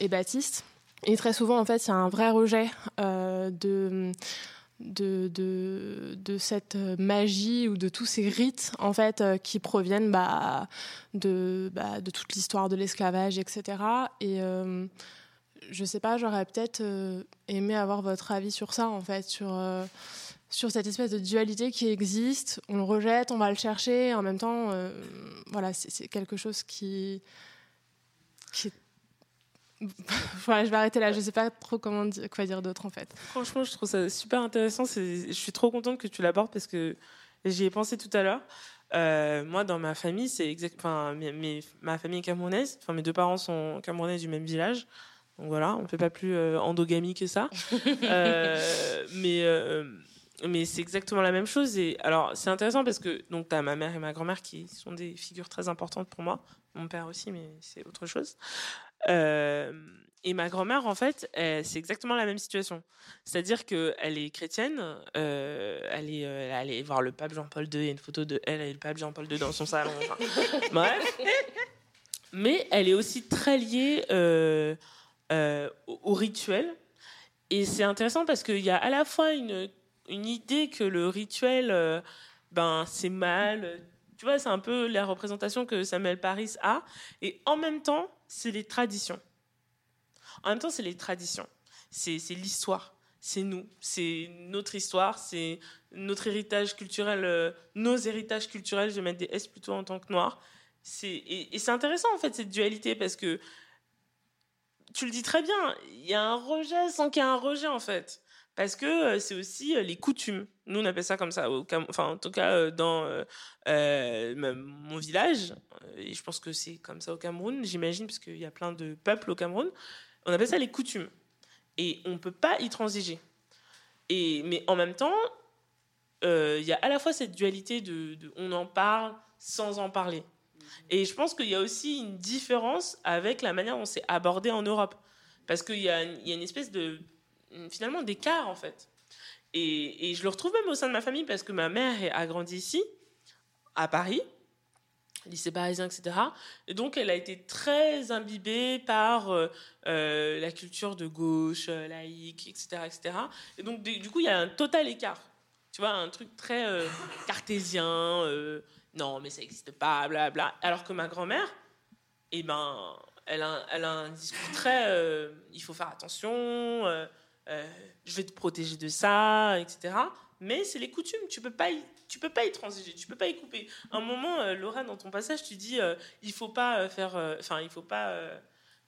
[0.00, 0.64] et baptiste.
[1.04, 2.70] Et très souvent, en fait, il y a un vrai rejet
[3.00, 4.12] euh, de,
[4.84, 10.68] de, de, cette magie ou de tous ces rites, en fait, euh, qui proviennent bah,
[11.14, 13.78] de, bah, de toute l'histoire de l'esclavage, etc.
[14.20, 14.86] Et euh,
[15.70, 19.58] je sais pas, j'aurais peut-être euh, aimé avoir votre avis sur ça, en fait, sur
[20.50, 22.60] sur cette espèce de dualité qui existe.
[22.68, 24.12] On le rejette, on va le chercher.
[24.12, 24.68] En même temps,
[25.46, 27.22] voilà, c'est quelque chose qui,
[28.52, 28.72] qui est...
[29.82, 31.12] je vais arrêter là.
[31.12, 33.12] Je sais pas trop comment dire, quoi dire d'autre en fait.
[33.16, 34.84] Franchement, je trouve ça super intéressant.
[34.84, 36.96] Je suis trop contente que tu l'abordes parce que
[37.44, 38.40] j'y ai pensé tout à l'heure.
[38.94, 40.74] Euh, moi, dans ma famille, c'est exact.
[40.78, 42.78] Enfin, mes, ma famille est camerounaise.
[42.82, 44.86] Enfin, mes deux parents sont camerounais du même village.
[45.38, 47.48] Donc voilà, on ne fait pas plus euh, endogamie que ça.
[48.04, 49.84] euh, mais euh,
[50.46, 51.78] mais c'est exactement la même chose.
[51.78, 54.68] Et alors, c'est intéressant parce que donc tu as ma mère et ma grand-mère qui
[54.68, 56.44] sont des figures très importantes pour moi.
[56.74, 58.36] Mon père aussi, mais c'est autre chose.
[60.24, 62.82] Et ma grand-mère, en fait, c'est exactement la même situation.
[63.24, 64.80] C'est-à-dire qu'elle est chrétienne,
[65.16, 67.98] euh, elle, est, euh, elle est voir le pape Jean-Paul II, il y a une
[67.98, 69.90] photo de elle et le pape Jean-Paul II dans son salon.
[69.98, 70.16] Enfin,
[70.72, 71.18] bref.
[72.32, 74.76] Mais elle est aussi très liée euh,
[75.88, 76.72] au, au rituel.
[77.50, 79.68] Et c'est intéressant parce qu'il y a à la fois une
[80.08, 82.02] une idée que le rituel,
[82.50, 83.80] ben, c'est mal.
[84.18, 86.82] Tu vois, c'est un peu la représentation que Samuel Paris a.
[87.22, 89.20] Et en même temps, c'est les traditions.
[90.42, 91.46] En même temps, c'est les traditions.
[91.90, 92.96] C'est l'histoire.
[93.20, 93.68] C'est nous.
[93.78, 95.18] C'est notre histoire.
[95.18, 95.60] C'est
[95.90, 97.26] notre héritage culturel.
[97.26, 98.88] Euh, nos héritages culturels.
[98.88, 100.40] Je vais mettre des S plutôt en tant que noir.
[101.02, 103.38] Et, et c'est intéressant, en fait, cette dualité, parce que
[104.94, 107.36] tu le dis très bien, il y a un rejet sans qu'il y ait un
[107.36, 108.21] rejet, en fait
[108.54, 110.46] parce que c'est aussi les coutumes.
[110.66, 113.08] Nous, on appelle ça comme ça, au enfin, en tout cas dans
[113.68, 115.54] euh, mon village,
[115.96, 118.72] et je pense que c'est comme ça au Cameroun, j'imagine, parce qu'il y a plein
[118.72, 119.70] de peuples au Cameroun,
[120.26, 121.08] on appelle ça les coutumes.
[121.78, 123.18] Et on ne peut pas y transiger.
[124.10, 125.14] Et, mais en même temps,
[126.22, 130.22] il y a à la fois cette dualité de, on en parle sans en parler.
[130.90, 134.50] Et je pense qu'il y a aussi une différence avec la manière dont c'est abordé
[134.50, 134.94] en Europe.
[135.46, 137.00] Parce qu'il y, a une espèce de
[137.70, 138.88] finalement d'écart en fait.
[139.54, 141.96] Et, et, je le retrouve même au sein de ma famille parce que ma mère
[142.14, 142.82] a grandi ici,
[143.74, 144.22] à Paris,
[145.26, 146.16] lycée parisien, etc.
[146.66, 149.48] Et donc elle a été très imbibée par euh,
[149.86, 153.16] euh, la culture de gauche, euh, laïque, etc., etc.
[153.58, 155.20] Et donc du coup il y a un total écart.
[155.70, 156.66] Tu vois, un truc très
[157.26, 158.26] cartésien.
[158.92, 160.54] non, mais ça n'existe pas, bla bla.
[160.60, 161.48] Alors que ma grand-mère,
[162.30, 165.30] eh ben, elle a, elle a un discours très.
[165.50, 166.84] il faut faire attention.
[167.48, 167.66] Euh,
[168.04, 169.94] je vais te protéger de ça, etc.
[170.40, 173.16] Mais c'est les coutumes, tu peux pas y, tu peux pas y transiger, tu peux
[173.16, 173.68] pas y couper.
[173.90, 177.14] À un moment, euh, Laura, dans ton passage, tu dis, euh, il faut pas faire,
[177.38, 178.12] enfin, il faut pas,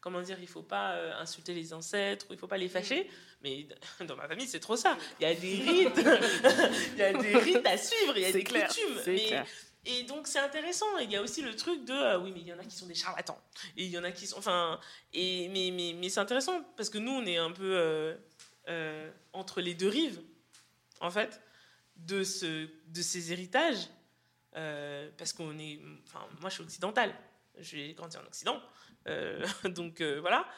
[0.01, 3.09] comment dire, il faut pas insulter les ancêtres, il faut pas les fâcher.
[3.43, 3.67] Mais
[4.07, 4.97] dans ma famille, c'est trop ça.
[5.21, 6.01] Il y a des rites,
[6.95, 9.01] il y a des rites à suivre, il y a des clair, coutumes.
[9.05, 9.47] c'est Mais- clair.
[9.85, 10.87] et donc c'est intéressant.
[11.03, 12.75] Il y a aussi le truc de euh, oui mais il y en a qui
[12.75, 13.39] sont des charlatans
[13.77, 14.81] et il y en a qui sont enfin
[15.13, 18.15] et mais mais, mais c'est intéressant parce que nous on est un peu euh,
[18.69, 20.23] euh, entre les deux rives
[21.01, 21.43] en fait
[21.97, 23.89] de ce de ces héritages
[24.57, 27.15] euh, parce qu'on est enfin moi je suis occidentale.
[27.59, 28.61] J'ai grandi en Occident
[29.07, 30.49] euh, donc voilà.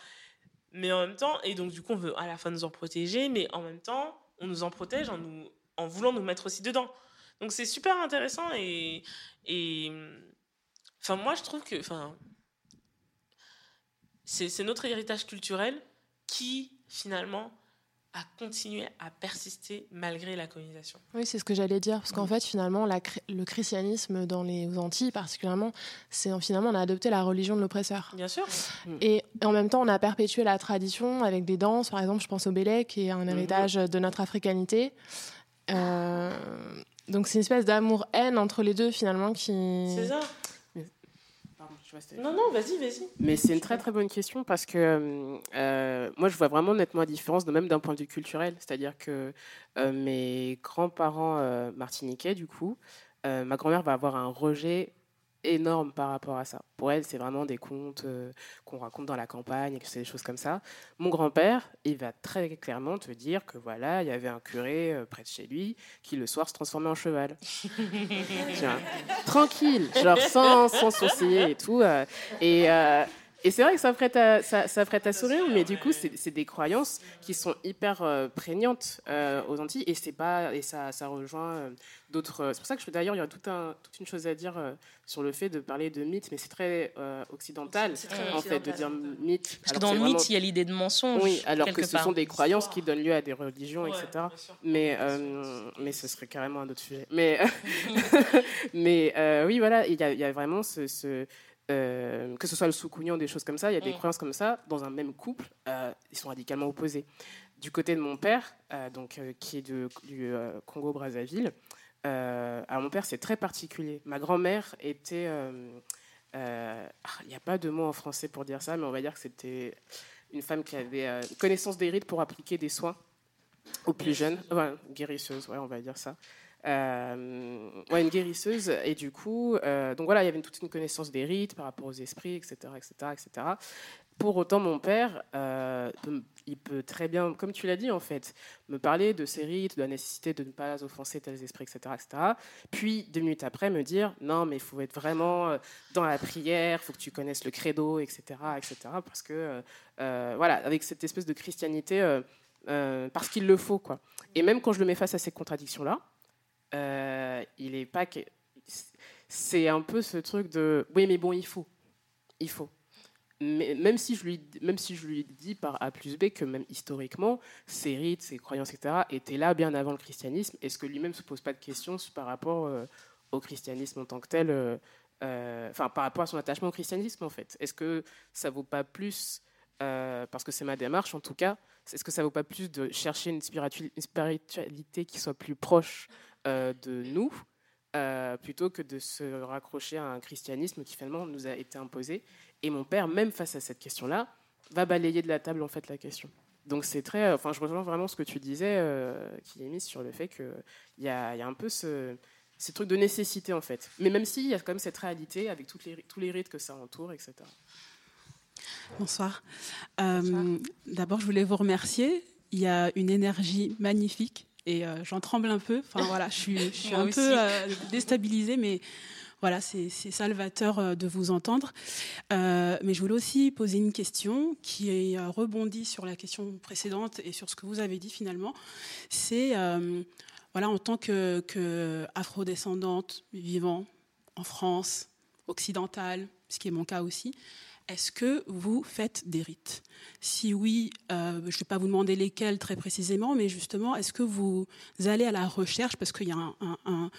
[0.72, 2.70] Mais en même temps et donc du coup on veut à la fois nous en
[2.70, 6.46] protéger mais en même temps on nous en protège en nous en voulant nous mettre
[6.46, 6.92] aussi dedans.
[7.40, 9.02] Donc c'est super intéressant et
[9.46, 9.90] et
[11.00, 12.16] enfin moi je trouve que enfin
[14.24, 15.80] c'est notre héritage culturel
[16.26, 17.52] qui finalement
[18.16, 20.98] a continué à persister malgré la colonisation.
[21.14, 24.78] Oui, c'est ce que j'allais dire, parce qu'en fait, finalement, la le christianisme dans les
[24.78, 25.72] Antilles, particulièrement,
[26.08, 28.12] c'est finalement on a adopté la religion de l'oppresseur.
[28.16, 28.46] Bien sûr.
[29.02, 31.90] Et en même temps, on a perpétué la tradition avec des danses.
[31.90, 34.92] Par exemple, je pense au Bélec, qui est un héritage de notre africanité.
[35.70, 36.32] Euh,
[37.08, 39.52] donc, c'est une espèce d'amour-haine entre les deux, finalement, qui.
[39.94, 40.20] C'est ça.
[42.22, 43.08] Non non, vas-y, vas-y.
[43.20, 46.74] Mais c'est une très très bonne question parce que euh, euh, moi je vois vraiment
[46.74, 48.54] nettement la différence, de- même d'un point de vue culturel.
[48.58, 49.32] C'est-à-dire que
[49.78, 52.76] euh, mes grands-parents euh, martiniquais, du coup,
[53.26, 54.92] euh, ma grand-mère va avoir un rejet
[55.54, 56.62] énorme par rapport à ça.
[56.76, 58.30] Pour elle, c'est vraiment des contes euh,
[58.64, 60.60] qu'on raconte dans la campagne et que c'est des choses comme ça.
[60.98, 64.92] Mon grand-père, il va très clairement te dire que voilà, il y avait un curé
[64.92, 67.36] euh, près de chez lui qui le soir se transformait en cheval.
[68.60, 68.76] Vois,
[69.24, 71.80] tranquille, genre sans, sans sourciller et tout.
[71.80, 72.04] euh,
[72.40, 73.04] et, euh,
[73.46, 75.92] Et c'est vrai que ça prête à, ça, ça prête à sourire, mais du coup,
[75.92, 80.62] c'est des croyances qui sont hyper euh, prégnantes euh, aux Antilles et, c'est pas, et
[80.62, 81.70] ça, ça rejoint euh,
[82.10, 82.50] d'autres.
[82.52, 84.58] C'est pour ça que d'ailleurs, il y a tout un, toute une chose à dire
[84.58, 84.72] euh,
[85.06, 88.58] sur le fait de parler de mythe, mais c'est très euh, occidental, très en fait,
[88.58, 89.60] de dire mythe.
[89.62, 91.22] Parce que dans le vraiment- mythe, il y a l'idée de mensonge.
[91.22, 92.02] Oui, alors que ce part.
[92.02, 94.24] sont des croyances qui donnent lieu à des religions, etc.
[94.64, 97.06] Mais, euh, mais ce serait carrément un autre sujet.
[97.12, 97.38] Mais,
[98.74, 100.88] mais euh, oui, voilà, il y a, il y a vraiment ce.
[100.88, 101.26] ce,
[101.70, 103.94] euh, que ce soit le sous-cougnon, des choses comme ça, il y a des Mm.
[103.96, 104.60] croyances comme ça.
[104.68, 107.04] Dans un même couple, euh, ils sont radicalement opposés.
[107.58, 110.32] Du côté de mon père, euh, donc, qui est de- du
[110.66, 111.52] Congo-Brazzaville,
[112.04, 114.00] alors mon père, c'est très particulier.
[114.04, 115.28] Ma grand-mère était.
[116.34, 116.88] ah,
[117.22, 119.14] Il n'y a pas de mot en français pour dire ça, mais on va dire
[119.14, 119.74] que c'était
[120.32, 122.94] une femme qui avait connaissance des rites pour appliquer des soins
[123.86, 124.38] aux plus jeunes.
[124.90, 126.16] Guérisseuse, ouais, on va dire ça.
[126.66, 128.70] Euh, ouais, une guérisseuse.
[128.84, 131.64] Et du coup, euh, donc voilà, il y avait toute une connaissance des rites par
[131.66, 133.46] rapport aux esprits, etc., etc., etc.
[134.18, 135.92] Pour autant, mon père, euh,
[136.46, 138.34] il peut très bien, comme tu l'as dit en fait,
[138.68, 141.94] me parler de ces rites, de la nécessité de ne pas offenser tels esprits, etc.,
[141.94, 142.22] etc.
[142.70, 145.58] Puis, deux minutes après, me dire non, mais il faut être vraiment
[145.92, 148.22] dans la prière, il faut que tu connaisses le credo, etc.,
[148.56, 148.76] etc.
[149.04, 149.62] Parce que,
[149.98, 152.20] voilà, avec cette espèce de christianité,
[152.64, 154.00] parce qu'il le faut, quoi.
[154.34, 156.00] Et même quand je le mets face à ces contradictions-là,
[156.74, 158.06] euh, il est pas.
[159.28, 161.66] C'est un peu ce truc de oui, mais bon, il faut,
[162.40, 162.70] il faut.
[163.40, 166.44] Mais même si je lui, même si je lui dis par A plus B que
[166.44, 170.86] même historiquement, ces rites, ces croyances, etc., étaient là bien avant le christianisme, est-ce que
[170.86, 172.86] lui-même se pose pas de questions par rapport euh,
[173.32, 177.24] au christianisme en tant que tel, euh, enfin par rapport à son attachement au christianisme
[177.24, 177.58] en fait?
[177.60, 179.42] Est-ce que ça vaut pas plus,
[179.78, 181.58] parce que c'est ma démarche en tout cas,
[181.92, 185.54] est-ce que ça vaut pas plus de chercher une, spiritu- une spiritualité qui soit plus
[185.54, 186.08] proche
[186.46, 187.32] de nous
[187.96, 192.22] euh, plutôt que de se raccrocher à un christianisme qui finalement nous a été imposé.
[192.62, 194.28] Et mon père, même face à cette question-là,
[194.72, 196.28] va balayer de la table en fait la question.
[196.66, 199.80] Donc c'est très, enfin je rejoins vraiment ce que tu disais, euh, qui est mis
[199.80, 200.52] sur le fait qu'il
[200.98, 202.16] y a, il y a un peu ce,
[202.58, 203.88] ce truc de nécessité en fait.
[203.98, 206.50] Mais même s'il y a quand même cette réalité avec toutes les, tous les rites
[206.50, 207.32] que ça entoure, etc.
[208.98, 209.42] Bonsoir.
[210.00, 212.24] Euh, D'abord, je voulais vous remercier.
[212.52, 215.78] Il y a une énergie magnifique et euh, j'en tremble un peu.
[215.78, 217.14] Enfin voilà, je suis, je suis Moi un aussi.
[217.14, 218.80] peu euh, déstabilisée, mais
[219.40, 221.72] voilà, c'est salvateur euh, de vous entendre.
[222.32, 227.20] Euh, mais je voulais aussi poser une question qui est rebondie sur la question précédente
[227.24, 228.52] et sur ce que vous avez dit finalement.
[229.08, 229.54] C'est
[230.52, 233.84] voilà, en tant que, que afrodescendante vivant
[234.36, 235.10] en France
[235.48, 237.34] occidentale, ce qui est mon cas aussi.
[237.88, 239.84] Est-ce que vous faites des rites?
[240.20, 244.12] Si oui, euh, je ne vais pas vous demander lesquels très précisément, mais justement, est-ce
[244.12, 244.66] que vous
[245.04, 245.94] allez à la recherche?
[245.94, 246.36] Parce qu'il y a
[246.84, 247.10] un,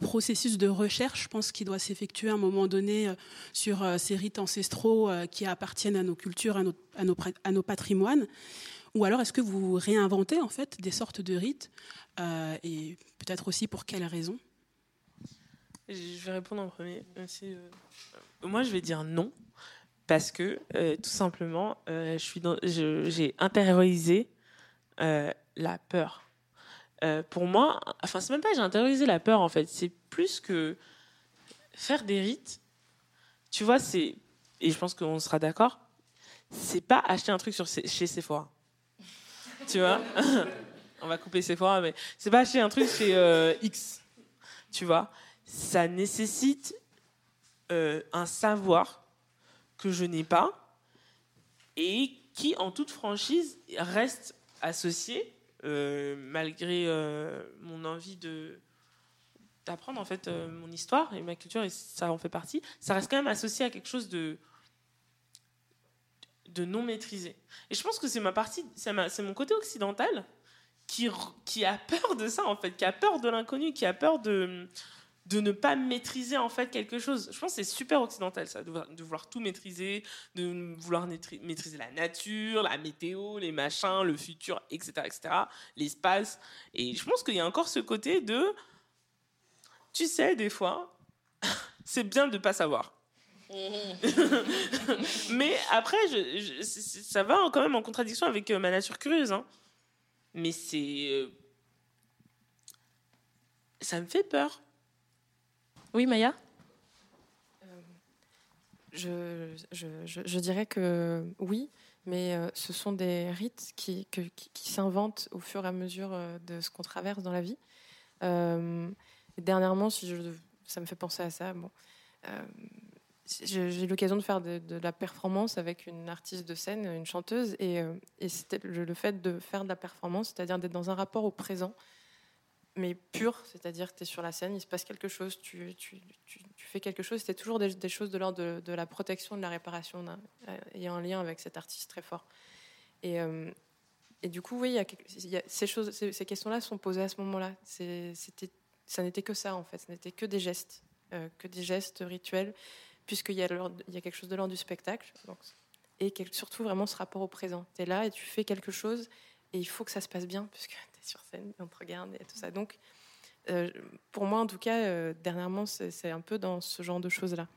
[0.00, 3.14] processus de recherche, je pense, qui doit s'effectuer à un moment donné euh,
[3.52, 7.04] sur euh, ces rites ancestraux qui appartiennent à nos cultures, à
[7.52, 8.26] nos, patrimoines.
[8.94, 11.70] Ou alors, est-ce que vous réinventez en fait des sortes de rites
[12.64, 14.38] Et peut-être aussi pour quelles raisons?
[15.88, 17.04] Je vais répondre en premier.
[18.42, 19.30] moi, je vais dire non.
[20.08, 22.42] Parce que, euh, tout simplement, euh, je suis
[23.12, 24.30] j'ai intériorisé
[25.00, 26.24] euh, la peur.
[27.30, 29.68] Pour moi, enfin, c'est même pas j'ai intériorisé la peur, en fait.
[29.68, 30.76] C'est plus que
[31.72, 32.60] faire des rites.
[33.52, 34.16] Tu vois, c'est.
[34.60, 35.78] Et je pense qu'on sera d'accord.
[36.50, 38.50] C'est pas acheter un truc sur, chez Sephora.
[39.68, 40.00] Tu vois?
[41.02, 44.00] On va couper Sephora, mais c'est pas acheter un truc chez X.
[44.72, 45.12] Tu vois?
[45.44, 46.74] Ça nécessite
[47.70, 49.07] un savoir
[49.78, 50.78] que je n'ai pas
[51.76, 55.34] et qui, en toute franchise, reste associé,
[55.64, 58.60] euh, malgré euh, mon envie de
[59.66, 62.94] d'apprendre en fait euh, mon histoire et ma culture et ça en fait partie ça
[62.94, 64.38] reste quand même associé à quelque chose de
[66.46, 67.36] de non maîtrisé.
[67.68, 70.24] Et je pense que c'est ma partie c'est mon côté occidental
[70.86, 71.08] qui
[71.44, 74.20] qui a peur de ça en fait qui a peur de l'inconnu qui a peur
[74.20, 74.68] de
[75.28, 77.28] de ne pas maîtriser en fait quelque chose.
[77.32, 80.02] Je pense que c'est super occidental ça, de vouloir, de vouloir tout maîtriser,
[80.34, 85.20] de vouloir maîtri- maîtriser la nature, la météo, les machins, le futur, etc., etc.,
[85.76, 86.40] l'espace.
[86.72, 88.42] Et je pense qu'il y a encore ce côté de,
[89.92, 90.96] tu sais, des fois,
[91.84, 92.94] c'est bien de pas savoir.
[95.30, 99.32] Mais après, je, je- ça va quand même en contradiction avec euh, ma nature curieuse.
[99.32, 99.44] hein.
[100.34, 101.28] Mais c'est, euh,
[103.80, 104.62] ça me fait peur.
[105.94, 106.34] Oui, Maya?
[108.92, 111.70] Je, je, dirais que oui,
[112.04, 114.08] mais euh, ce sont des rites qui,
[114.54, 117.58] s'inventent au fur et à mesure euh, de ce qu'on traverse dans la vie.
[118.24, 118.90] Euh,
[119.36, 121.52] dernièrement, ça me fait penser à ça.
[121.52, 121.70] Bon,
[122.26, 122.42] euh,
[123.42, 127.56] j'ai eu l'occasion de faire de, la performance avec une artiste de scène, une chanteuse,
[127.58, 130.90] et, euh, et c'était le, le, fait de faire de la performance, c'est-à-dire d'être dans
[130.90, 131.74] un rapport au présent,
[132.78, 135.74] mais pur, c'est-à-dire que tu es sur la scène, il se passe quelque chose, tu,
[135.74, 139.42] tu, tu, fais quelque chose, c'était toujours des, choses de l'ordre de, la protection, de
[139.42, 140.04] la réparation,
[140.74, 142.26] il a un lien avec cet artiste très fort.
[143.02, 143.50] Et, euh,
[144.22, 144.78] et du coup, oui, y
[145.36, 147.54] a, ces, ces, questions-là sont posées à ce moment-là.
[147.64, 150.82] Ça n'était que ça, en fait, ce n'était que des gestes,
[151.12, 152.54] euh, que des gestes rituels
[153.08, 153.48] puisqu'il y, a
[153.88, 155.12] il y a quelque chose de l'ordre du spectacle.
[155.98, 157.64] Et surtout vraiment ce rapport au présent.
[157.74, 159.08] Tu es là et tu fais quelque chose
[159.52, 161.76] et il faut que ça se passe bien puisque tu es sur scène, on te
[161.76, 162.50] regarde et tout ça.
[162.50, 162.78] Donc,
[163.50, 163.70] euh,
[164.12, 167.48] pour moi, en tout cas, euh, dernièrement, c'est un peu dans ce genre de choses-là.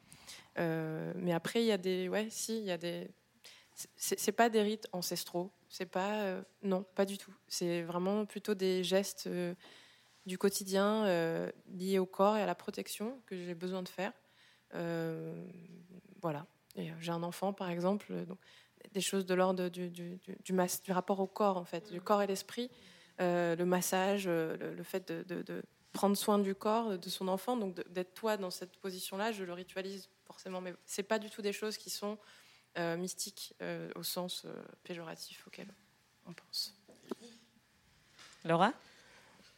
[0.58, 2.08] Euh, mais après, il y a des.
[2.08, 3.10] Ouais, si, il y a des.
[3.96, 5.52] C'est pas des rites ancestraux.
[5.70, 6.42] C'est pas.
[6.62, 7.34] Non, pas du tout.
[7.48, 9.30] C'est vraiment plutôt des gestes
[10.26, 14.14] du quotidien liés au corps et à la protection que j'ai besoin de faire.
[16.22, 16.46] Voilà.
[17.00, 18.38] J'ai un enfant, par exemple, donc,
[18.94, 21.92] des choses de l'ordre du, du, du, du, mas, du, rapport au corps, en fait,
[21.92, 22.70] du corps et l'esprit,
[23.20, 27.28] euh, le massage, le, le fait de, de, de, prendre soin du corps de son
[27.28, 31.30] enfant, donc d'être toi dans cette position-là, je le ritualise forcément, mais c'est pas du
[31.30, 32.18] tout des choses qui sont
[32.78, 34.54] euh, mystiques euh, au sens euh,
[34.84, 35.68] péjoratif auquel
[36.26, 36.74] on pense.
[38.46, 38.72] Laura?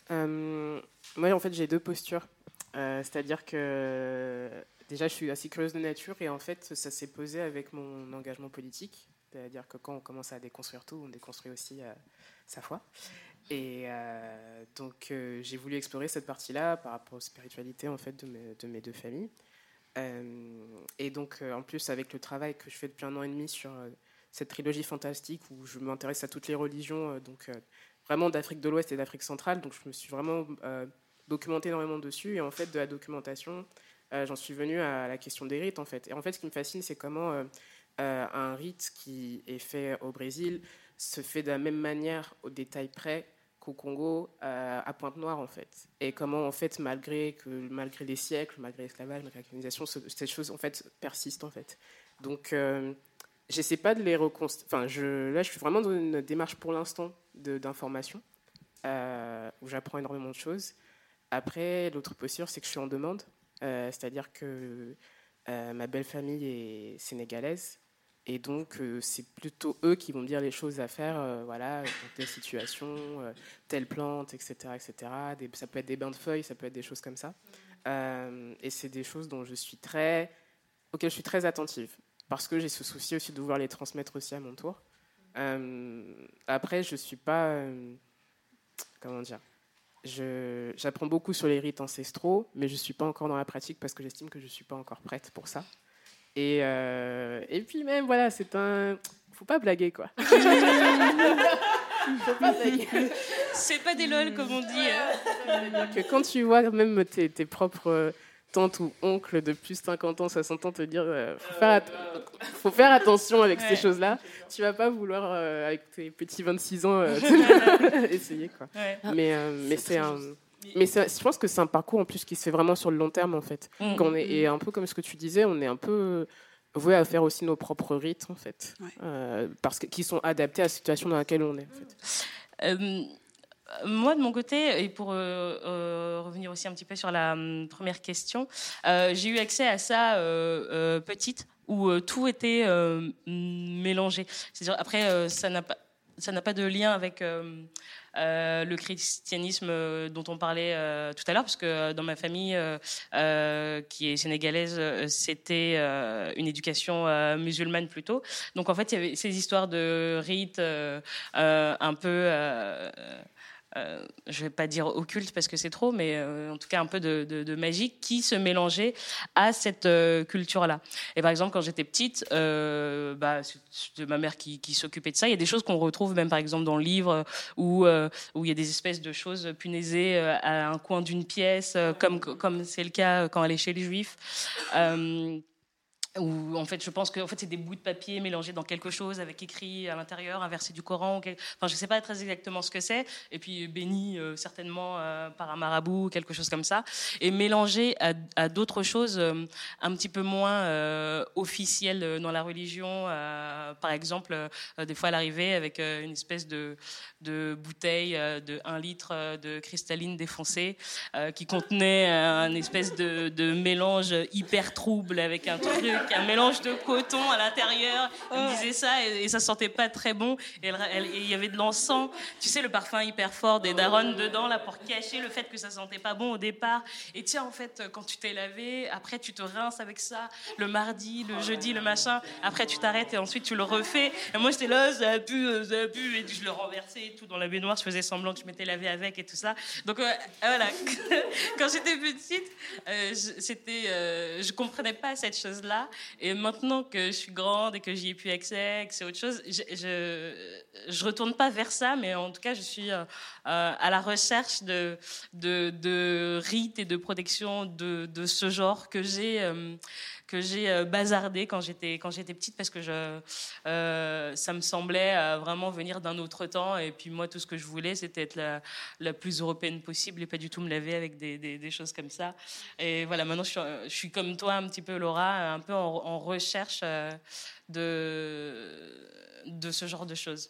[0.09, 0.81] Euh,
[1.15, 2.27] Moi, en fait, j'ai deux postures.
[2.73, 4.49] C'est-à-dire que
[4.89, 8.11] déjà, je suis assez curieuse de nature et en fait, ça s'est posé avec mon
[8.13, 9.09] engagement politique.
[9.33, 11.91] C'est-à-dire que quand on commence à déconstruire tout, on déconstruit aussi euh,
[12.45, 12.85] sa foi.
[13.49, 18.23] Et euh, donc, euh, j'ai voulu explorer cette partie-là par rapport aux spiritualités en fait,
[18.23, 19.29] de, mes, de mes deux familles.
[20.99, 23.49] et donc, en plus, avec le travail que je fais depuis un an et demi
[23.49, 23.71] sur
[24.31, 27.49] cette trilogie fantastique où je m'intéresse à toutes les religions, donc
[28.07, 30.47] vraiment d'Afrique de l'Ouest et d'Afrique centrale, donc je me suis vraiment
[31.27, 32.35] documenté énormément dessus.
[32.35, 33.65] Et en fait, de la documentation,
[34.25, 36.07] j'en suis venue à la question des rites, en fait.
[36.07, 37.43] Et en fait, ce qui me fascine, c'est comment euh,
[37.99, 40.61] euh, un rite qui est fait au Brésil
[40.97, 43.27] se fait de la même manière, au détail près,
[43.59, 45.87] qu'au Congo, à Pointe-Noire, en fait.
[45.99, 50.27] Et comment, en fait, malgré, que, malgré les siècles, malgré l'esclavage, malgré la colonisation, ces
[50.27, 51.79] choses, en fait, persistent, en fait.
[52.21, 52.53] Donc,
[53.47, 54.67] j'essaie pas de les reconstruire.
[54.67, 58.21] Enfin, là, je suis vraiment dans une démarche pour l'instant d'information,
[58.83, 60.73] où j'apprends énormément de choses.
[61.31, 63.23] Après, l'autre posture, c'est que je suis en demande.
[63.63, 64.95] Euh, C'est-à-dire que
[65.49, 67.79] euh, ma belle famille est sénégalaise.
[68.25, 71.83] Et donc, euh, c'est plutôt eux qui vont me dire les choses à faire, voilà,
[71.83, 72.95] dans telle situation,
[73.67, 74.55] telle plante, etc.
[74.75, 75.11] etc.
[75.53, 77.33] Ça peut être des bains de feuilles, ça peut être des choses comme ça.
[77.85, 80.31] Et c'est des choses dont je suis très,
[80.93, 81.97] auxquelles je suis très attentive,
[82.29, 84.81] parce que j'ai ce souci aussi de vouloir les transmettre aussi à mon tour.
[86.47, 87.61] après, je suis pas,
[89.01, 89.41] comment dire,
[90.03, 93.79] j'apprends beaucoup sur les rites ancestraux, mais je ne suis pas encore dans la pratique
[93.79, 95.63] parce que j'estime que je ne suis pas encore prête pour ça.
[96.35, 98.97] Et, euh, et puis même, voilà, c'est un...
[99.31, 100.09] faut pas blaguer, quoi.
[100.17, 100.25] faut
[102.39, 102.87] pas blaguer.
[103.53, 104.89] C'est pas des lol, comme on dit.
[105.47, 105.87] Hein.
[105.93, 108.13] Que quand tu vois même tes, tes propres
[108.53, 111.81] tante ou oncle de plus de 50 ans, 60 ans te dire euh, faut, faire
[112.39, 113.65] faut faire attention avec ouais.
[113.67, 114.17] ces choses-là.
[114.49, 117.17] Tu vas pas vouloir, euh, avec tes petits 26 ans, euh,
[118.09, 118.49] essayer.
[118.49, 118.67] Quoi.
[118.75, 118.99] Ouais.
[119.13, 120.15] Mais, euh, mais c'est un.
[120.75, 122.95] Mais je pense que c'est un parcours en plus qui se fait vraiment sur le
[122.95, 123.69] long terme en fait.
[123.81, 123.95] Mmh.
[123.97, 126.25] Quand on est, et un peu comme ce que tu disais, on est un peu
[126.75, 128.87] voué à faire aussi nos propres rites en fait, ouais.
[129.03, 131.67] euh, parce que qui sont adaptés à la situation dans laquelle on est.
[131.67, 132.25] En fait.
[132.63, 133.03] Euh,
[133.85, 137.33] moi, de mon côté, et pour euh, euh, revenir aussi un petit peu sur la
[137.33, 138.47] um, première question,
[138.85, 140.15] euh, j'ai eu accès à ça
[141.05, 142.65] petite, où tout était
[143.25, 144.25] mélangé.
[144.53, 145.77] C'est-à-dire, après, ça n'a pas,
[146.43, 147.23] pas de lien avec.
[148.15, 150.75] Le christianisme dont on parlait
[151.15, 152.55] tout à l'heure, parce que dans ma famille,
[153.89, 155.77] qui est sénégalaise, c'était
[156.35, 158.21] une éducation musulmane plutôt.
[158.55, 160.61] Donc en fait, il y avait ces histoires de rites
[161.33, 162.29] un peu
[163.77, 166.67] euh, je ne vais pas dire occulte parce que c'est trop, mais euh, en tout
[166.67, 168.93] cas un peu de, magie qui se mélangeait
[169.35, 170.79] à cette euh, culture-là.
[171.15, 173.41] Et par exemple, quand j'étais petite, bah,
[173.97, 176.29] de ma mère qui, s'occupait de ça, il y a des choses qu'on retrouve même
[176.29, 177.23] par exemple dans le livre
[177.57, 182.63] où, il y a des espèces de choses punaisées à un coin d'une pièce, comme
[182.63, 184.17] c'est le cas quand elle est chez les Juifs
[186.19, 188.63] où en fait je pense que en fait c'est des bouts de papier mélangés dans
[188.63, 191.35] quelque chose avec écrit à l'intérieur un verset du Coran quel...
[191.57, 193.05] enfin je sais pas très exactement ce que c'est.
[193.31, 196.83] Et puis béni euh, certainement euh, par un marabout quelque chose comme ça.
[197.19, 199.45] Et mélangé à, à d'autres choses euh,
[199.81, 200.43] un petit peu moins
[201.35, 203.05] officielles dans la religion
[203.81, 204.35] par exemple
[204.77, 206.77] des fois elle arrivait avec une espèce de
[207.21, 210.77] de bouteille de 1 litre de cristalline défoncée
[211.35, 216.61] qui contenait un espèce de, de mélange hyper trouble avec un truc avec un mélange
[216.61, 218.09] de coton à l'intérieur.
[218.31, 220.37] Elle me disait ça et, et ça sentait pas très bon.
[220.61, 220.69] Et
[221.15, 222.09] il y avait de l'encens,
[222.39, 225.57] tu sais, le parfum hyper fort des daronnes dedans là pour cacher le fait que
[225.57, 226.83] ça sentait pas bon au départ.
[227.15, 230.67] Et tiens, en fait, quand tu t'es lavé, après tu te rinces avec ça le
[230.67, 232.21] mardi, le jeudi, le machin.
[232.41, 234.11] Après tu t'arrêtes et ensuite tu le refais.
[234.33, 236.17] Et moi j'étais là, ça a pu, ça a pu.
[236.17, 237.75] Et je le renversais et tout dans la baignoire.
[237.77, 239.55] Je faisais semblant que je m'étais lavé avec et tout ça.
[239.85, 240.11] Donc euh,
[240.41, 240.65] voilà,
[241.57, 242.51] quand j'étais petite,
[242.87, 245.87] euh, je- c'était, euh, je comprenais pas cette chose-là.
[246.19, 249.17] Et maintenant que je suis grande et que j'y ai plus accès, que c'est autre
[249.17, 250.33] chose, je,
[250.87, 253.03] je, retourne pas vers ça, mais en tout cas, je suis euh,
[253.47, 254.97] euh, à la recherche de,
[256.39, 259.41] rites et de protection de, de ce genre que j'ai.
[259.41, 259.75] euh,
[260.33, 262.79] que j'ai euh, bazardé quand j'étais quand j'étais petite parce que
[263.67, 266.75] euh, ça me semblait euh, vraiment venir d'un autre temps.
[266.75, 268.63] Et puis moi tout ce que je voulais c'était être la,
[268.99, 272.09] la plus européenne possible et pas du tout me laver avec des, des, choses comme
[272.09, 272.33] ça.
[272.79, 276.17] Et voilà maintenant je suis, comme toi un petit peu Laura un peu en, en
[276.17, 276.81] recherche
[277.69, 278.55] de
[279.45, 280.49] de ce genre de choses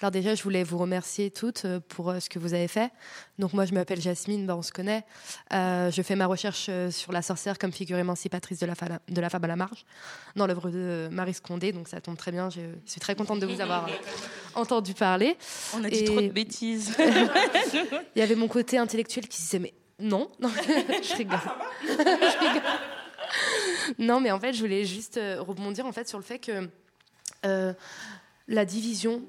[0.00, 2.90] Alors déjà, je voulais vous remercier toutes euh, pour euh, ce que vous avez fait.
[3.38, 5.04] Donc moi, je m'appelle Jasmine, bah, on se connaît.
[5.52, 9.20] Euh, je fais ma recherche sur la sorcière comme figure émancipatrice de la, fa- de
[9.20, 9.84] la fable à la marge
[10.36, 11.72] dans l'œuvre de Marie Scondé.
[11.72, 12.50] Donc ça tombe très bien.
[12.50, 13.88] Je suis très contente de vous avoir
[14.54, 15.36] entendu parler.
[15.74, 16.96] On a dit trop de bêtises.
[18.16, 21.38] Il y avait mon côté intellectuel qui se disait mais non, non je rigole.
[21.82, 22.62] Je rigole.
[23.98, 26.68] Non, mais en fait, je voulais juste rebondir en fait sur le fait que
[27.46, 27.72] euh,
[28.48, 29.22] la division,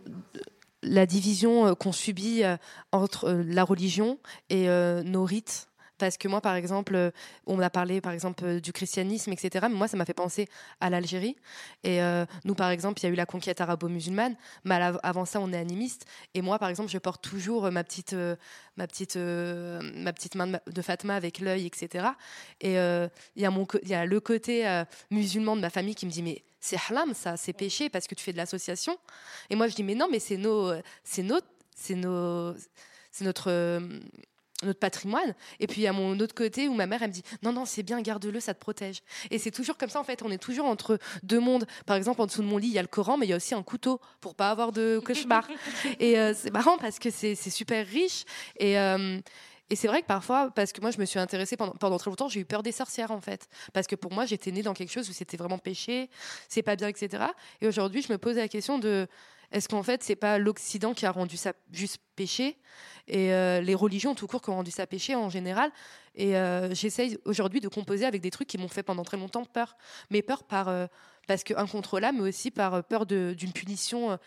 [0.82, 2.58] la division euh, qu'on subit euh,
[2.92, 4.18] entre euh, la religion
[4.50, 4.68] et
[5.04, 5.68] nos rites.
[5.98, 7.12] Parce que moi, par exemple,
[7.46, 9.68] on a parlé, par exemple, du christianisme, etc.
[9.70, 10.48] Mais moi, ça m'a fait penser
[10.80, 11.36] à l'Algérie.
[11.84, 12.00] Et
[12.46, 14.38] nous, par exemple, il y a eu la conquête arabo-musulmane.
[14.64, 16.06] Mais avant ça, on est animiste.
[16.36, 18.16] Et moi, par exemple, je porte toujours ma petite,
[18.78, 22.06] ma petite, ma petite main de, ma- de Fatma avec l'œil, etc.
[22.62, 26.44] Et il y y a le côté musulman de ma famille qui me dit mais
[26.60, 28.98] c'est haram ça, c'est péché parce que tu fais de l'association.
[29.50, 30.74] Et moi je dis mais non mais c'est nos,
[31.04, 32.54] c'est notre, c'est nos,
[33.12, 33.80] c'est notre euh,
[34.64, 35.36] notre patrimoine.
[35.60, 37.54] Et puis il y a mon autre côté où ma mère elle me dit non
[37.54, 39.02] non c'est bien garde-le ça te protège.
[39.32, 41.66] Et c'est toujours comme ça en fait on est toujours entre deux mondes.
[41.86, 43.34] Par exemple en dessous de mon lit il y a le Coran mais il y
[43.34, 45.48] a aussi un couteau pour pas avoir de cauchemar.
[46.00, 48.26] et euh, c'est marrant parce que c'est c'est super riche
[48.58, 49.20] et euh,
[49.70, 52.10] et c'est vrai que parfois, parce que moi je me suis intéressée pendant, pendant très
[52.10, 53.48] longtemps, j'ai eu peur des sorcières en fait.
[53.74, 56.10] Parce que pour moi, j'étais née dans quelque chose où c'était vraiment péché,
[56.48, 57.24] c'est pas bien, etc.
[57.62, 59.08] Et aujourd'hui, je me pose la question de
[59.52, 62.58] est-ce qu'en fait, c'est pas l'Occident qui a rendu ça juste péché?
[63.08, 65.72] Et euh, les religions tout court qui ont rendu ça péché en général.
[66.16, 69.46] Et euh, j'essaye aujourd'hui de composer avec des trucs qui m'ont fait pendant très longtemps
[69.46, 69.76] peur.
[70.12, 70.86] Mais peur par, euh,
[71.28, 74.20] parce que incontrôlable, mais aussi par peur d'une punition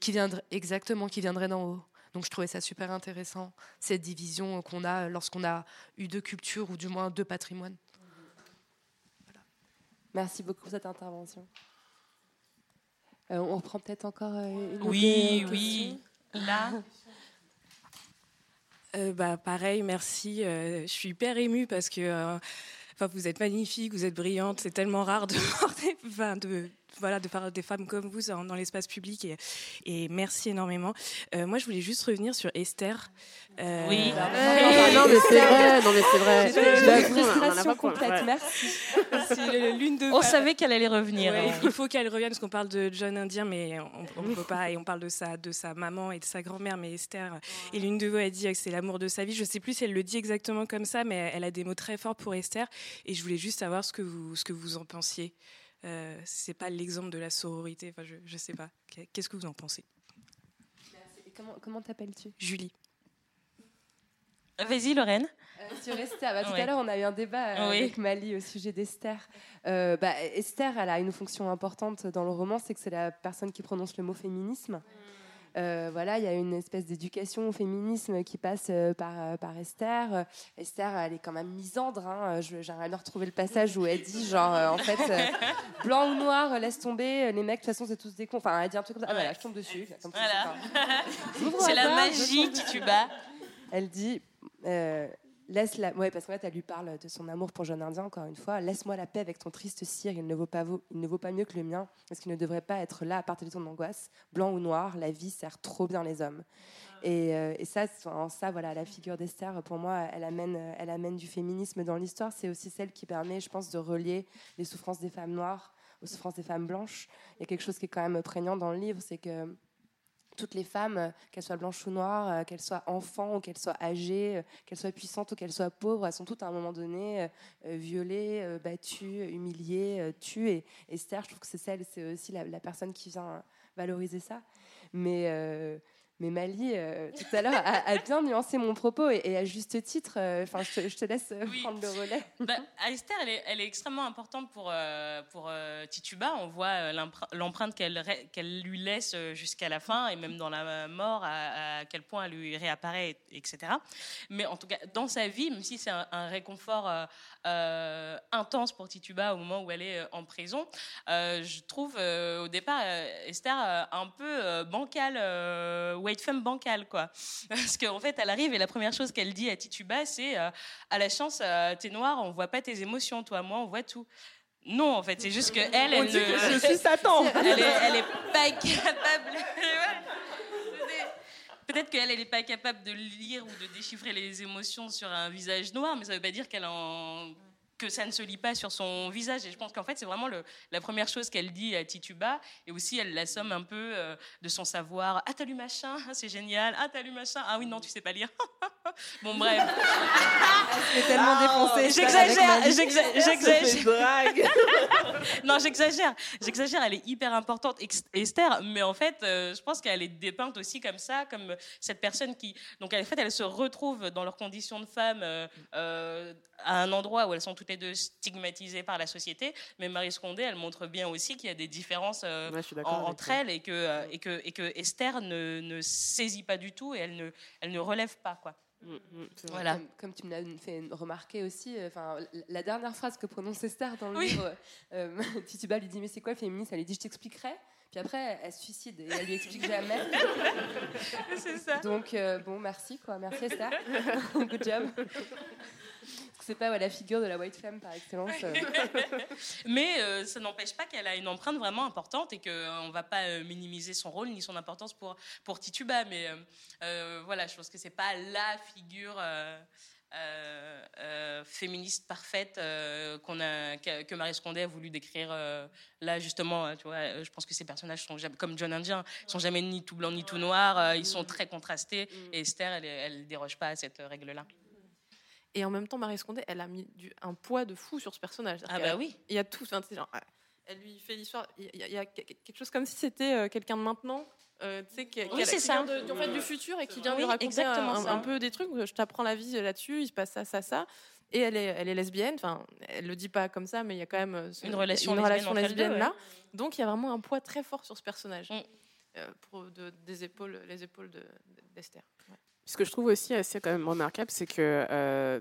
[0.00, 1.82] qui viendrait exactement, qui viendrait d'en haut.
[2.16, 5.66] Donc je trouvais ça super intéressant, cette division qu'on a lorsqu'on a
[5.98, 7.76] eu deux cultures ou du moins deux patrimoines.
[10.14, 11.46] Merci beaucoup pour cette intervention.
[13.30, 16.02] Euh, on reprend peut-être encore euh, une ou Oui, oui.
[16.32, 16.72] Là.
[18.94, 20.42] Euh, bah, pareil, merci.
[20.42, 22.38] Euh, je suis hyper émue parce que euh,
[22.94, 24.60] enfin, vous êtes magnifique, vous êtes brillante.
[24.60, 26.70] C'est tellement rare de voir des, enfin, de,
[27.00, 29.36] voilà, de faire des femmes comme vous dans, dans l'espace public et,
[29.84, 30.94] et merci énormément.
[31.34, 33.10] Euh, moi, je voulais juste revenir sur Esther.
[33.60, 34.10] Euh, Oui.
[34.94, 36.48] Non, mais c'est vrai, non, mais c'est vrai.
[36.48, 38.24] C'était Je l'avoue, une on en a frustration complète, Ouais.
[38.24, 38.66] merci.
[39.78, 41.32] L'une de On savait qu'elle allait revenir.
[41.32, 41.54] Ouais, hein.
[41.62, 43.78] il faut qu'elle revienne parce qu'on parle de John Indien, mais
[44.16, 44.70] on ne peut pas.
[44.70, 47.38] Et on parle de sa, de sa maman et de sa grand-mère, mais Esther.
[47.72, 49.34] Et l'une de vous a dit que c'est l'amour de sa vie.
[49.34, 51.74] Je sais plus si elle le dit exactement comme ça, mais elle a des mots
[51.74, 52.66] très forts pour Esther.
[53.06, 55.32] Et je voulais juste savoir ce que vous, ce que vous en pensiez.
[55.86, 57.90] Euh, c'est pas l'exemple de la sororité.
[57.90, 58.70] Enfin, je, je sais pas.
[59.12, 59.84] Qu'est-ce que vous en pensez?
[61.24, 62.32] Et Comment comment t'appelles-tu?
[62.38, 62.72] Julie.
[64.58, 65.26] Vas-y, Lorraine.
[65.60, 66.62] Euh, Sur Esther, bah, tout Ouais.
[66.62, 67.76] à l'heure on a eu un débat euh, Oui.
[67.78, 69.28] avec Mali au sujet d'Esther.
[69.66, 73.10] Euh, bah, Esther, elle a une fonction importante dans le roman, c'est que c'est la
[73.10, 74.82] personne qui prononce le mot féminisme.
[75.56, 79.36] Euh, voilà, il y a une espèce d'éducation au féminisme qui passe euh, par, euh,
[79.36, 80.26] par Esther.
[80.58, 82.06] Esther, elle est quand même misandre.
[82.06, 82.40] Hein.
[82.40, 85.18] J'aimerais bien retrouver le passage où elle dit, genre, euh, en fait, euh,
[85.84, 87.32] blanc ou noir, laisse tomber.
[87.32, 88.36] Les mecs, de toute façon, c'est tous des cons.
[88.36, 89.10] Enfin, elle dit un truc comme ça.
[89.10, 89.88] Ah, voilà, je tombe dessus.
[90.02, 90.18] Comme ça,
[90.72, 91.56] Voilà.
[91.60, 93.08] c'est la magie qui tue bas.
[93.72, 94.20] Elle dit
[95.48, 98.04] laisse la ouais parce qu'en fait elle lui parle de son amour pour jeune indien
[98.04, 98.60] encore une fois.
[98.60, 100.12] Laisse-moi la paix avec ton triste cire.
[100.12, 102.32] Il ne vaut pas vaut- il ne vaut pas mieux que le mien parce qu'il
[102.32, 104.10] ne devrait pas être là à partager ton angoisse.
[104.32, 106.42] Blanc ou noir la vie sert trop bien les hommes.
[107.02, 110.72] Et, euh, et ça en ça voilà la figure d'Esther pour moi elle amène euh,
[110.78, 112.32] elle amène du féminisme dans l'histoire.
[112.32, 114.26] C'est aussi celle qui permet je pense de relier
[114.58, 117.08] les souffrances des femmes noires aux souffrances des femmes blanches.
[117.36, 119.56] Il y a quelque chose qui est quand même prégnant dans le livre c'est que
[120.36, 123.58] toutes les femmes, euh, qu'elles soient blanches ou noires, euh, qu'elles soient enfants ou qu'elles
[123.58, 126.52] soient âgées, euh, qu'elles soient puissantes ou qu'elles soient pauvres, elles sont toutes à un
[126.52, 127.28] moment donné
[127.64, 130.50] violées, battues, humiliées, tues.
[130.50, 133.42] Et Esther, je trouve que c'est celle, c'est aussi la, personne qui vient
[133.76, 134.42] valoriser ça.
[134.92, 135.80] Mais
[136.18, 139.44] mais Mali, euh, tout à l'heure, a, a bien nuancé mon propos et, et à
[139.44, 140.14] juste titre.
[140.16, 142.22] euh, Enfin, je, te- je te laisse euh, prendre le relais.
[142.40, 142.54] Bah,
[142.88, 145.50] Esther, elle est, elle est extrêmement importante pour, euh, pour
[145.90, 146.34] Tituba.
[146.40, 146.92] On voit
[147.32, 148.02] l'empreinte qu'elle
[148.32, 152.24] qu'elle lui laisse jusqu'à la fin, et même dans la mort, à, à quel point
[152.24, 153.72] elle lui réapparaît, et- etc.
[154.30, 156.90] Mais en tout cas, dans sa vie, même si c'est un, un réconfort
[158.32, 160.66] intense pour Tituba au moment où elle est en prison,
[161.08, 162.80] je trouve au départ
[163.26, 163.54] Esther
[163.92, 165.16] un peu bancale,
[166.06, 167.10] white femme bancale, quoi.
[167.48, 170.50] Parce qu'en fait, elle arrive et la première chose qu'elle dit à Tituba, c'est euh,
[170.90, 173.82] à la chance, euh, t'es noire, on voit pas tes émotions, toi, moi, on voit
[173.82, 174.06] tout.
[174.64, 177.24] Non, en fait, c'est juste que elle, On elle dit ne- que je suis Satan.
[177.34, 179.38] Elle est, elle est pas capable.
[181.66, 185.28] Peut-être qu'elle, elle n'est pas capable de lire ou de déchiffrer les émotions sur un
[185.30, 187.32] visage noir, mais ça ne veut pas dire qu'elle en
[187.78, 189.44] que ça ne se lit pas sur son visage.
[189.46, 192.40] Et je pense qu'en fait, c'est vraiment le- la première chose qu'elle dit à Tituba.
[192.66, 195.22] Et aussi, elle l'assomme un peu euh, de son savoir.
[195.26, 195.96] Ah, t'as lu machin?
[196.08, 196.74] Ah, C'est génial.
[196.78, 197.42] Ah, t'as lu machin?
[197.46, 198.28] Ah oui, non, tu sais pas lire.
[199.22, 199.62] bon, bref.
[199.66, 201.90] Elle s'est tellement défoncée.
[201.90, 203.14] J'exagère, j'exagère.
[205.44, 206.14] non, j'exagère.
[206.40, 207.78] J'exagère, elle est hyper importante,
[208.14, 212.00] Esther, mais en fait, euh, je pense qu'elle est dépeinte aussi comme ça, comme cette
[212.00, 212.54] personne qui.
[212.80, 216.32] Donc, en fait, elle se retrouve dans leurs conditions de femme euh,
[216.64, 219.54] à un endroit où elles sont toutes les deux stigmatisées par la société.
[219.78, 223.04] Mais Marie Scondé, elle montre bien aussi qu'il y a des différences euh, Ouais, en-
[223.04, 226.72] entre elles et que, euh, et, que, et que Esther ne, ne saisit pas du
[226.72, 227.30] tout et elle ne,
[227.60, 228.54] elle ne relève pas, quoi.
[229.50, 229.74] Voilà.
[229.76, 233.26] Comme, comme tu me l'as fait remarquer aussi, euh, enfin, la- la dernière phrase que
[233.26, 234.28] prononce Esther dans le Oui.
[234.28, 234.54] livre,
[234.92, 237.54] euh, Tituba lui dit mais c'est quoi le féminisme Elle lui dit je t'expliquerai.
[237.90, 239.98] Puis après elle se suicide et elle lui explique jamais.
[241.38, 241.78] c'est ça.
[241.78, 243.70] Donc euh, bon merci quoi, merci Esther,
[244.34, 244.90] good job.
[246.46, 248.30] C'est pas ouais, la figure de la white femme par excellence.
[248.44, 248.54] euh.
[249.66, 253.02] Mais euh, ça n'empêche pas qu'elle a une empreinte vraiment importante et qu'on ne va
[253.02, 256.04] pas euh, minimiser son rôle ni son importance pour, pour Tituba.
[256.04, 256.36] Mais euh,
[256.84, 259.60] euh, voilà, je pense que c'est pas la figure euh,
[260.14, 265.66] euh, euh, féministe parfaite euh, qu'on a, que, que Marie Scondé a voulu décrire euh,
[266.00, 266.76] là, justement.
[266.76, 269.62] Tu vois, je pense que ces personnages sont jamais, comme John Indien, ils sont jamais
[269.62, 272.08] ni tout blanc ni tout noir, euh, ils sont très contrastés.
[272.32, 274.46] Et Esther, elle, elle déroge pas à cette règle-là.
[275.56, 278.12] Et en même temps, Marie Scondé, elle a mis du- un poids de fou sur
[278.14, 278.60] ce personnage.
[278.68, 279.16] Ah bah oui.
[279.28, 279.64] Il y a tout.
[279.64, 280.08] enfin, genre,
[280.66, 281.46] elle lui fait l'histoire.
[281.58, 284.28] Il y, a- il y a quelque chose comme si c'était euh, quelqu'un de maintenant.
[284.62, 285.82] euh, qui, Oui, c'est ça.
[285.82, 288.38] de- en fait, du futur et qui vient Oui, lui raconter exactement un, un peu
[288.38, 288.68] des trucs.
[288.74, 290.86] Je t'apprends la vie là-dessus, il se passe ça, ça, ça.
[291.32, 292.34] Et elle est, elle est lesbienne.
[292.36, 294.64] Enfin, elle le dit pas comme ça, mais il y a quand même euh, ce-
[294.66, 296.08] Une relation une lesbienne relation entre elles lesbienne deux, là.
[296.10, 296.16] ouais.
[296.54, 298.50] Donc il y a vraiment un poids très fort sur ce personnage.
[298.50, 298.60] Mm.
[299.18, 301.24] euh, pour de- des épaules, les épaules de-
[301.74, 302.02] d'Esther.
[302.28, 302.36] Ouais.
[302.66, 305.40] Ce que je trouve aussi assez quand même remarquable, c'est que euh,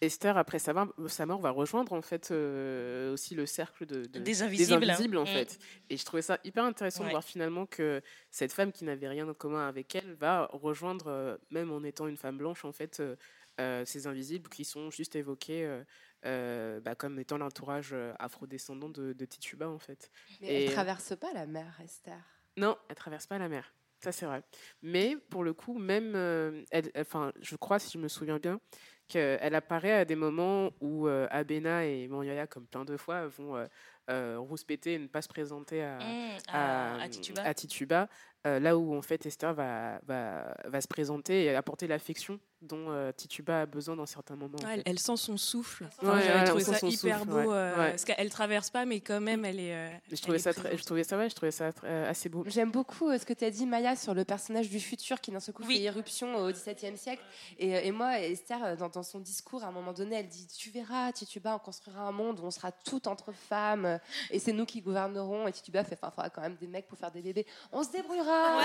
[0.00, 4.04] Esther, après sa mort, sa mort, va rejoindre en fait euh, aussi le cercle de,
[4.06, 4.84] de- Des invisibles.
[4.90, 5.26] invisibles, en Mm.
[5.26, 5.58] fait.
[5.90, 9.28] Et je trouvais ça hyper intéressant de voir finalement que cette femme qui n'avait rien
[9.28, 13.00] en commun avec elle va rejoindre, euh, même en étant une femme blanche, en fait,
[13.00, 13.14] euh,
[13.60, 15.84] euh, ces invisibles qui sont juste évoqués euh,
[16.26, 20.10] euh, bah, comme étant l'entourage afrodescendant de, de Tituba, en fait.
[20.40, 22.18] Mais Et- elle traverse pas la mer Esther.
[22.56, 23.72] non, elle traverse pas la mer.
[24.04, 24.42] Ça, c'est vrai.
[24.82, 28.60] Mais pour le coup, même, euh, elle, enfin, je crois, si je me souviens bien,
[29.08, 33.56] qu'elle apparaît à des moments où euh, Abena et Moriaya, comme plein de fois, vont
[33.56, 33.66] euh,
[34.10, 37.42] euh, rouspéter et ne pas se présenter à, Mmh, à- à Tituba.
[37.42, 38.08] à Tituba,
[38.44, 43.12] là où en fait Esther va, va, va se présenter et apporter l'affection dont euh,
[43.12, 44.58] Tituba a besoin dans certains moments.
[44.62, 44.90] en Ouais, elle, fait.
[44.90, 45.84] elle sent son souffle.
[45.84, 47.36] Ouais, Enfin, J'avais ouais, trouvé on sent ça hyper souffle, beau.
[47.38, 47.90] ouais, euh, ouais.
[47.90, 49.74] Parce qu'elle traverse pas, mais quand même, elle est.
[49.74, 50.78] euh, je elle trouvais est ça, très- présente.
[50.80, 52.44] je trouvais ça, ouais, je trouvais ça très- assez beau.
[52.46, 55.30] J'aime beaucoup euh, ce que tu as dit, Maya, sur le personnage du futur qui
[55.30, 57.22] d'un seul coup fait irruption au XVIIe siècle.
[57.58, 60.28] Et, euh, et moi, Esther, euh, dans, dans son discours, à un moment donné, elle
[60.28, 63.98] dit Tu verras, Tituba, on construira un monde où on sera toutes entre femmes euh,
[64.30, 65.46] et c'est nous qui gouvernerons.
[65.48, 67.46] Et Tituba fait Enfin, il faudra quand même des mecs pour faire des bébés.
[67.72, 68.58] On se débrouillera.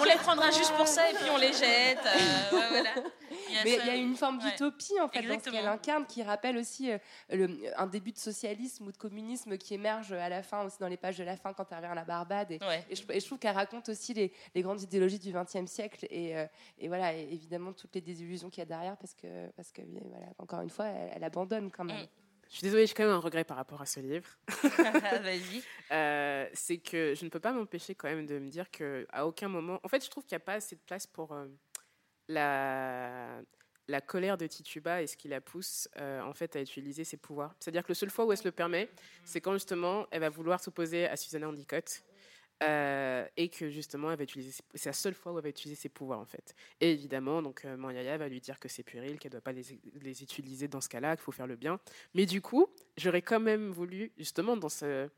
[0.00, 1.98] On les prendra juste pour ça et puis on les jette.
[2.04, 2.90] euh, ouais, voilà.
[3.50, 4.50] Il Mais il y a une forme Ouais.
[4.50, 6.98] d'utopie en fait dans ce qu'elle incarne qui rappelle aussi euh,
[7.30, 10.88] le- un début de socialisme ou de communisme qui émerge à la fin aussi dans
[10.88, 12.84] les pages de la fin quand elle revient à la Barbade et, Ouais.
[12.90, 16.06] et je, et je trouve qu'elle raconte aussi les, les grandes idéologies du XXe siècle
[16.10, 16.46] et, euh,
[16.78, 19.82] et voilà et évidemment toutes les désillusions qu'il y a derrière parce que parce que
[20.04, 22.06] voilà encore une fois elle, elle abandonne quand même.
[22.48, 24.28] Je suis désolée, j'ai quand même un regret par rapport à ce livre.
[25.22, 25.62] Vas-y.
[25.92, 29.24] Euh, c'est que je ne peux pas m'empêcher quand même de me dire que à
[29.24, 31.46] aucun moment, en fait, je trouve qu'il n'y a pas assez de place pour euh,
[32.28, 33.42] la
[33.88, 37.16] la colère de Tituba et ce qui la pousse euh, en fait à utiliser ses
[37.16, 37.54] pouvoirs.
[37.60, 38.88] C'est-à-dire que le seul fois où elle se le permet,
[39.24, 42.02] c'est quand justement elle va vouloir s'opposer à Susanna Endicott.
[42.62, 45.78] Euh, et que justement, elle va utiliser, c'est la seule fois où elle va utiliser
[45.78, 46.54] ses pouvoirs en fait.
[46.80, 49.78] Et évidemment, donc euh, va lui dire que c'est puéril, qu'elle ne doit pas les,
[50.00, 51.78] les utiliser dans ce cas-là, qu'il faut faire le bien.
[52.14, 52.66] Mais du coup,
[52.96, 55.10] j'aurais quand même voulu justement dans ce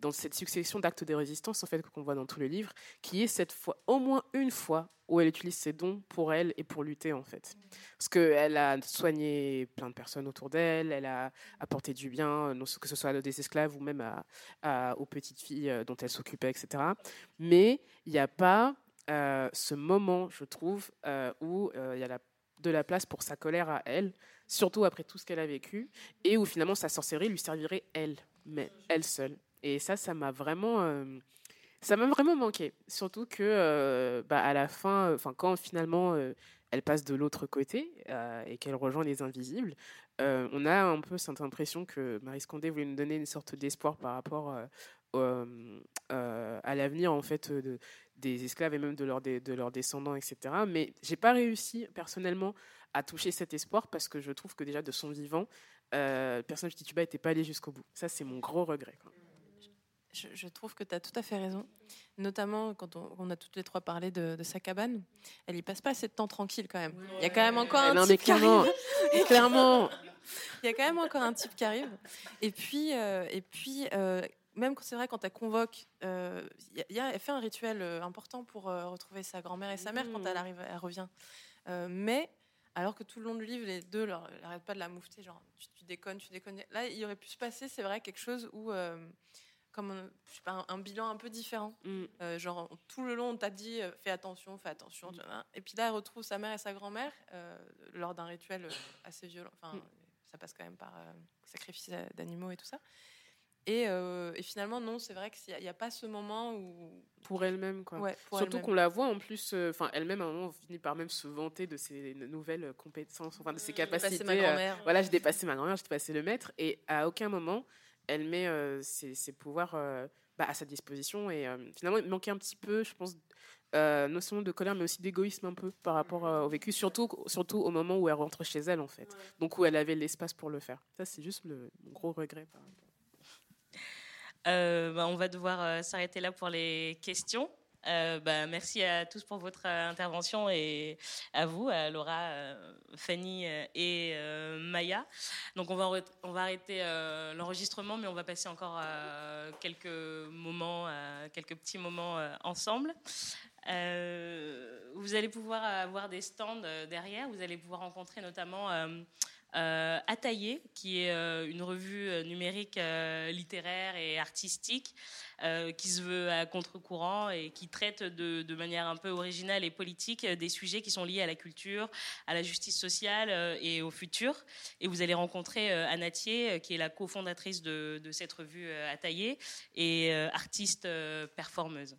[0.00, 2.72] dans cette succession d'actes de résistance en fait qu'on voit dans tout le livre,
[3.02, 6.54] qui est cette fois au moins une fois où elle utilise ses dons pour elle
[6.56, 7.56] et pour lutter en fait.
[7.98, 12.64] Parce qu'elle a soigné plein de personnes autour d'elle, elle a apporté du bien, non-
[12.80, 14.04] que ce soit à des esclaves ou même
[14.96, 16.94] aux petites filles euh, dont elle s'occupait, etc.
[17.38, 18.76] Mais il n'y a pas
[19.10, 22.18] euh, ce moment, je trouve, euh, où euh, il y a
[22.60, 24.12] de la place pour sa colère à elle,
[24.46, 25.90] surtout après tout ce qu'elle a vécu,
[26.22, 28.16] et où finalement sa sorcellerie lui servirait elle,
[28.46, 29.36] mais elle seule.
[29.62, 31.18] Et ça, ça m'a vraiment, euh,
[31.80, 32.72] ça m'a vraiment manqué.
[32.88, 36.34] Surtout que, euh, bah, à la fin, enfin, quand finalement euh,
[36.70, 39.74] elle passe de l'autre côté euh, et qu'elle rejoint les invisibles,
[40.20, 43.54] euh, on a un peu cette impression que Marie Scondé voulait nous donner une sorte
[43.54, 44.66] d'espoir par rapport euh,
[46.12, 47.78] euh, à l'avenir en fait de,
[48.16, 50.36] des esclaves et même de leurs de leurs descendants, etc.
[50.66, 52.54] Mais j'ai pas réussi personnellement
[52.92, 55.48] à toucher cet espoir parce que je trouve que déjà de son vivant,
[55.94, 57.84] euh, le personnage de Tituba n'était pas allé jusqu'au bout.
[57.94, 58.98] Ça, c'est mon gros regret.
[59.02, 59.12] quoi.
[60.12, 61.66] Je, je trouve que tu as tout à fait raison.
[62.18, 65.02] Notamment quand on, on a toutes les trois parlé de, de sa cabane.
[65.46, 66.94] Elle y passe pas assez de temps tranquille quand même.
[67.18, 68.66] Il y a quand même encore un Non, type qui arrive.
[69.26, 69.88] clairement.
[70.62, 71.90] Il y a quand même encore un type qui arrive.
[72.42, 74.20] Et puis, euh, et puis euh,
[74.54, 77.32] même quand c'est vrai, quand elle convoque, euh, y a- il y a- elle fait
[77.32, 80.60] un rituel euh, important pour euh, retrouver sa grand-mère et sa mère quand elle arrive,
[80.68, 81.06] elle revient.
[81.68, 82.28] Euh, mais
[82.74, 85.40] alors que tout le long du livre, les deux n'arrêtent pas de la moufter, genre
[85.58, 86.62] tu, tu déconnes, tu déconnes.
[86.70, 88.96] Là, il aurait pu se passer, c'est vrai, quelque chose où, euh,
[89.72, 91.78] comme un, je sais pas, un, un bilan un peu différent.
[92.20, 95.10] Euh, genre tout le long, on t'a dit euh, fais attention, fais attention.
[95.10, 95.44] vois.
[95.54, 97.56] Et puis là, elle retrouve sa mère et sa grand-mère euh,
[97.94, 98.68] lors d'un rituel
[99.04, 99.50] assez violent.
[99.60, 99.80] Enfin,
[100.30, 100.92] ça passe quand même par
[101.44, 102.80] sacrifice d'animaux et tout ça.
[103.66, 107.04] Et, et finalement, non, c'est vrai qu'il n'y a, pas ce moment où.
[107.22, 108.00] pour elle-même quoi.
[108.00, 110.96] Ouais, pour Surtout qu'on la voit en plus, enfin elle-même à un moment finit par
[110.96, 114.24] même se vanter de ses nouvelles compétences, enfin de ses J'ai dépassé capacités.
[114.24, 114.80] ma grand-mère.
[114.82, 117.64] voilà, j'ai dépassé ma grand-mère, j'ai dépassé le maître, et à aucun moment
[118.10, 120.06] elle met euh, ses, ses pouvoirs euh,
[120.36, 121.30] bah, à sa disposition.
[121.30, 123.16] Et euh, finalement, il manquait un petit peu, je pense,
[123.72, 127.58] non seulement de colère, mais aussi d'égoïsme un peu par rapport au vécu, surtout, surtout
[127.58, 130.50] au moment où elle rentre chez elle en fait, donc où elle avait l'espace pour
[130.50, 130.84] le faire.
[130.96, 132.46] Ça, c'est juste le gros regret.
[132.52, 132.62] par
[134.44, 137.48] bah, on va devoir s'arrêter là pour les questions.
[137.86, 140.98] Euh, bah, merci à tous pour votre euh, intervention et
[141.32, 144.14] à vous, Laura, euh, Fanny et
[144.60, 145.06] Maya.
[145.56, 145.90] Donc on va,
[146.22, 146.82] on va arrêter
[147.34, 148.80] l'enregistrement, mais on va passer encore
[149.60, 149.86] quelques
[150.30, 150.88] moments,
[151.32, 152.94] quelques petits moments ensemble.
[153.66, 157.28] Vous allez pouvoir avoir des stands derrière.
[157.28, 158.68] Vous allez pouvoir rencontrer notamment
[159.56, 164.94] euh, Ataillé, qui est euh, une revue euh, numérique euh, littéraire et artistique
[165.78, 170.26] qui se veut à contre-courant et qui traite de, manière un peu originale et politique
[170.26, 171.88] des sujets qui sont liés à la culture,
[172.26, 173.30] à la justice sociale
[173.62, 174.44] et au futur.
[174.82, 176.18] Et vous allez rencontrer euh,
[176.58, 179.38] qui est la cofondatrice de, de cette revue Ataillé
[179.74, 180.86] et artiste
[181.34, 181.96] performeuse.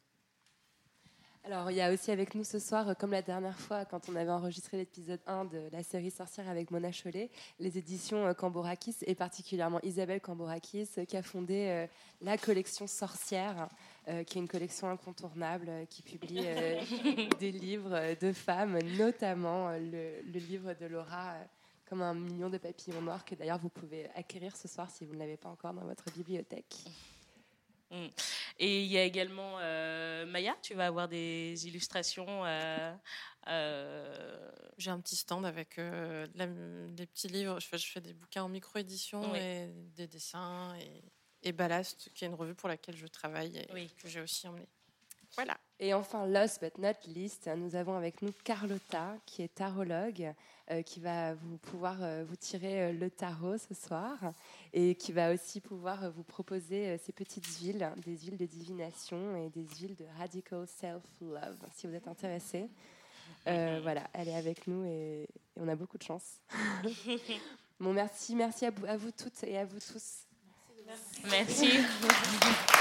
[1.44, 4.10] Alors, il y a aussi avec nous ce soir, euh, comme la dernière fois, quand
[4.10, 8.34] on avait enregistré l'épisode 1 de la série Sorcière avec Mona Chollet, les éditions euh,
[8.34, 11.88] Cambourakis, et particulièrement Isabelle Cambourakis, euh, qui a fondé
[12.22, 13.70] la collection Sorcière,
[14.06, 16.46] qui est une collection incontournable, qui publie
[17.40, 21.36] des livres de femmes, notamment le, le livre de Laura.
[21.90, 25.14] comme un million de papillons noirs que d'ailleurs vous pouvez acquérir ce soir si vous
[25.14, 26.86] ne l'avez pas encore dans votre bibliothèque.
[27.92, 28.08] Mm.
[28.60, 32.46] Et il y a également euh, Maya, tu vas avoir des illustrations.
[32.46, 32.96] euh,
[33.48, 37.60] euh, J'ai un petit stand avec la- des petits livres.
[37.60, 39.40] Je fais, je fais des bouquins en micro-édition Oui.
[39.40, 41.04] et des dessins et,
[41.44, 44.68] et Ballast, qui est une revue pour laquelle je travaille et que j'ai aussi emmené.
[45.36, 45.58] Voilà.
[45.80, 50.34] Et enfin, last but not least, nous avons avec nous Carlotta, qui est tarologue,
[50.70, 54.18] euh, qui va vous pouvoir euh, vous tirer euh, le tarot ce soir
[54.74, 58.46] et qui va aussi pouvoir euh, vous proposer euh, ces petites huiles, des huiles de
[58.46, 62.70] divination et des huiles de radical self-love, si vous êtes intéressé.
[63.48, 66.42] Euh, voilà, elle est avec nous et, et on a beaucoup de chance.
[67.80, 70.28] bon, merci, merci à vous, à vous toutes et à vous tous.
[71.26, 71.70] Merci.
[71.72, 72.81] Merci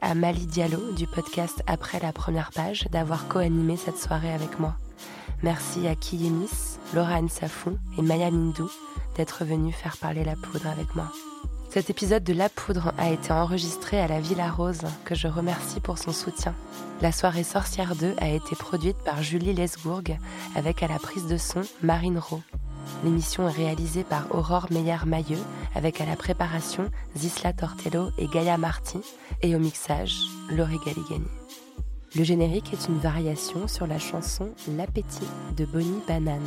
[0.00, 4.74] à Mali Diallo du podcast Après la première page d'avoir co-animé cette soirée avec moi.
[5.42, 8.70] Merci à Kiyemis, Laura Safou et Maya Mindou
[9.16, 11.12] d'être venus faire parler la poudre avec moi.
[11.68, 15.80] Cet épisode de La Poudre a été enregistré à la Villa Rose, que je remercie
[15.80, 16.54] pour son soutien.
[17.02, 20.02] La soirée Sorcière 2 a été produite par Julie Lesbourg
[20.56, 22.42] avec à la prise de son Marine Rowe.
[23.04, 25.42] L'émission est réalisée par Aurore Meyer-Mailleux
[25.74, 28.98] avec à la préparation Zisla Tortello et Gaia Marti
[29.42, 30.16] et au mixage
[30.50, 31.28] Laurie Galigani.
[32.16, 36.40] Le générique est une variation sur la chanson L'appétit de Bonnie Banane.